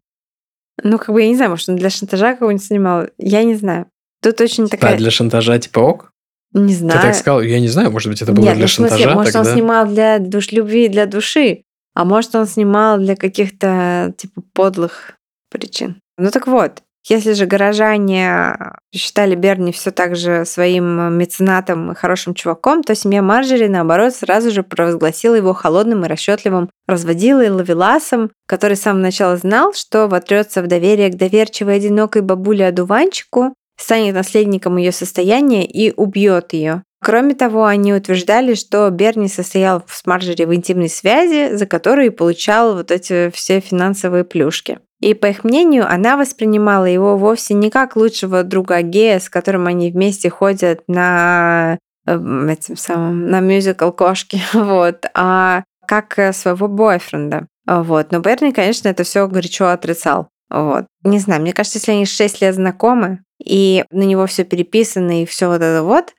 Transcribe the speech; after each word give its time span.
Ну, 0.82 0.98
как 0.98 1.10
бы, 1.10 1.20
я 1.22 1.28
не 1.28 1.36
знаю, 1.36 1.50
может, 1.50 1.68
он 1.68 1.76
для 1.76 1.90
шантажа 1.90 2.34
кого-нибудь 2.36 2.64
снимал. 2.64 3.06
Я 3.18 3.42
не 3.44 3.54
знаю. 3.54 3.86
Тут 4.22 4.40
очень 4.40 4.64
А 4.64 4.68
такая... 4.68 4.96
для 4.96 5.10
шантажа 5.10 5.58
типа 5.58 5.80
ок? 5.80 6.12
Не 6.54 6.72
Ты 6.72 6.78
знаю. 6.80 7.00
так 7.00 7.14
сказал, 7.14 7.42
я 7.42 7.60
не 7.60 7.68
знаю, 7.68 7.90
может 7.90 8.08
быть, 8.08 8.22
это 8.22 8.32
было 8.32 8.44
Нет, 8.44 8.54
для 8.54 8.62
ну, 8.62 8.68
в 8.68 8.72
смысле, 8.72 8.96
шантажа 8.96 9.14
может, 9.16 9.32
тогда. 9.32 9.50
он 9.50 9.56
снимал 9.56 9.86
для 9.86 10.18
душ 10.20 10.52
любви, 10.52 10.88
для 10.88 11.06
души, 11.06 11.64
а 11.94 12.04
может, 12.04 12.34
он 12.34 12.46
снимал 12.46 12.98
для 12.98 13.16
каких-то, 13.16 14.14
типа, 14.16 14.42
подлых 14.52 15.12
причин. 15.50 15.96
Ну 16.16 16.30
так 16.30 16.46
вот, 16.46 16.82
если 17.06 17.34
же 17.34 17.44
горожане 17.44 18.56
считали 18.94 19.34
Берни 19.34 19.72
все 19.72 19.90
так 19.90 20.16
же 20.16 20.46
своим 20.46 21.18
меценатом 21.18 21.92
и 21.92 21.94
хорошим 21.94 22.34
чуваком, 22.34 22.82
то 22.82 22.94
семья 22.94 23.20
Марджери, 23.20 23.66
наоборот, 23.66 24.14
сразу 24.14 24.50
же 24.50 24.62
провозгласила 24.62 25.34
его 25.34 25.52
холодным 25.52 26.04
и 26.04 26.08
расчетливым 26.08 26.70
разводилой 26.86 27.50
ловеласом, 27.50 28.30
который 28.46 28.76
с 28.76 28.82
самого 28.82 29.02
начала 29.02 29.36
знал, 29.36 29.74
что 29.74 30.08
вотрется 30.08 30.62
в 30.62 30.66
доверие 30.66 31.10
к 31.10 31.16
доверчивой 31.16 31.76
одинокой 31.76 32.22
бабуле-одуванчику, 32.22 33.54
станет 33.76 34.14
наследником 34.14 34.76
ее 34.76 34.92
состояния 34.92 35.66
и 35.66 35.92
убьет 35.92 36.52
ее. 36.52 36.82
Кроме 37.04 37.34
того, 37.34 37.66
они 37.66 37.92
утверждали, 37.92 38.54
что 38.54 38.88
Берни 38.88 39.28
состоял 39.28 39.82
с 39.86 40.06
Марджери 40.06 40.46
в 40.46 40.54
интимной 40.54 40.88
связи, 40.88 41.54
за 41.54 41.66
которую 41.66 42.12
получал 42.12 42.74
вот 42.76 42.90
эти 42.90 43.30
все 43.34 43.60
финансовые 43.60 44.24
плюшки. 44.24 44.78
И, 45.00 45.12
по 45.12 45.26
их 45.26 45.44
мнению, 45.44 45.86
она 45.86 46.16
воспринимала 46.16 46.86
его 46.86 47.18
вовсе 47.18 47.52
не 47.52 47.68
как 47.68 47.94
лучшего 47.94 48.42
друга 48.42 48.80
гея, 48.80 49.18
с 49.18 49.28
которым 49.28 49.66
они 49.66 49.90
вместе 49.90 50.30
ходят 50.30 50.80
на 50.88 51.78
эм, 52.06 52.48
этим 52.48 52.78
самым, 52.78 53.28
на 53.28 53.40
мюзикл 53.40 53.90
«Кошки», 53.90 54.40
вот, 54.54 55.04
а 55.12 55.64
как 55.86 56.18
э, 56.18 56.32
своего 56.32 56.68
бойфренда. 56.68 57.46
Вот. 57.66 58.12
Но 58.12 58.20
Берни, 58.20 58.52
конечно, 58.52 58.88
это 58.88 59.04
все 59.04 59.28
горячо 59.28 59.66
отрицал. 59.66 60.28
Вот. 60.48 60.86
Не 61.02 61.18
знаю, 61.18 61.42
мне 61.42 61.52
кажется, 61.52 61.78
если 61.78 61.92
они 61.92 62.06
6 62.06 62.40
лет 62.40 62.54
знакомы, 62.54 63.20
и 63.44 63.84
на 63.90 64.02
него 64.02 64.26
все 64.26 64.44
переписано, 64.44 65.22
и 65.22 65.26
все 65.26 65.48
вот 65.48 65.60
это 65.62 65.82
вот, 65.82 66.14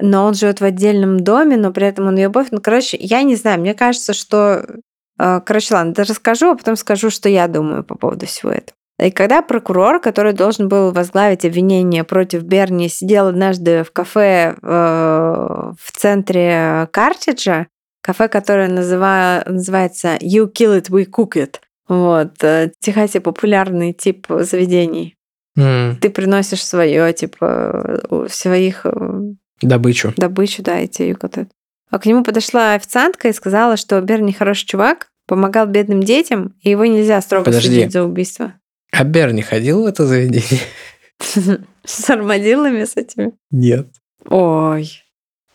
но 0.00 0.24
он 0.24 0.34
живет 0.34 0.60
в 0.60 0.64
отдельном 0.64 1.20
доме, 1.20 1.56
но 1.56 1.72
при 1.72 1.86
этом 1.86 2.06
он 2.06 2.16
ее 2.16 2.28
бойфренд. 2.30 2.52
Ну, 2.52 2.60
короче, 2.62 2.96
я 2.98 3.22
не 3.22 3.36
знаю, 3.36 3.60
мне 3.60 3.74
кажется, 3.74 4.12
что... 4.14 4.64
э, 5.18 5.40
Короче, 5.44 5.74
ладно, 5.74 5.92
да 5.92 6.04
расскажу, 6.04 6.52
а 6.52 6.56
потом 6.56 6.76
скажу, 6.76 7.10
что 7.10 7.28
я 7.28 7.48
думаю 7.48 7.84
по 7.84 7.96
поводу 7.96 8.26
всего 8.26 8.50
этого. 8.50 8.74
И 8.98 9.10
когда 9.10 9.40
прокурор, 9.42 9.98
который 10.00 10.32
должен 10.34 10.68
был 10.68 10.92
возглавить 10.92 11.44
обвинение 11.46 12.04
против 12.04 12.42
Берни, 12.42 12.88
сидел 12.88 13.28
однажды 13.28 13.82
в 13.84 13.92
кафе 13.92 14.54
э, 14.62 14.66
в 15.78 15.92
центре 15.92 16.88
Картиджа, 16.92 17.66
кафе, 18.02 18.28
которое 18.28 18.68
называ- 18.68 19.42
называется 19.46 20.16
You 20.20 20.50
Kill 20.52 20.80
It, 20.80 20.90
We 20.90 21.06
Cook 21.10 21.32
It, 21.36 21.56
Вот. 21.88 22.42
э, 22.42 22.72
Техасе 22.80 23.20
популярный 23.20 23.92
тип 23.92 24.26
заведений. 24.28 25.16
Ты 26.00 26.10
приносишь 26.10 26.64
свое, 26.64 27.12
типа, 27.12 28.26
своих 28.30 28.82
э, 28.84 29.20
Добычу. 29.62 30.12
добычу, 30.16 30.62
да, 30.62 30.80
и 30.80 30.88
тебе 30.88 31.16
вот 31.20 31.36
это. 31.36 31.48
А 31.90 31.98
к 31.98 32.06
нему 32.06 32.22
подошла 32.22 32.74
официантка 32.74 33.28
и 33.28 33.32
сказала, 33.32 33.76
что 33.76 34.00
Берни 34.00 34.32
хороший 34.32 34.66
чувак, 34.66 35.08
помогал 35.26 35.66
бедным 35.66 36.02
детям, 36.02 36.54
и 36.62 36.70
его 36.70 36.86
нельзя 36.86 37.20
строго 37.20 37.46
Подожди. 37.46 37.68
судить 37.68 37.92
за 37.92 38.04
убийство. 38.04 38.54
А 38.92 39.04
Берни 39.04 39.42
ходил 39.42 39.82
в 39.82 39.86
это 39.86 40.06
заведение? 40.06 40.60
С 41.84 42.10
армадиллами 42.10 42.84
с 42.84 42.96
этими. 42.96 43.32
Нет. 43.50 43.88
Ой. 44.26 44.90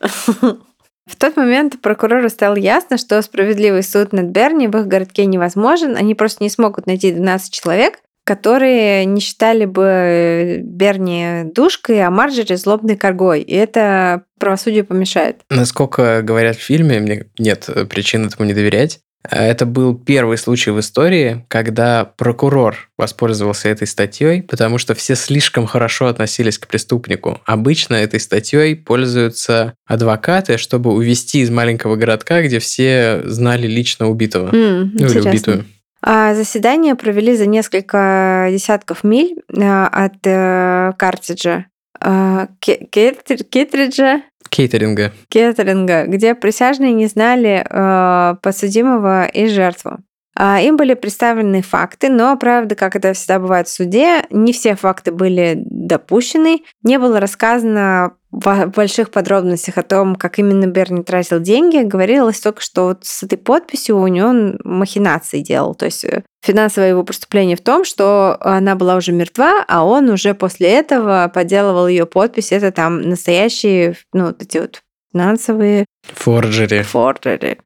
В 0.00 1.14
тот 1.16 1.36
момент 1.36 1.80
прокурору 1.80 2.28
стало 2.28 2.56
ясно, 2.56 2.98
что 2.98 3.22
справедливый 3.22 3.84
суд 3.84 4.12
над 4.12 4.26
Берни 4.26 4.66
в 4.66 4.76
их 4.76 4.88
городке 4.88 5.24
невозможен. 5.26 5.96
Они 5.96 6.16
просто 6.16 6.42
не 6.42 6.50
смогут 6.50 6.86
найти 6.86 7.12
12 7.12 7.52
человек, 7.52 8.00
которые 8.26 9.04
не 9.04 9.20
считали 9.20 9.66
бы 9.66 10.60
Берни 10.64 11.44
душкой, 11.44 12.02
а 12.02 12.10
Марджери 12.10 12.56
злобной 12.56 12.96
коргой. 12.96 13.40
И 13.40 13.54
это 13.54 14.24
правосудию 14.40 14.84
помешает. 14.84 15.42
Насколько 15.48 16.22
говорят 16.22 16.56
в 16.56 16.60
фильме, 16.60 16.98
мне 16.98 17.26
нет 17.38 17.70
причин 17.88 18.26
этому 18.26 18.48
не 18.48 18.52
доверять. 18.52 18.98
а 19.22 19.44
Это 19.44 19.64
был 19.64 19.96
первый 19.96 20.38
случай 20.38 20.72
в 20.72 20.80
истории, 20.80 21.44
когда 21.46 22.04
прокурор 22.04 22.90
воспользовался 22.98 23.68
этой 23.68 23.86
статьей, 23.86 24.42
потому 24.42 24.78
что 24.78 24.96
все 24.96 25.14
слишком 25.14 25.66
хорошо 25.66 26.06
относились 26.08 26.58
к 26.58 26.66
преступнику. 26.66 27.40
Обычно 27.44 27.94
этой 27.94 28.18
статьей 28.18 28.74
пользуются 28.74 29.74
адвокаты, 29.86 30.58
чтобы 30.58 30.92
увести 30.92 31.42
из 31.42 31.50
маленького 31.50 31.94
городка, 31.94 32.42
где 32.42 32.58
все 32.58 33.22
знали 33.24 33.68
лично 33.68 34.08
убитого. 34.08 34.50
Ну, 34.50 34.86
или 34.86 35.02
интересно. 35.04 35.30
убитую. 35.30 35.64
А 36.08 36.34
Заседание 36.34 36.94
провели 36.94 37.36
за 37.36 37.46
несколько 37.46 38.46
десятков 38.50 39.02
миль 39.02 39.42
а, 39.60 39.88
от 39.88 40.24
э, 40.24 40.92
Картриджа. 40.96 41.66
Кетр- 42.00 43.42
Кетриджа, 43.44 44.22
Кейтеринга. 44.48 45.12
Кеттеринга, 45.28 46.04
где 46.06 46.34
присяжные 46.34 46.92
не 46.92 47.06
знали 47.06 47.66
э, 47.68 48.36
подсудимого 48.40 49.26
и 49.26 49.48
жертву. 49.48 49.98
А, 50.38 50.60
Им 50.60 50.76
были 50.76 50.94
представлены 50.94 51.62
факты, 51.62 52.08
но, 52.10 52.36
правда, 52.36 52.74
как 52.74 52.94
это 52.94 53.12
всегда 53.14 53.38
бывает 53.38 53.68
в 53.68 53.72
суде, 53.72 54.22
не 54.30 54.52
все 54.52 54.76
факты 54.76 55.10
были 55.10 55.54
допущены. 55.64 56.62
Не 56.82 56.98
было 56.98 57.18
рассказано 57.18 58.12
в 58.36 58.66
больших 58.66 59.10
подробностях 59.10 59.78
о 59.78 59.82
том, 59.82 60.14
как 60.14 60.38
именно 60.38 60.66
Берни 60.66 61.02
тратил 61.02 61.40
деньги. 61.40 61.82
Говорилось 61.82 62.38
только, 62.40 62.60
что 62.60 62.88
вот 62.88 63.04
с 63.06 63.22
этой 63.22 63.38
подписью 63.38 63.96
у 63.98 64.06
него 64.06 64.58
махинации 64.62 65.40
делал. 65.40 65.74
То 65.74 65.86
есть 65.86 66.04
э, 66.04 66.22
финансовое 66.42 66.90
его 66.90 67.02
преступление 67.02 67.56
в 67.56 67.62
том, 67.62 67.86
что 67.86 68.36
она 68.40 68.74
была 68.74 68.96
уже 68.96 69.12
мертва, 69.12 69.64
а 69.66 69.86
он 69.86 70.10
уже 70.10 70.34
после 70.34 70.68
этого 70.68 71.30
подделывал 71.32 71.88
ее 71.88 72.04
подпись. 72.04 72.52
Это 72.52 72.72
там 72.72 73.00
настоящие, 73.00 73.96
ну, 74.12 74.26
вот 74.26 74.42
эти 74.42 74.58
вот 74.58 74.82
финансовые 75.12 75.86
Форджери. 76.02 76.82
форджери. 76.82 77.58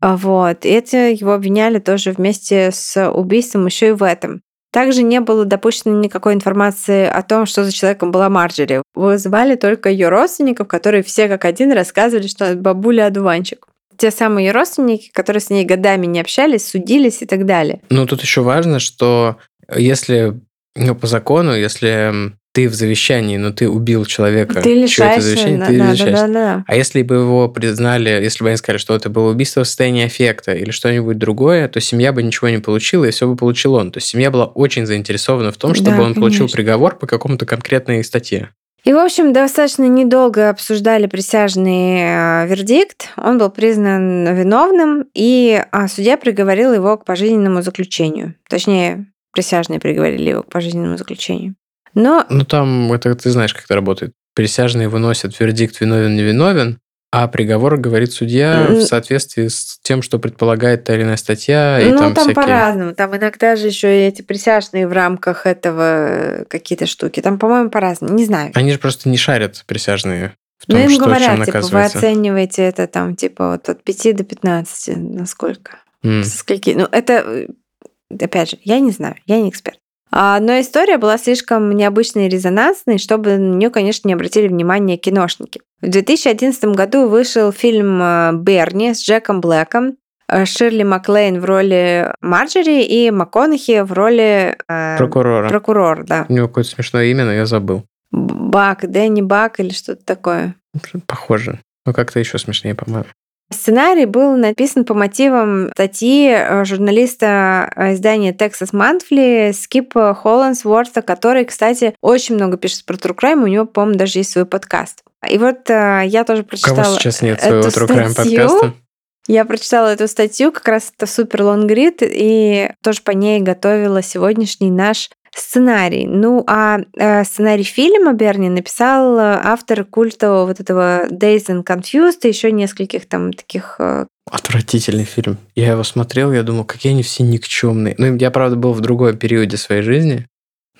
А 0.00 0.16
Вот. 0.16 0.64
И 0.64 0.70
это 0.70 1.10
его 1.10 1.34
обвиняли 1.34 1.78
тоже 1.78 2.10
вместе 2.10 2.70
с 2.72 3.10
убийством 3.10 3.66
еще 3.66 3.90
и 3.90 3.92
в 3.92 4.02
этом. 4.02 4.42
Также 4.70 5.02
не 5.02 5.20
было 5.20 5.44
допущено 5.44 5.98
никакой 5.98 6.34
информации 6.34 7.06
о 7.06 7.22
том, 7.22 7.46
что 7.46 7.64
за 7.64 7.72
человеком 7.72 8.12
была 8.12 8.28
Марджери. 8.28 8.82
Вызывали 8.94 9.56
только 9.56 9.88
ее 9.88 10.08
родственников, 10.08 10.68
которые 10.68 11.02
все 11.02 11.28
как 11.28 11.44
один 11.44 11.72
рассказывали, 11.72 12.28
что 12.28 12.44
это 12.44 12.56
бабуля-одуванчик. 12.56 13.66
Те 13.96 14.10
самые 14.10 14.46
ее 14.46 14.52
родственники, 14.52 15.10
которые 15.12 15.40
с 15.40 15.50
ней 15.50 15.64
годами 15.64 16.06
не 16.06 16.20
общались, 16.20 16.68
судились 16.68 17.20
и 17.20 17.26
так 17.26 17.44
далее. 17.46 17.82
Ну, 17.90 18.06
тут 18.06 18.22
еще 18.22 18.40
важно, 18.42 18.78
что 18.78 19.36
если, 19.74 20.40
ну, 20.76 20.94
по 20.94 21.06
закону, 21.06 21.54
если 21.54 22.32
ты 22.52 22.68
в 22.68 22.74
завещании, 22.74 23.36
но 23.36 23.52
ты 23.52 23.68
убил 23.68 24.04
человека, 24.04 24.60
Ты 24.60 24.74
лишаешься... 24.74 25.20
завещание, 25.20 25.58
да, 25.58 25.66
ты 25.66 25.78
да, 25.78 25.92
лишаешься. 25.92 26.26
да, 26.26 26.32
да. 26.32 26.64
А 26.66 26.74
если 26.76 27.02
бы 27.02 27.14
его 27.16 27.48
признали, 27.48 28.10
если 28.10 28.42
бы 28.42 28.48
они 28.50 28.56
сказали, 28.56 28.78
что 28.78 28.94
это 28.96 29.08
было 29.08 29.30
убийство 29.30 29.62
в 29.62 29.66
состоянии 29.66 30.04
аффекта 30.06 30.52
или 30.52 30.70
что-нибудь 30.70 31.16
другое, 31.18 31.68
то 31.68 31.80
семья 31.80 32.12
бы 32.12 32.22
ничего 32.22 32.48
не 32.48 32.58
получила, 32.58 33.04
и 33.04 33.10
все 33.10 33.28
бы 33.28 33.36
получил 33.36 33.74
он. 33.74 33.92
То 33.92 33.98
есть 33.98 34.08
семья 34.08 34.30
была 34.30 34.46
очень 34.46 34.84
заинтересована 34.86 35.52
в 35.52 35.56
том, 35.58 35.74
чтобы 35.74 35.96
Да, 35.98 36.02
он 36.02 36.14
получил 36.14 36.40
конечно. 36.40 36.56
приговор 36.56 36.96
по 36.98 37.06
какому-то 37.06 37.46
конкретной 37.46 38.02
статье. 38.02 38.50
И, 38.82 38.92
в 38.94 38.96
общем, 38.96 39.32
достаточно 39.34 39.84
недолго 39.84 40.48
обсуждали 40.48 41.06
присяжный 41.06 42.00
э, 42.00 42.46
вердикт. 42.48 43.10
Он 43.18 43.36
был 43.36 43.50
признан 43.50 44.34
виновным, 44.34 45.04
и 45.14 45.62
а, 45.70 45.86
судья 45.86 46.16
приговорил 46.16 46.72
его 46.72 46.96
к 46.96 47.04
пожизненному 47.04 47.60
заключению. 47.60 48.36
Точнее, 48.48 49.06
присяжные 49.32 49.80
приговорили 49.80 50.30
его 50.30 50.42
к 50.42 50.50
пожизненному 50.50 50.96
заключению. 50.96 51.54
Но 51.94 52.24
Ну, 52.28 52.44
там, 52.44 52.92
это 52.92 53.14
ты 53.14 53.30
знаешь, 53.30 53.54
как 53.54 53.64
это 53.64 53.74
работает. 53.74 54.12
Присяжные 54.34 54.88
выносят 54.88 55.38
вердикт 55.38 55.80
виновен, 55.80 56.78
а 57.12 57.26
приговор 57.26 57.76
говорит 57.76 58.12
судья 58.12 58.66
в 58.68 58.72
М. 58.74 58.80
соответствии 58.82 59.48
с 59.48 59.80
тем, 59.82 60.00
что 60.00 60.20
предполагает 60.20 60.84
та 60.84 60.94
или 60.94 61.02
иная 61.02 61.16
статья, 61.16 61.80
и 61.80 61.90
ну, 61.90 61.98
там, 61.98 62.14
там, 62.14 62.24
всякие... 62.24 62.34
по-разному. 62.34 62.94
Там 62.94 63.16
иногда 63.16 63.56
же 63.56 63.66
еще 63.66 63.88
и 63.88 64.06
эти 64.06 64.22
присяжные 64.22 64.86
в 64.86 64.92
рамках 64.92 65.44
этого 65.44 65.82
э, 65.82 66.44
какие-то 66.44 66.86
штуки. 66.86 67.20
Там, 67.20 67.38
по-моему, 67.38 67.70
по-разному. 67.70 68.14
Не 68.14 68.24
знаю. 68.24 68.52
Они 68.54 68.70
же 68.70 68.78
просто 68.78 69.08
не 69.08 69.16
шарят 69.16 69.64
присяжные 69.66 70.34
в 70.58 70.66
том, 70.66 70.78
им 70.78 70.90
что, 70.90 71.04
говорят, 71.04 71.44
типа, 71.44 71.60
вы 71.62 71.84
оцениваете 71.84 72.62
это 72.62 72.86
там, 72.86 73.16
типа, 73.16 73.52
вот 73.52 73.68
от 73.68 73.82
5 73.82 74.16
до 74.16 74.24
15, 74.24 74.96
насколько. 74.96 75.78
Со 76.02 76.38
скольки? 76.38 76.70
Ну, 76.70 76.86
это, 76.92 77.12
э, 77.12 77.46
опять 78.22 78.50
же, 78.50 78.58
я 78.62 78.78
не 78.78 78.92
знаю, 78.92 79.16
я 79.26 79.40
не 79.40 79.48
эксперт. 79.48 79.79
А, 80.12 80.40
Но 80.40 80.60
история 80.60 80.98
была 80.98 81.18
слишком 81.18 81.70
необычной 81.72 82.26
и 82.26 82.28
резонансной, 82.28 82.98
чтобы 82.98 83.36
на 83.36 83.54
нее, 83.56 83.70
конечно, 83.70 84.08
не 84.08 84.14
обратили 84.14 84.48
внимания 84.48 84.96
киношники. 84.96 85.60
В 85.80 85.88
2011 85.88 86.64
году 86.66 87.08
вышел 87.08 87.52
фильм 87.52 88.00
э, 88.02 88.32
«Берни» 88.34 88.92
с 88.92 89.02
Джеком 89.02 89.40
Блэком, 89.40 89.96
э, 90.28 90.44
Ширли 90.44 90.82
Маклейн 90.82 91.40
в 91.40 91.44
роли 91.44 92.12
Марджери 92.20 92.82
и 92.82 93.10
МакКонахи 93.10 93.80
в 93.82 93.92
роли 93.92 94.56
э, 94.68 94.96
Прокурора. 94.98 95.48
прокурора, 95.48 96.04
да. 96.04 96.26
У 96.28 96.32
него 96.32 96.48
какое-то 96.48 96.70
смешное 96.70 97.06
имя, 97.06 97.24
но 97.24 97.32
я 97.32 97.46
забыл. 97.46 97.84
Бак, 98.10 98.90
Дэнни 98.90 99.22
Бак 99.22 99.60
или 99.60 99.70
что-то 99.70 100.04
такое. 100.04 100.56
Похоже. 101.06 101.60
Ну, 101.86 101.94
как-то 101.94 102.18
еще 102.18 102.38
смешнее, 102.38 102.74
по-моему. 102.74 103.06
Сценарий 103.52 104.06
был 104.06 104.36
написан 104.36 104.84
по 104.84 104.94
мотивам 104.94 105.70
статьи 105.72 106.30
э, 106.30 106.64
журналиста 106.64 107.70
э, 107.74 107.94
издания 107.94 108.32
Texas 108.32 108.72
Monthly 108.72 109.52
Скипа 109.52 110.14
Холландсворта, 110.14 111.02
который, 111.02 111.44
кстати, 111.44 111.94
очень 112.00 112.36
много 112.36 112.56
пишет 112.56 112.84
про 112.84 112.94
True 112.94 113.16
Crime, 113.16 113.42
у 113.42 113.48
него, 113.48 113.66
по-моему, 113.66 113.98
даже 113.98 114.20
есть 114.20 114.30
свой 114.30 114.46
подкаст. 114.46 115.02
И 115.28 115.36
вот 115.36 115.68
э, 115.68 116.02
я 116.06 116.22
тоже 116.22 116.42
У 116.42 116.44
прочитала 116.44 116.76
кого 116.76 116.94
сейчас 116.96 117.22
нет 117.22 117.40
своего 117.40 117.68
True 117.68 117.88
Crime 117.88 118.14
подкаста? 118.14 118.74
Я 119.26 119.44
прочитала 119.44 119.88
эту 119.88 120.08
статью, 120.08 120.50
как 120.52 120.66
раз 120.66 120.92
это 120.96 121.06
супер 121.06 121.42
лонгрид, 121.42 121.98
и 122.02 122.70
тоже 122.82 123.02
по 123.02 123.10
ней 123.10 123.40
готовила 123.40 124.02
сегодняшний 124.02 124.70
наш 124.70 125.10
сценарий. 125.34 126.06
Ну, 126.06 126.44
а 126.46 126.80
э, 126.96 127.24
сценарий 127.24 127.64
фильма 127.64 128.12
Берни 128.12 128.48
написал 128.48 129.18
э, 129.18 129.40
автор 129.42 129.84
культа 129.84 130.44
вот 130.44 130.60
этого 130.60 131.06
Days 131.08 131.46
and 131.46 131.64
Confused 131.64 132.20
и 132.24 132.28
еще 132.28 132.52
нескольких 132.52 133.06
там 133.06 133.32
таких 133.32 133.76
э, 133.78 134.06
Отвратительный 134.30 135.04
фильм. 135.04 135.38
Я 135.56 135.72
его 135.72 135.82
смотрел, 135.82 136.32
я 136.32 136.44
думал, 136.44 136.64
какие 136.64 136.92
они 136.92 137.02
все 137.02 137.24
никчемные. 137.24 137.96
Ну, 137.98 138.16
я, 138.16 138.30
правда, 138.30 138.56
был 138.56 138.72
в 138.72 138.80
другом 138.80 139.16
периоде 139.16 139.56
своей 139.56 139.82
жизни, 139.82 140.26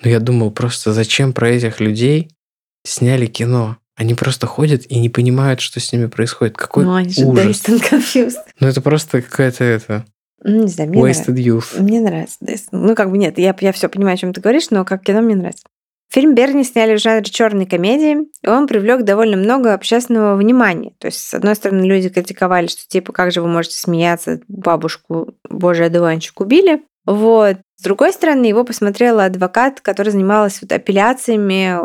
но 0.01 0.09
я 0.09 0.19
думал 0.19 0.51
просто, 0.51 0.93
зачем 0.93 1.33
про 1.33 1.49
этих 1.49 1.81
людей 1.81 2.29
сняли 2.85 3.25
кино? 3.25 3.77
Они 3.97 4.15
просто 4.15 4.47
ходят 4.47 4.85
и 4.87 4.97
не 4.99 5.09
понимают, 5.09 5.59
что 5.59 5.79
с 5.79 5.91
ними 5.91 6.05
происходит. 6.05 6.55
Какой 6.55 6.85
ну, 6.85 6.93
они 6.93 7.09
же 7.09 7.25
ужас. 7.25 7.61
Confused. 7.65 8.37
Ну, 8.59 8.67
это 8.67 8.81
просто 8.81 9.21
какая-то 9.21 9.63
это... 9.63 10.05
Ну, 10.43 10.63
не 10.63 10.67
знаю, 10.67 10.89
мне 10.89 11.01
нравится. 11.01 11.31
Wasted 11.31 11.35
youth. 11.35 11.79
Мне 11.81 12.01
нравится. 12.01 12.37
Ну, 12.71 12.95
как 12.95 13.11
бы 13.11 13.17
нет, 13.17 13.37
я, 13.37 13.55
я 13.59 13.71
все 13.71 13.89
понимаю, 13.89 14.15
о 14.15 14.17
чем 14.17 14.33
ты 14.33 14.41
говоришь, 14.41 14.69
но 14.69 14.85
как 14.85 15.03
кино 15.03 15.21
мне 15.21 15.35
нравится. 15.35 15.63
Фильм 16.11 16.35
Берни 16.35 16.65
сняли 16.65 16.97
в 16.97 16.99
жанре 16.99 17.23
черной 17.23 17.65
комедии, 17.65 18.27
и 18.43 18.47
он 18.47 18.67
привлек 18.67 19.03
довольно 19.03 19.37
много 19.37 19.73
общественного 19.73 20.35
внимания. 20.35 20.91
То 20.97 21.07
есть, 21.07 21.21
с 21.21 21.33
одной 21.33 21.55
стороны, 21.55 21.85
люди 21.85 22.09
критиковали, 22.09 22.67
что 22.67 22.85
типа, 22.85 23.13
как 23.13 23.31
же 23.31 23.41
вы 23.41 23.47
можете 23.47 23.77
смеяться, 23.77 24.41
бабушку, 24.49 25.33
божий 25.49 25.85
одуванчик 25.85 26.41
убили. 26.41 26.81
Вот. 27.05 27.57
С 27.77 27.83
другой 27.83 28.11
стороны, 28.11 28.45
его 28.45 28.65
посмотрела 28.65 29.25
адвокат, 29.25 29.79
которая 29.79 30.11
занималась 30.11 30.61
вот 30.61 30.73
апелляциями, 30.73 31.77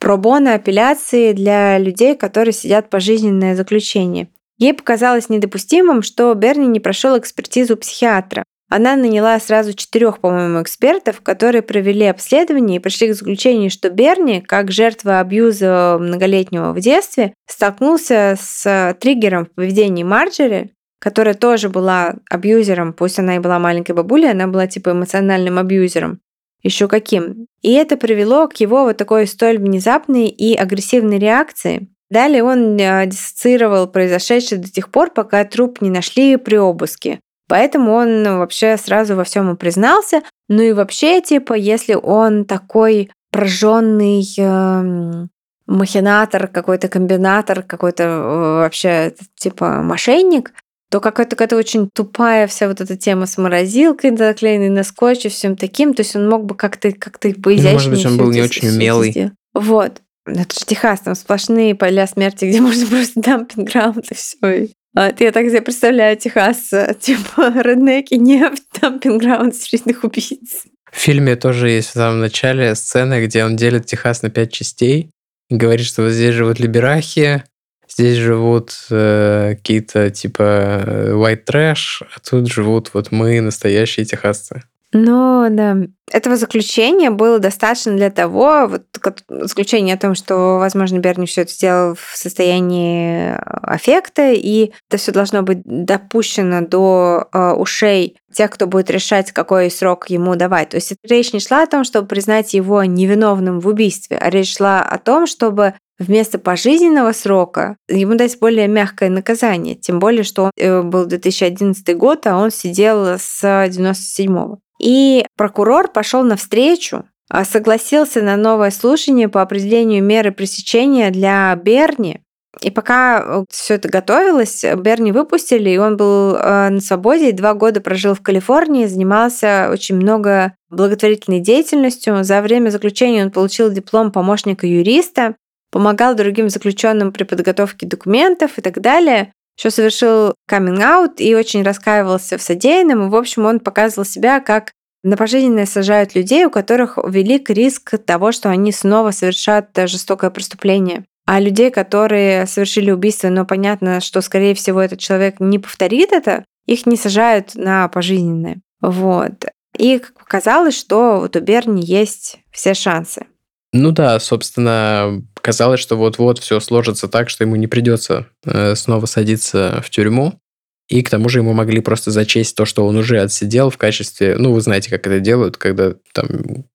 пробона 0.00 0.54
апелляции 0.54 1.32
для 1.32 1.78
людей, 1.78 2.16
которые 2.16 2.54
сидят 2.54 2.88
пожизненное 2.88 3.56
заключение. 3.56 4.28
Ей 4.58 4.74
показалось 4.74 5.28
недопустимым, 5.28 6.02
что 6.02 6.32
Берни 6.34 6.66
не 6.66 6.80
прошел 6.80 7.18
экспертизу 7.18 7.76
психиатра. 7.76 8.44
Она 8.70 8.96
наняла 8.96 9.38
сразу 9.38 9.74
четырех, 9.74 10.20
по-моему, 10.20 10.62
экспертов, 10.62 11.20
которые 11.20 11.62
провели 11.62 12.06
обследование 12.06 12.78
и 12.78 12.80
пришли 12.80 13.08
к 13.08 13.14
заключению, 13.14 13.70
что 13.70 13.90
Берни, 13.90 14.40
как 14.40 14.72
жертва 14.72 15.20
абьюза 15.20 15.98
многолетнего 16.00 16.72
в 16.72 16.80
детстве, 16.80 17.34
столкнулся 17.46 18.36
с 18.40 18.96
триггером 19.00 19.46
в 19.46 19.50
поведении 19.50 20.02
Марджери, 20.02 20.72
которая 20.98 21.34
тоже 21.34 21.68
была 21.68 22.16
абьюзером, 22.30 22.94
пусть 22.94 23.18
она 23.18 23.36
и 23.36 23.38
была 23.38 23.58
маленькой 23.58 23.92
бабулей, 23.92 24.30
она 24.30 24.46
была 24.46 24.66
типа 24.66 24.92
эмоциональным 24.92 25.58
абьюзером. 25.58 26.20
Еще 26.62 26.88
каким. 26.88 27.46
И 27.60 27.72
это 27.74 27.98
привело 27.98 28.48
к 28.48 28.56
его 28.56 28.84
вот 28.84 28.96
такой 28.96 29.26
столь 29.26 29.58
внезапной 29.58 30.28
и 30.28 30.54
агрессивной 30.54 31.18
реакции. 31.18 31.93
Далее 32.14 32.44
он 32.44 32.78
э, 32.78 33.06
диссоциировал 33.06 33.88
произошедшее 33.88 34.60
до 34.60 34.70
тех 34.70 34.88
пор, 34.88 35.10
пока 35.10 35.44
труп 35.44 35.80
не 35.80 35.90
нашли 35.90 36.36
при 36.36 36.54
обыске. 36.54 37.18
Поэтому 37.48 37.92
он 37.92 38.22
вообще 38.38 38.76
сразу 38.76 39.16
во 39.16 39.24
всем 39.24 39.50
и 39.50 39.56
признался. 39.56 40.22
Ну 40.48 40.62
и 40.62 40.72
вообще, 40.72 41.20
типа, 41.20 41.54
если 41.54 41.94
он 41.94 42.44
такой 42.44 43.10
прожженный 43.32 44.24
э, 44.38 45.26
махинатор, 45.66 46.46
какой-то 46.46 46.86
комбинатор, 46.86 47.64
какой-то 47.64 48.04
э, 48.04 48.58
вообще 48.60 49.12
типа 49.34 49.82
мошенник, 49.82 50.52
то 50.92 51.00
какая-то 51.00 51.34
какая 51.34 51.58
очень 51.58 51.90
тупая 51.92 52.46
вся 52.46 52.68
вот 52.68 52.80
эта 52.80 52.96
тема 52.96 53.26
с 53.26 53.36
морозилкой 53.38 54.16
заклеенной 54.16 54.68
на 54.68 54.84
скотче, 54.84 55.30
всем 55.30 55.56
таким. 55.56 55.94
То 55.94 56.02
есть 56.02 56.14
он 56.14 56.28
мог 56.28 56.44
бы 56.44 56.54
как-то 56.54 56.92
как-то 56.92 57.28
поизящнее. 57.42 57.72
Ну, 57.72 57.72
может 57.72 57.90
быть, 57.90 58.06
он 58.06 58.16
был 58.18 58.30
не 58.30 58.40
очень 58.40 58.68
умелый. 58.68 59.32
Вот. 59.52 60.00
Это 60.26 60.58
же 60.58 60.64
Техас, 60.64 61.00
там 61.00 61.14
сплошные 61.14 61.74
поля 61.74 62.06
смерти, 62.06 62.46
где 62.46 62.60
можно 62.62 62.86
просто 62.86 63.20
дампинг 63.20 63.70
граунд 63.70 64.10
и 64.10 64.14
все. 64.14 64.68
Вот, 64.94 65.20
я 65.20 65.32
так 65.32 65.46
себе 65.46 65.60
представляю 65.60 66.16
Техас, 66.16 66.72
э, 66.72 66.94
типа 67.00 67.52
реднеки, 67.62 68.14
нефть, 68.14 68.64
дампинг 68.80 69.22
граунд 69.22 69.54
серийных 69.54 70.04
убийц. 70.04 70.64
В 70.90 70.96
фильме 70.96 71.34
тоже 71.34 71.70
есть 71.70 71.88
в 71.88 71.94
самом 71.94 72.20
начале 72.20 72.74
сцена, 72.76 73.24
где 73.24 73.44
он 73.44 73.56
делит 73.56 73.86
Техас 73.86 74.22
на 74.22 74.30
пять 74.30 74.52
частей 74.52 75.10
и 75.50 75.56
говорит, 75.56 75.86
что 75.86 76.02
вот 76.02 76.12
здесь 76.12 76.34
живут 76.34 76.60
либерахи, 76.60 77.42
здесь 77.88 78.16
живут 78.16 78.72
э, 78.90 79.56
какие-то 79.56 80.10
типа 80.10 80.42
э, 80.86 81.12
white 81.12 81.44
trash, 81.44 82.04
а 82.14 82.20
тут 82.20 82.46
живут 82.50 82.90
вот 82.94 83.10
мы, 83.10 83.40
настоящие 83.40 84.06
техасцы. 84.06 84.62
Ну, 84.96 85.48
да. 85.50 85.76
Этого 86.12 86.36
заключения 86.36 87.10
было 87.10 87.40
достаточно 87.40 87.96
для 87.96 88.10
того, 88.10 88.68
вот 88.68 88.84
заключение 89.28 89.96
о 89.96 89.98
том, 89.98 90.14
что, 90.14 90.58
возможно, 90.58 90.98
Берни 90.98 91.26
все 91.26 91.42
это 91.42 91.52
сделал 91.52 91.94
в 91.96 92.16
состоянии 92.16 93.32
э, 93.32 93.36
аффекта, 93.62 94.32
и 94.32 94.70
это 94.88 94.98
все 94.98 95.10
должно 95.10 95.42
быть 95.42 95.62
допущено 95.64 96.60
до 96.64 97.26
э, 97.32 97.52
ушей 97.54 98.18
тех, 98.32 98.52
кто 98.52 98.68
будет 98.68 98.88
решать, 98.88 99.32
какой 99.32 99.68
срок 99.68 100.10
ему 100.10 100.36
давать. 100.36 100.68
То 100.68 100.76
есть 100.76 100.94
речь 101.02 101.32
не 101.32 101.40
шла 101.40 101.64
о 101.64 101.66
том, 101.66 101.82
чтобы 101.82 102.06
признать 102.06 102.54
его 102.54 102.84
невиновным 102.84 103.58
в 103.58 103.66
убийстве, 103.66 104.16
а 104.18 104.30
речь 104.30 104.56
шла 104.56 104.80
о 104.80 104.98
том, 104.98 105.26
чтобы 105.26 105.74
вместо 105.98 106.38
пожизненного 106.38 107.12
срока 107.12 107.76
ему 107.88 108.14
дать 108.14 108.38
более 108.38 108.68
мягкое 108.68 109.10
наказание. 109.10 109.74
Тем 109.74 109.98
более, 109.98 110.22
что 110.22 110.52
э, 110.56 110.82
был 110.82 111.06
2011 111.06 111.96
год, 111.96 112.28
а 112.28 112.36
он 112.36 112.52
сидел 112.52 113.18
с 113.18 113.40
97 113.42 114.32
-го. 114.32 114.58
И 114.80 115.24
прокурор 115.36 115.88
пошел 115.88 116.22
навстречу, 116.22 117.04
а, 117.30 117.44
согласился 117.44 118.22
на 118.22 118.36
новое 118.36 118.70
слушание 118.70 119.28
по 119.28 119.42
определению 119.42 120.02
меры 120.02 120.32
пресечения 120.32 121.10
для 121.10 121.54
Берни. 121.56 122.20
И 122.60 122.70
пока 122.70 123.20
э, 123.20 123.44
все 123.50 123.74
это 123.74 123.88
готовилось, 123.88 124.64
Берни 124.76 125.10
выпустили, 125.10 125.70
и 125.70 125.78
он 125.78 125.96
был 125.96 126.36
э, 126.36 126.68
на 126.68 126.80
свободе, 126.80 127.32
два 127.32 127.54
года 127.54 127.80
прожил 127.80 128.14
в 128.14 128.22
Калифорнии, 128.22 128.86
занимался 128.86 129.68
очень 129.72 129.96
много 129.96 130.54
благотворительной 130.70 131.40
деятельностью. 131.40 132.22
За 132.22 132.40
время 132.42 132.70
заключения 132.70 133.24
он 133.24 133.32
получил 133.32 133.72
диплом 133.72 134.12
помощника 134.12 134.66
юриста, 134.66 135.34
помогал 135.72 136.14
другим 136.14 136.48
заключенным 136.48 137.12
при 137.12 137.24
подготовке 137.24 137.86
документов 137.86 138.58
и 138.58 138.60
так 138.60 138.80
далее 138.80 139.32
еще 139.56 139.70
совершил 139.70 140.34
каминг-аут 140.46 141.20
и 141.20 141.34
очень 141.34 141.62
раскаивался 141.62 142.38
в 142.38 142.42
содеянном. 142.42 143.06
И, 143.06 143.10
в 143.10 143.16
общем, 143.16 143.46
он 143.46 143.60
показывал 143.60 144.04
себя 144.04 144.40
как 144.40 144.72
на 145.02 145.16
пожизненное 145.16 145.66
сажают 145.66 146.14
людей, 146.14 146.46
у 146.46 146.50
которых 146.50 146.98
велик 147.06 147.50
риск 147.50 147.98
того, 147.98 148.32
что 148.32 148.50
они 148.50 148.72
снова 148.72 149.10
совершат 149.10 149.68
жестокое 149.84 150.30
преступление. 150.30 151.04
А 151.26 151.40
людей, 151.40 151.70
которые 151.70 152.46
совершили 152.46 152.90
убийство, 152.90 153.28
но 153.28 153.46
понятно, 153.46 154.00
что, 154.00 154.20
скорее 154.20 154.54
всего, 154.54 154.80
этот 154.80 154.98
человек 154.98 155.36
не 155.40 155.58
повторит 155.58 156.12
это, 156.12 156.44
их 156.66 156.86
не 156.86 156.96
сажают 156.96 157.54
на 157.54 157.88
пожизненное. 157.88 158.60
Вот. 158.80 159.46
И 159.78 160.02
показалось, 160.18 160.76
что 160.76 161.20
вот 161.20 161.36
у 161.36 161.40
Берни 161.40 161.82
есть 161.82 162.38
все 162.50 162.74
шансы. 162.74 163.26
Ну 163.76 163.90
да, 163.90 164.20
собственно, 164.20 165.20
казалось, 165.42 165.80
что 165.80 165.96
вот-вот 165.96 166.38
все 166.38 166.60
сложится 166.60 167.08
так, 167.08 167.28
что 167.28 167.42
ему 167.42 167.56
не 167.56 167.66
придется 167.66 168.28
э, 168.44 168.76
снова 168.76 169.06
садиться 169.06 169.82
в 169.84 169.90
тюрьму. 169.90 170.38
И 170.88 171.02
к 171.02 171.10
тому 171.10 171.28
же 171.28 171.40
ему 171.40 171.54
могли 171.54 171.80
просто 171.80 172.12
зачесть 172.12 172.54
то, 172.54 172.66
что 172.66 172.86
он 172.86 172.96
уже 172.96 173.20
отсидел 173.20 173.70
в 173.70 173.76
качестве... 173.76 174.36
Ну, 174.38 174.52
вы 174.52 174.60
знаете, 174.60 174.90
как 174.90 175.04
это 175.08 175.18
делают, 175.18 175.56
когда 175.56 175.94
там 176.12 176.28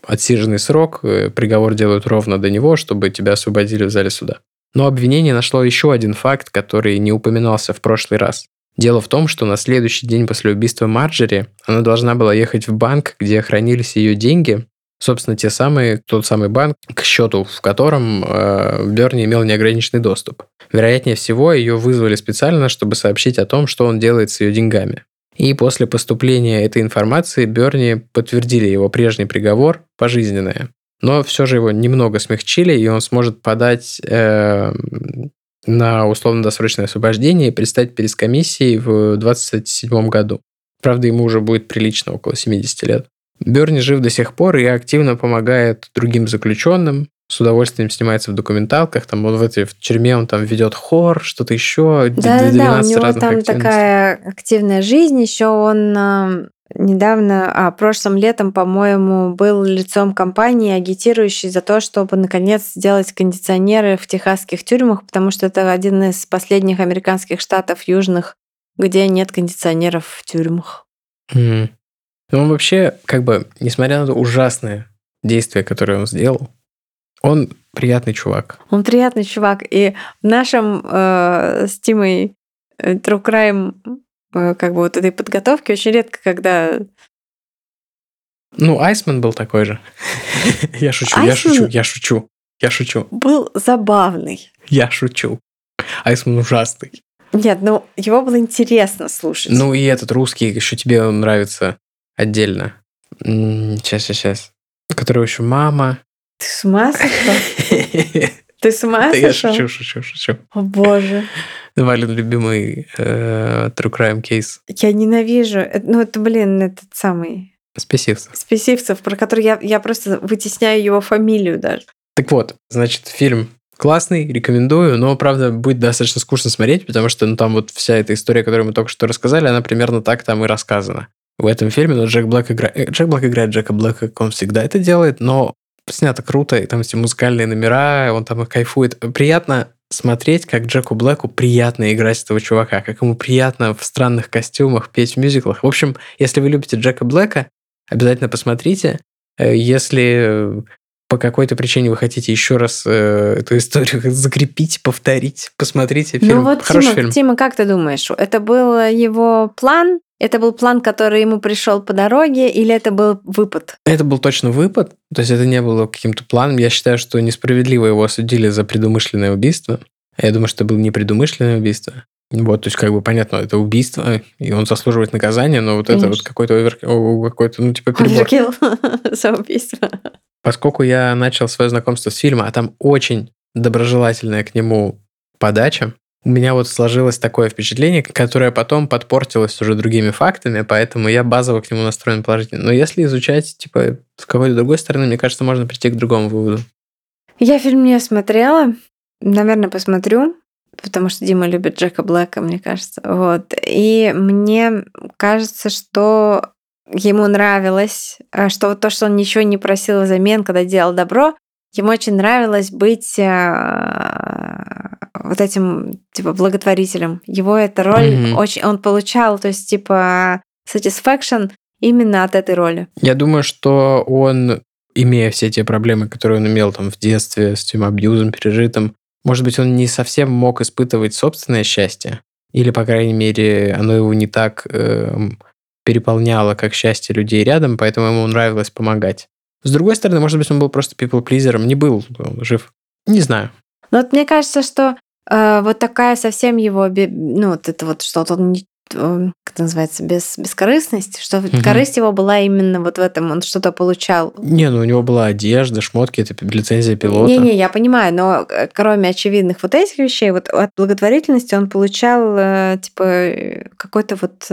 отсиженный 0.06 0.60
срок, 0.60 1.00
э, 1.04 1.30
приговор 1.30 1.74
делают 1.74 2.06
ровно 2.06 2.38
до 2.38 2.50
него, 2.50 2.76
чтобы 2.76 3.12
тебя 3.12 3.32
освободили 3.32 3.86
в 3.86 3.92
зале 3.92 4.10
суда. 4.10 4.40
Но 4.74 4.86
обвинение 4.86 5.34
нашло 5.34 5.64
еще 5.64 5.94
один 5.94 6.14
факт, 6.14 6.50
который 6.50 7.00
не 7.00 7.14
упоминался 7.14 7.72
в 7.72 7.80
прошлый 7.80 8.18
раз. 8.18 8.46
Дело 8.76 9.00
в 9.00 9.08
том, 9.08 9.30
что 9.30 9.46
на 9.46 9.56
следующий 9.56 10.06
день 10.06 10.28
после 10.28 10.52
убийства 10.52 10.86
Марджери 10.86 11.48
она 11.66 11.80
должна 11.80 12.16
была 12.16 12.34
ехать 12.34 12.68
в 12.68 12.74
банк, 12.74 13.16
где 13.22 13.42
хранились 13.42 13.96
ее 13.96 14.16
деньги, 14.16 14.66
собственно, 15.00 15.36
те 15.36 15.50
самые, 15.50 15.98
тот 16.06 16.26
самый 16.26 16.50
банк, 16.50 16.76
к 16.94 17.04
счету 17.04 17.44
в 17.46 17.62
котором 17.62 18.24
э, 18.28 18.86
Берни 18.86 19.26
имел 19.26 19.44
неограниченный 19.44 20.02
доступ. 20.02 20.44
Вероятнее 20.72 21.16
всего, 21.16 21.54
ее 21.54 21.78
вызвали 21.78 22.16
специально, 22.16 22.70
чтобы 22.70 22.96
сообщить 22.96 23.40
о 23.40 23.46
том, 23.46 23.66
что 23.66 23.86
он 23.86 24.00
делает 24.00 24.30
с 24.30 24.42
ее 24.42 24.52
деньгами. 24.52 25.06
И 25.36 25.54
после 25.54 25.88
поступления 25.88 26.66
этой 26.66 26.82
информации 26.82 27.46
Берни 27.46 27.96
подтвердили 27.96 28.68
его 28.68 28.90
прежний 28.90 29.26
приговор 29.26 29.84
пожизненное. 29.98 30.70
Но 31.02 31.24
все 31.24 31.46
же 31.46 31.56
его 31.56 31.72
немного 31.72 32.20
смягчили, 32.20 32.74
и 32.74 32.88
он 32.88 33.00
сможет 33.00 33.42
подать 33.42 34.02
э, 34.06 34.74
на 35.66 36.08
условно-досрочное 36.08 36.86
освобождение 36.86 37.50
и 37.50 37.52
предстать 37.52 37.96
перед 37.96 38.14
комиссией 38.16 38.78
в 38.78 39.16
2027 39.16 40.10
году. 40.10 40.42
Правда, 40.82 41.08
ему 41.08 41.24
уже 41.24 41.40
будет 41.40 41.68
прилично 41.70 42.14
около 42.14 42.36
70 42.36 42.84
лет. 42.84 43.08
Берни 43.40 43.80
жив 43.80 44.00
до 44.00 44.10
сих 44.10 44.34
пор 44.34 44.58
и 44.58 44.66
активно 44.66 45.16
помогает 45.16 45.90
другим 45.96 46.28
заключенным, 46.28 47.08
с 47.30 47.40
удовольствием 47.40 47.90
снимается 47.90 48.32
в 48.32 48.36
документалках, 48.36 49.06
там 49.06 49.24
он 49.26 49.38
в 49.38 49.42
этой 49.44 49.64
в 49.64 49.78
тюрьме 49.78 50.18
он 50.18 50.26
там 50.26 50.44
ведет 50.44 50.74
хор, 50.74 51.22
что-то 51.24 51.54
еще, 51.54 52.10
да, 52.10 52.40
да, 52.40 52.52
да, 52.52 52.80
у 52.80 52.90
него 52.90 53.14
там 53.14 53.44
такая 53.44 54.20
активная 54.26 54.82
жизнь, 54.82 55.22
еще 55.22 55.46
он 55.46 55.96
э, 55.96 56.48
недавно, 56.74 57.52
а 57.52 57.70
прошлым 57.72 58.18
летом, 58.18 58.52
по-моему, 58.52 59.36
был 59.36 59.64
лицом 59.64 60.14
компании, 60.16 60.74
агитирующей 60.74 61.50
за 61.50 61.62
то, 61.62 61.80
чтобы 61.80 62.18
наконец 62.18 62.74
сделать 62.76 63.12
кондиционеры 63.12 63.96
в 63.98 64.08
техасских 64.08 64.64
тюрьмах, 64.64 65.06
потому 65.06 65.30
что 65.30 65.46
это 65.46 65.72
один 65.72 66.02
из 66.04 66.26
последних 66.26 66.80
американских 66.80 67.42
штатов 67.42 67.84
южных, 67.84 68.36
где 68.78 69.08
нет 69.08 69.32
кондиционеров 69.32 70.06
в 70.06 70.26
тюрьмах. 70.26 70.86
Mm. 71.32 71.70
Но 72.32 72.42
он 72.44 72.50
вообще, 72.50 72.98
как 73.06 73.24
бы, 73.24 73.48
несмотря 73.60 74.06
на 74.06 74.14
ужасные 74.14 74.88
действия, 75.24 75.64
которые 75.64 76.00
он 76.00 76.08
сделал, 76.08 76.50
он 77.22 77.52
приятный 77.74 78.14
чувак. 78.14 78.60
Он 78.70 78.84
приятный 78.84 79.24
чувак. 79.24 79.64
И 79.70 79.96
в 80.22 80.28
нашем 80.28 80.82
э, 80.84 81.68
с 81.68 81.80
Тимой 81.80 82.36
э, 82.78 82.94
True 82.94 83.22
Crime 83.22 83.74
э, 84.34 84.56
как 84.56 84.74
бы 84.74 84.82
вот 84.82 84.98
этой 84.98 85.12
подготовке 85.12 85.74
очень 85.74 85.92
редко, 85.92 86.20
когда... 86.24 86.80
Ну, 88.58 88.80
Айсман 88.80 89.22
был 89.22 89.34
такой 89.34 89.66
же. 89.66 89.80
Я 90.80 90.92
шучу, 90.92 91.22
я 91.22 91.36
шучу, 91.36 91.68
я 91.68 91.84
шучу, 91.84 92.30
я 92.60 92.72
шучу. 92.72 93.08
Был 93.12 93.52
забавный. 93.54 94.52
Я 94.68 94.90
шучу. 94.90 95.40
Айсман 96.04 96.40
ужасный. 96.40 97.04
Нет, 97.32 97.60
ну 97.62 97.86
его 97.96 98.24
было 98.24 98.40
интересно 98.40 99.08
слушать. 99.08 99.52
Ну 99.52 99.76
и 99.76 99.84
этот 99.84 100.12
русский, 100.12 100.48
еще 100.48 100.76
тебе 100.76 101.04
нравится 101.12 101.78
отдельно. 102.20 102.76
Сейчас, 103.24 104.04
сейчас, 104.04 104.18
сейчас. 104.18 104.52
Которого 104.96 105.24
еще 105.24 105.44
мама. 105.44 106.00
Ты 106.38 106.48
с 106.48 106.66
ума 106.66 106.92
сошел? 106.94 107.34
Ты 108.62 108.72
с 108.72 108.84
ума 108.84 109.14
сошел? 109.14 109.22
Я 109.22 109.34
шучу, 109.34 109.68
шучу, 109.68 110.04
шучу. 110.04 110.38
О 110.52 110.62
боже. 110.62 111.26
Валин 111.76 112.12
любимый 112.12 112.88
э, 112.98 113.70
True 113.76 113.92
Crime 113.92 114.22
кейс. 114.22 114.62
Я 114.68 114.92
ненавижу. 114.92 115.60
Э, 115.60 115.80
ну, 115.82 116.02
это, 116.02 116.20
блин, 116.20 116.62
этот 116.62 116.90
самый... 116.94 117.56
Спесивцев. 117.78 118.36
Спесивцев, 118.36 119.00
про 119.00 119.16
который 119.16 119.44
я, 119.44 119.58
я 119.62 119.80
просто 119.80 120.20
вытесняю 120.20 120.84
его 120.84 121.00
фамилию 121.00 121.60
даже. 121.60 121.84
Так 122.16 122.32
вот, 122.32 122.56
значит, 122.70 123.08
фильм 123.08 123.50
классный, 123.78 124.28
рекомендую, 124.28 124.98
но, 124.98 125.16
правда, 125.16 125.52
будет 125.52 125.80
достаточно 125.80 126.20
скучно 126.20 126.50
смотреть, 126.50 126.86
потому 126.86 127.08
что 127.08 127.26
ну, 127.26 127.38
там 127.38 127.54
вот 127.54 127.70
вся 127.70 127.96
эта 127.96 128.14
история, 128.14 128.44
которую 128.44 128.68
мы 128.68 128.74
только 128.74 128.90
что 128.90 129.08
рассказали, 129.08 129.48
она 129.48 129.62
примерно 129.62 130.02
так 130.02 130.24
там 130.24 130.44
и 130.44 130.48
рассказана 130.48 131.08
в 131.40 131.46
этом 131.46 131.70
фильме, 131.72 131.96
но 131.96 132.06
Джек 132.06 132.26
Блэк 132.26 132.52
играет... 132.52 132.78
Э, 132.78 132.92
Джек 132.92 133.08
Блэк 133.08 133.26
играет 133.26 133.50
Джека 133.50 133.74
Блэка, 133.74 134.10
как 134.10 134.22
он 134.22 134.32
всегда 134.32 134.62
это 134.62 134.78
делает, 134.78 135.22
но 135.22 135.56
снято 135.88 136.22
круто, 136.22 136.58
и 136.58 136.66
там 136.66 136.82
эти 136.82 136.96
музыкальные 136.96 137.48
номера, 137.48 138.12
он 138.14 138.26
там 138.26 138.42
их 138.42 138.50
кайфует. 138.50 139.00
Приятно 139.14 139.70
смотреть, 139.90 140.46
как 140.46 140.66
Джеку 140.66 140.94
Блэку 140.96 141.30
приятно 141.30 141.94
играть 141.94 142.22
этого 142.22 142.40
чувака, 142.40 142.82
как 142.82 143.02
ему 143.02 143.16
приятно 143.16 143.74
в 143.74 143.84
странных 143.84 144.30
костюмах 144.30 144.90
петь 144.90 145.16
в 145.16 145.18
мюзиклах. 145.18 145.64
В 145.64 145.68
общем, 145.68 145.96
если 146.20 146.42
вы 146.42 146.50
любите 146.50 146.78
Джека 146.78 147.06
Блэка, 147.06 147.48
обязательно 147.90 148.30
посмотрите. 148.30 149.00
Э, 149.38 149.56
если 149.56 150.64
по 151.08 151.18
какой-то 151.18 151.56
причине 151.56 151.90
вы 151.90 151.96
хотите 151.96 152.32
еще 152.34 152.58
раз 152.58 152.84
э, 152.86 153.38
эту 153.40 153.58
историю 153.58 154.02
закрепить, 154.12 154.84
повторить, 154.84 155.52
посмотрите 155.58 156.20
фильм. 156.20 156.40
Ну 156.40 156.44
вот, 156.44 156.64
Хороший 156.64 156.88
Тима, 156.88 156.96
фильм. 156.96 157.12
Тима, 157.12 157.36
как 157.38 157.56
ты 157.56 157.66
думаешь, 157.66 158.12
это 158.12 158.42
был 158.42 158.78
его 158.80 159.52
план? 159.56 160.02
Это 160.20 160.38
был 160.38 160.52
план, 160.52 160.82
который 160.82 161.22
ему 161.22 161.40
пришел 161.40 161.82
по 161.82 161.94
дороге, 161.94 162.50
или 162.50 162.76
это 162.76 162.92
был 162.92 163.22
выпад? 163.24 163.78
Это 163.86 164.04
был 164.04 164.20
точно 164.20 164.52
выпад, 164.52 164.96
то 165.14 165.22
есть 165.22 165.32
это 165.32 165.46
не 165.46 165.62
было 165.62 165.88
каким-то 165.88 166.26
планом. 166.26 166.58
Я 166.58 166.70
считаю, 166.70 166.98
что 166.98 167.20
несправедливо 167.22 167.86
его 167.86 168.04
осудили 168.04 168.50
за 168.50 168.66
предумышленное 168.66 169.32
убийство. 169.32 169.80
Я 170.18 170.32
думаю, 170.32 170.50
что 170.50 170.66
это 170.66 170.74
было 170.74 170.78
непредумышленное 170.78 171.58
убийство. 171.58 172.04
Вот, 172.32 172.62
то 172.62 172.68
есть, 172.68 172.78
как 172.78 172.92
бы 172.92 173.02
понятно, 173.02 173.38
это 173.38 173.58
убийство, 173.58 174.22
и 174.38 174.52
он 174.52 174.68
заслуживает 174.68 175.14
наказания, 175.14 175.62
но 175.62 175.78
вот 175.78 175.88
Конечно. 175.88 176.06
это 176.06 176.16
вот 176.16 176.22
какой-то 176.22 176.54
овер... 176.54 176.76
какой-то, 176.76 177.64
ну, 177.64 177.74
типа 177.74 177.94
перебор. 177.94 178.18
Оверкилл 178.18 178.54
за 179.12 179.34
убийство. 179.34 179.90
Поскольку 180.44 180.84
я 180.84 181.16
начал 181.16 181.48
свое 181.48 181.70
знакомство 181.70 182.12
с 182.12 182.18
фильма, 182.18 182.46
а 182.46 182.52
там 182.52 182.76
очень 182.78 183.32
доброжелательная 183.56 184.44
к 184.44 184.54
нему 184.54 185.02
подача, 185.40 185.96
у 186.26 186.30
меня 186.30 186.54
вот 186.54 186.68
сложилось 186.68 187.18
такое 187.18 187.50
впечатление, 187.50 188.04
которое 188.04 188.52
потом 188.52 188.88
подпортилось 188.88 189.62
уже 189.62 189.76
другими 189.76 190.12
фактами, 190.12 190.62
поэтому 190.62 191.08
я 191.08 191.24
базово 191.24 191.62
к 191.62 191.72
нему 191.72 191.84
настроен 191.84 192.24
положительно. 192.24 192.66
Но 192.66 192.72
если 192.72 193.04
изучать, 193.04 193.58
типа, 193.58 193.98
с 194.18 194.26
какой-то 194.26 194.56
другой 194.56 194.78
стороны, 194.78 195.08
мне 195.08 195.18
кажется, 195.18 195.46
можно 195.46 195.66
прийти 195.66 195.90
к 195.90 195.96
другому 195.96 196.28
выводу. 196.28 196.60
Я 197.40 197.58
фильм 197.58 197.86
не 197.86 197.98
смотрела. 198.02 198.74
Наверное, 199.22 199.70
посмотрю, 199.70 200.36
потому 200.82 201.08
что 201.08 201.26
Дима 201.26 201.48
любит 201.48 201.80
Джека 201.80 202.04
Блэка, 202.04 202.42
мне 202.42 202.60
кажется. 202.60 203.02
Вот. 203.04 203.54
И 203.66 204.12
мне 204.14 204.84
кажется, 205.16 205.70
что 205.70 206.52
ему 206.92 207.28
нравилось, 207.28 208.18
э, 208.34 208.50
что 208.50 208.76
то, 208.76 208.90
что 208.90 209.06
он 209.06 209.16
ничего 209.16 209.44
не 209.44 209.58
просил 209.58 210.02
взамен, 210.02 210.44
когда 210.44 210.66
делал 210.66 210.94
добро, 210.94 211.36
ему 211.74 211.90
очень 211.90 212.16
нравилось 212.16 212.72
быть 212.72 213.18
э, 213.18 214.30
вот 215.14 215.42
этим, 215.42 216.00
типа, 216.14 216.34
благотворителем. 216.34 217.22
Его 217.26 217.58
эта 217.58 217.84
роль 217.84 218.16
Мгм. 218.16 218.38
очень... 218.38 218.64
Он 218.64 218.78
получал, 218.80 219.40
то 219.40 219.48
есть, 219.48 219.70
типа, 219.70 220.42
satisfaction 220.68 221.52
именно 221.80 222.24
от 222.24 222.36
этой 222.36 222.56
роли. 222.56 222.88
Я 223.02 223.16
думаю, 223.16 223.44
что 223.44 224.04
он, 224.08 224.62
имея 224.96 225.32
все 225.32 225.50
те 225.50 225.64
проблемы, 225.64 226.08
которые 226.08 226.40
он 226.40 226.48
имел 226.48 226.74
там 226.74 226.92
в 226.92 226.98
детстве, 226.98 227.56
с 227.56 227.64
тем 227.64 227.84
абьюзом 227.84 228.32
пережитым, 228.32 228.96
может 229.24 229.44
быть, 229.44 229.60
он 229.60 229.76
не 229.76 229.88
совсем 229.88 230.32
мог 230.32 230.62
испытывать 230.62 231.14
собственное 231.14 231.64
счастье, 231.64 232.22
или, 232.54 232.72
по 232.72 232.86
крайней 232.86 233.14
мере, 233.14 233.76
оно 233.78 233.94
его 233.94 234.14
не 234.14 234.28
так 234.28 234.66
эм, 234.72 235.38
переполняло, 235.84 236.56
как 236.56 236.74
счастье 236.74 237.14
людей 237.14 237.44
рядом, 237.44 237.78
поэтому 237.78 238.08
ему 238.08 238.28
нравилось 238.28 238.70
помогать. 238.72 239.28
С 239.64 239.72
другой 239.72 239.96
стороны, 239.96 240.20
может 240.20 240.38
быть, 240.38 240.50
он 240.52 240.60
был 240.60 240.70
просто 240.70 240.96
people-плизером, 240.96 241.68
не 241.68 241.76
был 241.76 242.04
жив. 242.42 242.74
Не 243.06 243.22
знаю. 243.22 243.52
Но 243.92 244.00
вот 244.00 244.12
мне 244.12 244.26
кажется, 244.26 244.62
что 244.62 244.98
э, 245.30 245.62
вот 245.62 245.80
такая 245.80 246.16
совсем 246.16 246.58
его, 246.58 246.88
ну, 246.88 247.50
вот 247.52 247.68
это 247.68 247.86
вот 247.86 248.02
что-то, 248.02 248.36
он 248.36 248.56
как 248.90 249.54
это 249.54 249.64
называется, 249.64 250.04
без, 250.04 250.38
бескорыстность, 250.38 251.20
что 251.20 251.42
Мгм. 251.42 251.62
корысть 251.62 251.98
его 251.98 252.12
была 252.12 252.40
именно 252.40 252.80
вот 252.82 252.98
в 252.98 253.02
этом, 253.02 253.32
он 253.32 253.42
что-то 253.42 253.72
получал. 253.72 254.34
Не, 254.38 254.70
ну 254.70 254.80
у 254.80 254.84
него 254.84 255.04
была 255.04 255.28
одежда, 255.28 255.82
шмотки, 255.82 256.22
это 256.22 256.36
лицензия 256.46 256.96
пилота. 256.96 257.32
Не-не, 257.32 257.56
я 257.56 257.70
понимаю, 257.70 258.14
но 258.14 258.46
э, 258.50 258.68
кроме 258.72 259.10
очевидных 259.10 259.62
вот 259.62 259.76
этих 259.76 259.98
вещей, 259.98 260.32
вот 260.32 260.50
от 260.50 260.72
благотворительности 260.76 261.56
он 261.56 261.70
получал, 261.70 262.36
э, 262.38 262.78
типа, 262.82 263.04
э, 263.04 263.70
какой-то 263.78 264.16
вот 264.16 264.50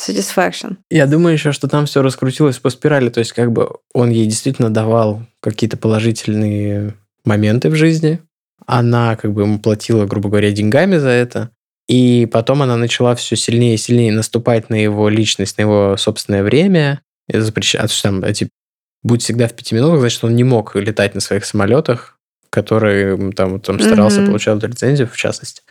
satisfaction. 0.00 0.76
Я 0.90 1.06
думаю 1.06 1.34
еще, 1.34 1.52
что 1.52 1.68
там 1.68 1.86
все 1.86 2.02
раскрутилось 2.02 2.58
по 2.58 2.70
спирали, 2.70 3.10
то 3.10 3.20
есть 3.20 3.32
как 3.32 3.52
бы 3.52 3.70
он 3.92 4.10
ей 4.10 4.26
действительно 4.26 4.70
давал 4.70 5.22
какие-то 5.40 5.76
положительные 5.76 6.94
моменты 7.24 7.68
в 7.70 7.74
жизни, 7.74 8.20
она 8.66 9.16
как 9.16 9.32
бы 9.32 9.42
ему 9.42 9.58
платила, 9.58 10.06
грубо 10.06 10.28
говоря, 10.28 10.52
деньгами 10.52 10.96
за 10.96 11.08
это, 11.08 11.50
и 11.90 12.26
потом 12.26 12.62
она 12.62 12.76
начала 12.76 13.16
все 13.16 13.34
сильнее 13.34 13.74
и 13.74 13.76
сильнее 13.76 14.12
наступать 14.12 14.70
на 14.70 14.76
его 14.76 15.08
личность, 15.08 15.58
на 15.58 15.62
его 15.62 15.96
собственное 15.96 16.44
время, 16.44 17.00
запрещать, 17.28 17.90
там 18.00 18.22
эти 18.22 18.48
«будь 19.02 19.22
всегда 19.22 19.48
в 19.48 19.54
пяти 19.54 19.74
минутах», 19.74 19.98
значит, 19.98 20.22
он 20.22 20.36
не 20.36 20.44
мог 20.44 20.76
летать 20.76 21.16
на 21.16 21.20
своих 21.20 21.44
самолетах, 21.44 22.16
которые 22.48 23.14
м, 23.14 23.32
там, 23.32 23.58
там 23.60 23.80
старался, 23.80 24.20
Мгм. 24.20 24.28
получал 24.30 24.58
эту 24.58 24.68
лицензию, 24.68 25.08
в 25.08 25.16
частности. 25.16 25.62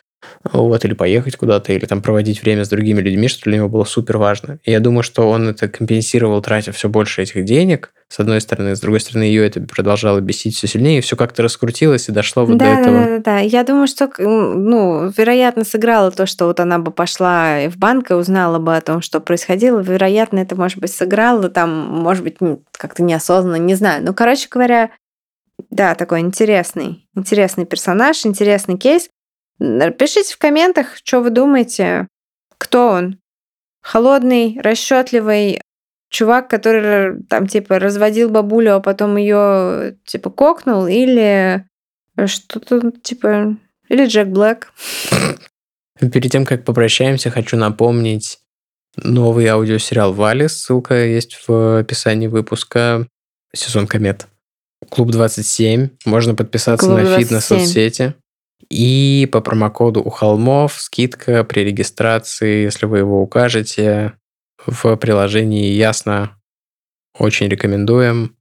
Вот, 0.51 0.83
или 0.83 0.93
поехать 0.93 1.37
куда-то, 1.37 1.71
или 1.71 1.85
там 1.85 2.01
проводить 2.01 2.41
время 2.43 2.65
с 2.65 2.69
другими 2.69 2.99
людьми, 3.01 3.29
что 3.29 3.43
для 3.43 3.55
него 3.59 3.69
было 3.69 3.85
супер 3.85 4.17
важно. 4.17 4.59
И 4.65 4.71
я 4.71 4.81
думаю, 4.81 5.03
что 5.03 5.29
он 5.29 5.47
это 5.47 5.69
компенсировал, 5.69 6.41
тратя 6.41 6.73
все 6.73 6.89
больше 6.89 7.21
этих 7.21 7.45
денег, 7.45 7.93
с 8.11 8.19
одной 8.19 8.41
стороны, 8.41 8.75
с 8.75 8.79
другой 8.79 8.99
стороны, 8.99 9.23
ее 9.23 9.45
это 9.45 9.61
продолжало 9.61 10.19
бесить 10.19 10.55
все 10.55 10.67
сильнее, 10.67 10.97
и 10.97 11.01
все 11.01 11.15
как-то 11.15 11.43
раскрутилось 11.43 12.09
и 12.09 12.11
дошло 12.11 12.43
вот 12.43 12.57
до 12.57 12.65
да, 12.65 12.79
этого. 12.79 12.97
да, 12.97 13.05
да, 13.05 13.19
да. 13.19 13.37
Я 13.37 13.63
думаю, 13.63 13.87
что, 13.87 14.11
ну, 14.17 15.09
вероятно, 15.15 15.63
сыграло 15.63 16.09
то, 16.09 16.25
что 16.25 16.45
вот 16.45 16.59
она 16.59 16.79
бы 16.79 16.91
пошла 16.91 17.69
в 17.69 17.77
банк 17.77 18.09
и 18.09 18.15
узнала 18.15 18.57
бы 18.57 18.75
о 18.75 18.81
том, 18.81 19.03
что 19.03 19.19
происходило. 19.19 19.79
Вероятно, 19.79 20.39
это, 20.39 20.55
может 20.55 20.79
быть, 20.79 20.91
сыграло 20.91 21.49
там, 21.49 21.69
может 21.69 22.23
быть, 22.23 22.37
как-то 22.71 23.03
неосознанно, 23.03 23.57
не 23.57 23.75
знаю. 23.75 24.03
Ну, 24.03 24.15
короче 24.15 24.47
говоря, 24.49 24.89
да, 25.69 25.93
такой 25.93 26.21
интересный, 26.21 27.07
интересный 27.15 27.65
персонаж, 27.65 28.25
интересный 28.25 28.77
кейс. 28.79 29.07
Пишите 29.59 30.33
в 30.33 30.39
комментах, 30.39 30.95
что 30.95 31.21
вы 31.21 31.29
думаете, 31.29 32.07
кто 32.57 32.87
он. 32.87 33.19
Холодный, 33.81 34.59
расчетливый 34.63 35.61
чувак, 36.09 36.49
который 36.49 37.23
там 37.23 37.47
типа 37.47 37.79
разводил 37.79 38.29
бабулю, 38.29 38.75
а 38.75 38.79
потом 38.79 39.17
ее 39.17 39.95
типа 40.05 40.29
кокнул, 40.29 40.87
или 40.87 41.65
что-то 42.25 42.91
типа... 43.03 43.55
Или 43.87 44.05
Джек 44.05 44.27
Блэк. 44.27 44.67
Перед 45.99 46.31
тем, 46.31 46.45
как 46.45 46.63
попрощаемся, 46.63 47.31
хочу 47.31 47.57
напомнить 47.57 48.39
новый 48.95 49.47
аудиосериал 49.47 50.13
«Валис». 50.13 50.61
Ссылка 50.61 51.05
есть 51.05 51.39
в 51.47 51.79
описании 51.79 52.27
выпуска. 52.27 53.07
Сезон 53.53 53.87
комет. 53.87 54.27
Клуб 54.89 55.11
27. 55.11 55.89
Можно 56.05 56.35
подписаться 56.35 56.85
Клуб 56.85 56.99
на 56.99 57.17
фид 57.17 57.31
на 57.31 57.39
27. 57.39 57.57
соцсети. 57.57 58.13
И 58.69 59.27
по 59.31 59.41
промокоду 59.41 60.01
у 60.01 60.09
холмов 60.09 60.79
скидка 60.79 61.43
при 61.43 61.61
регистрации, 61.61 62.63
если 62.63 62.85
вы 62.85 62.99
его 62.99 63.21
укажете 63.21 64.13
в 64.65 64.95
приложении 64.97 65.71
Ясно. 65.71 66.37
Очень 67.17 67.47
рекомендуем. 67.47 68.35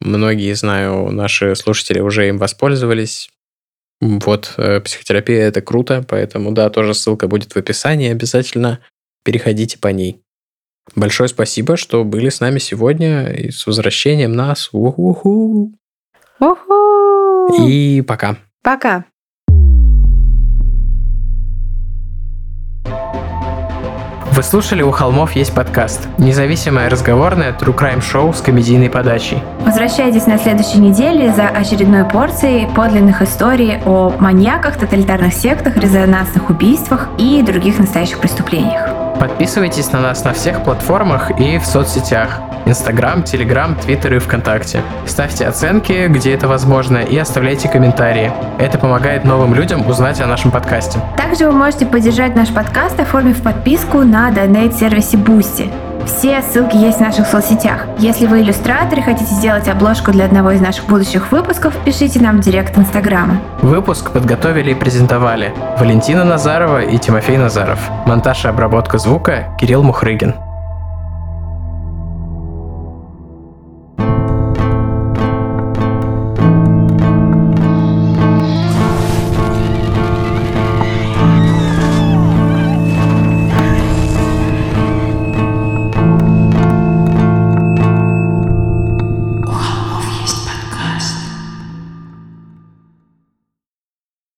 Многие, 0.00 0.54
знаю, 0.54 1.10
наши 1.10 1.54
слушатели 1.56 2.00
уже 2.00 2.28
им 2.28 2.38
воспользовались. 2.38 3.30
Вот, 4.00 4.54
э, 4.56 4.80
психотерапия 4.80 5.48
это 5.48 5.60
круто, 5.60 6.04
поэтому 6.08 6.52
да, 6.52 6.70
тоже 6.70 6.94
ссылка 6.94 7.26
будет 7.26 7.52
в 7.52 7.56
описании. 7.56 8.10
Обязательно 8.10 8.80
переходите 9.24 9.78
по 9.78 9.88
ней. 9.88 10.22
Большое 10.94 11.28
спасибо, 11.28 11.76
что 11.76 12.04
были 12.04 12.28
с 12.28 12.40
нами 12.40 12.58
сегодня. 12.58 13.30
И 13.32 13.50
с 13.50 13.66
возвращением 13.66 14.32
нас. 14.32 14.68
Уху. 14.72 15.72
Уху! 16.40 17.66
И 17.66 18.02
пока. 18.02 18.38
Пока. 18.62 19.04
Вы 24.38 24.44
слушали 24.44 24.82
«У 24.82 24.92
холмов 24.92 25.32
есть 25.32 25.52
подкаст»– 25.52 26.06
независимое 26.18 26.88
разговорное 26.88 27.50
true 27.50 27.76
crime 27.76 28.00
шоу 28.00 28.32
с 28.32 28.40
комедийной 28.40 28.88
подачей. 28.88 29.42
Возвращайтесь 29.66 30.28
на 30.28 30.38
следующей 30.38 30.78
неделе 30.78 31.32
за 31.32 31.48
очередной 31.48 32.04
порцией 32.04 32.68
подлинных 32.72 33.20
историй 33.20 33.82
о 33.84 34.14
маньяках, 34.20 34.76
тоталитарных 34.76 35.34
сектах, 35.34 35.76
резонансных 35.76 36.50
убийствах 36.50 37.08
и 37.18 37.42
других 37.42 37.80
настоящих 37.80 38.20
преступлениях. 38.20 38.88
Подписывайтесь 39.18 39.90
на 39.90 39.98
нас 39.98 40.22
на 40.22 40.32
всех 40.34 40.62
платформах 40.62 41.32
и 41.40 41.58
в 41.58 41.66
соцсетях. 41.66 42.40
Инстаграм, 42.68 43.22
Телеграм, 43.22 43.74
Твиттер 43.74 44.14
и 44.14 44.18
ВКонтакте. 44.18 44.82
Ставьте 45.06 45.46
оценки, 45.46 46.06
где 46.08 46.34
это 46.34 46.48
возможно, 46.48 46.98
и 46.98 47.16
оставляйте 47.16 47.68
комментарии. 47.68 48.30
Это 48.58 48.78
помогает 48.78 49.24
новым 49.24 49.54
людям 49.54 49.86
узнать 49.88 50.20
о 50.20 50.26
нашем 50.26 50.50
подкасте. 50.50 51.00
Также 51.16 51.46
вы 51.46 51.52
можете 51.52 51.86
поддержать 51.86 52.36
наш 52.36 52.48
подкаст, 52.50 53.00
оформив 53.00 53.42
подписку 53.42 53.98
на 54.02 54.30
донейт-сервисе 54.30 55.16
Boosty. 55.16 55.72
Все 56.06 56.40
ссылки 56.40 56.76
есть 56.76 56.98
в 56.98 57.00
наших 57.02 57.26
соцсетях. 57.26 57.86
Если 57.98 58.26
вы 58.26 58.40
иллюстратор 58.40 58.98
и 58.98 59.02
хотите 59.02 59.32
сделать 59.34 59.68
обложку 59.68 60.10
для 60.10 60.24
одного 60.24 60.52
из 60.52 60.60
наших 60.60 60.86
будущих 60.86 61.30
выпусков, 61.30 61.74
пишите 61.84 62.18
нам 62.20 62.38
в 62.38 62.40
директ 62.40 62.78
Инстаграма. 62.78 63.40
Выпуск 63.60 64.10
подготовили 64.10 64.70
и 64.70 64.74
презентовали 64.74 65.52
Валентина 65.78 66.24
Назарова 66.24 66.82
и 66.82 66.96
Тимофей 66.96 67.36
Назаров. 67.36 67.78
Монтаж 68.06 68.46
и 68.46 68.48
обработка 68.48 68.96
звука 68.96 69.54
Кирилл 69.60 69.82
Мухрыгин. 69.82 70.34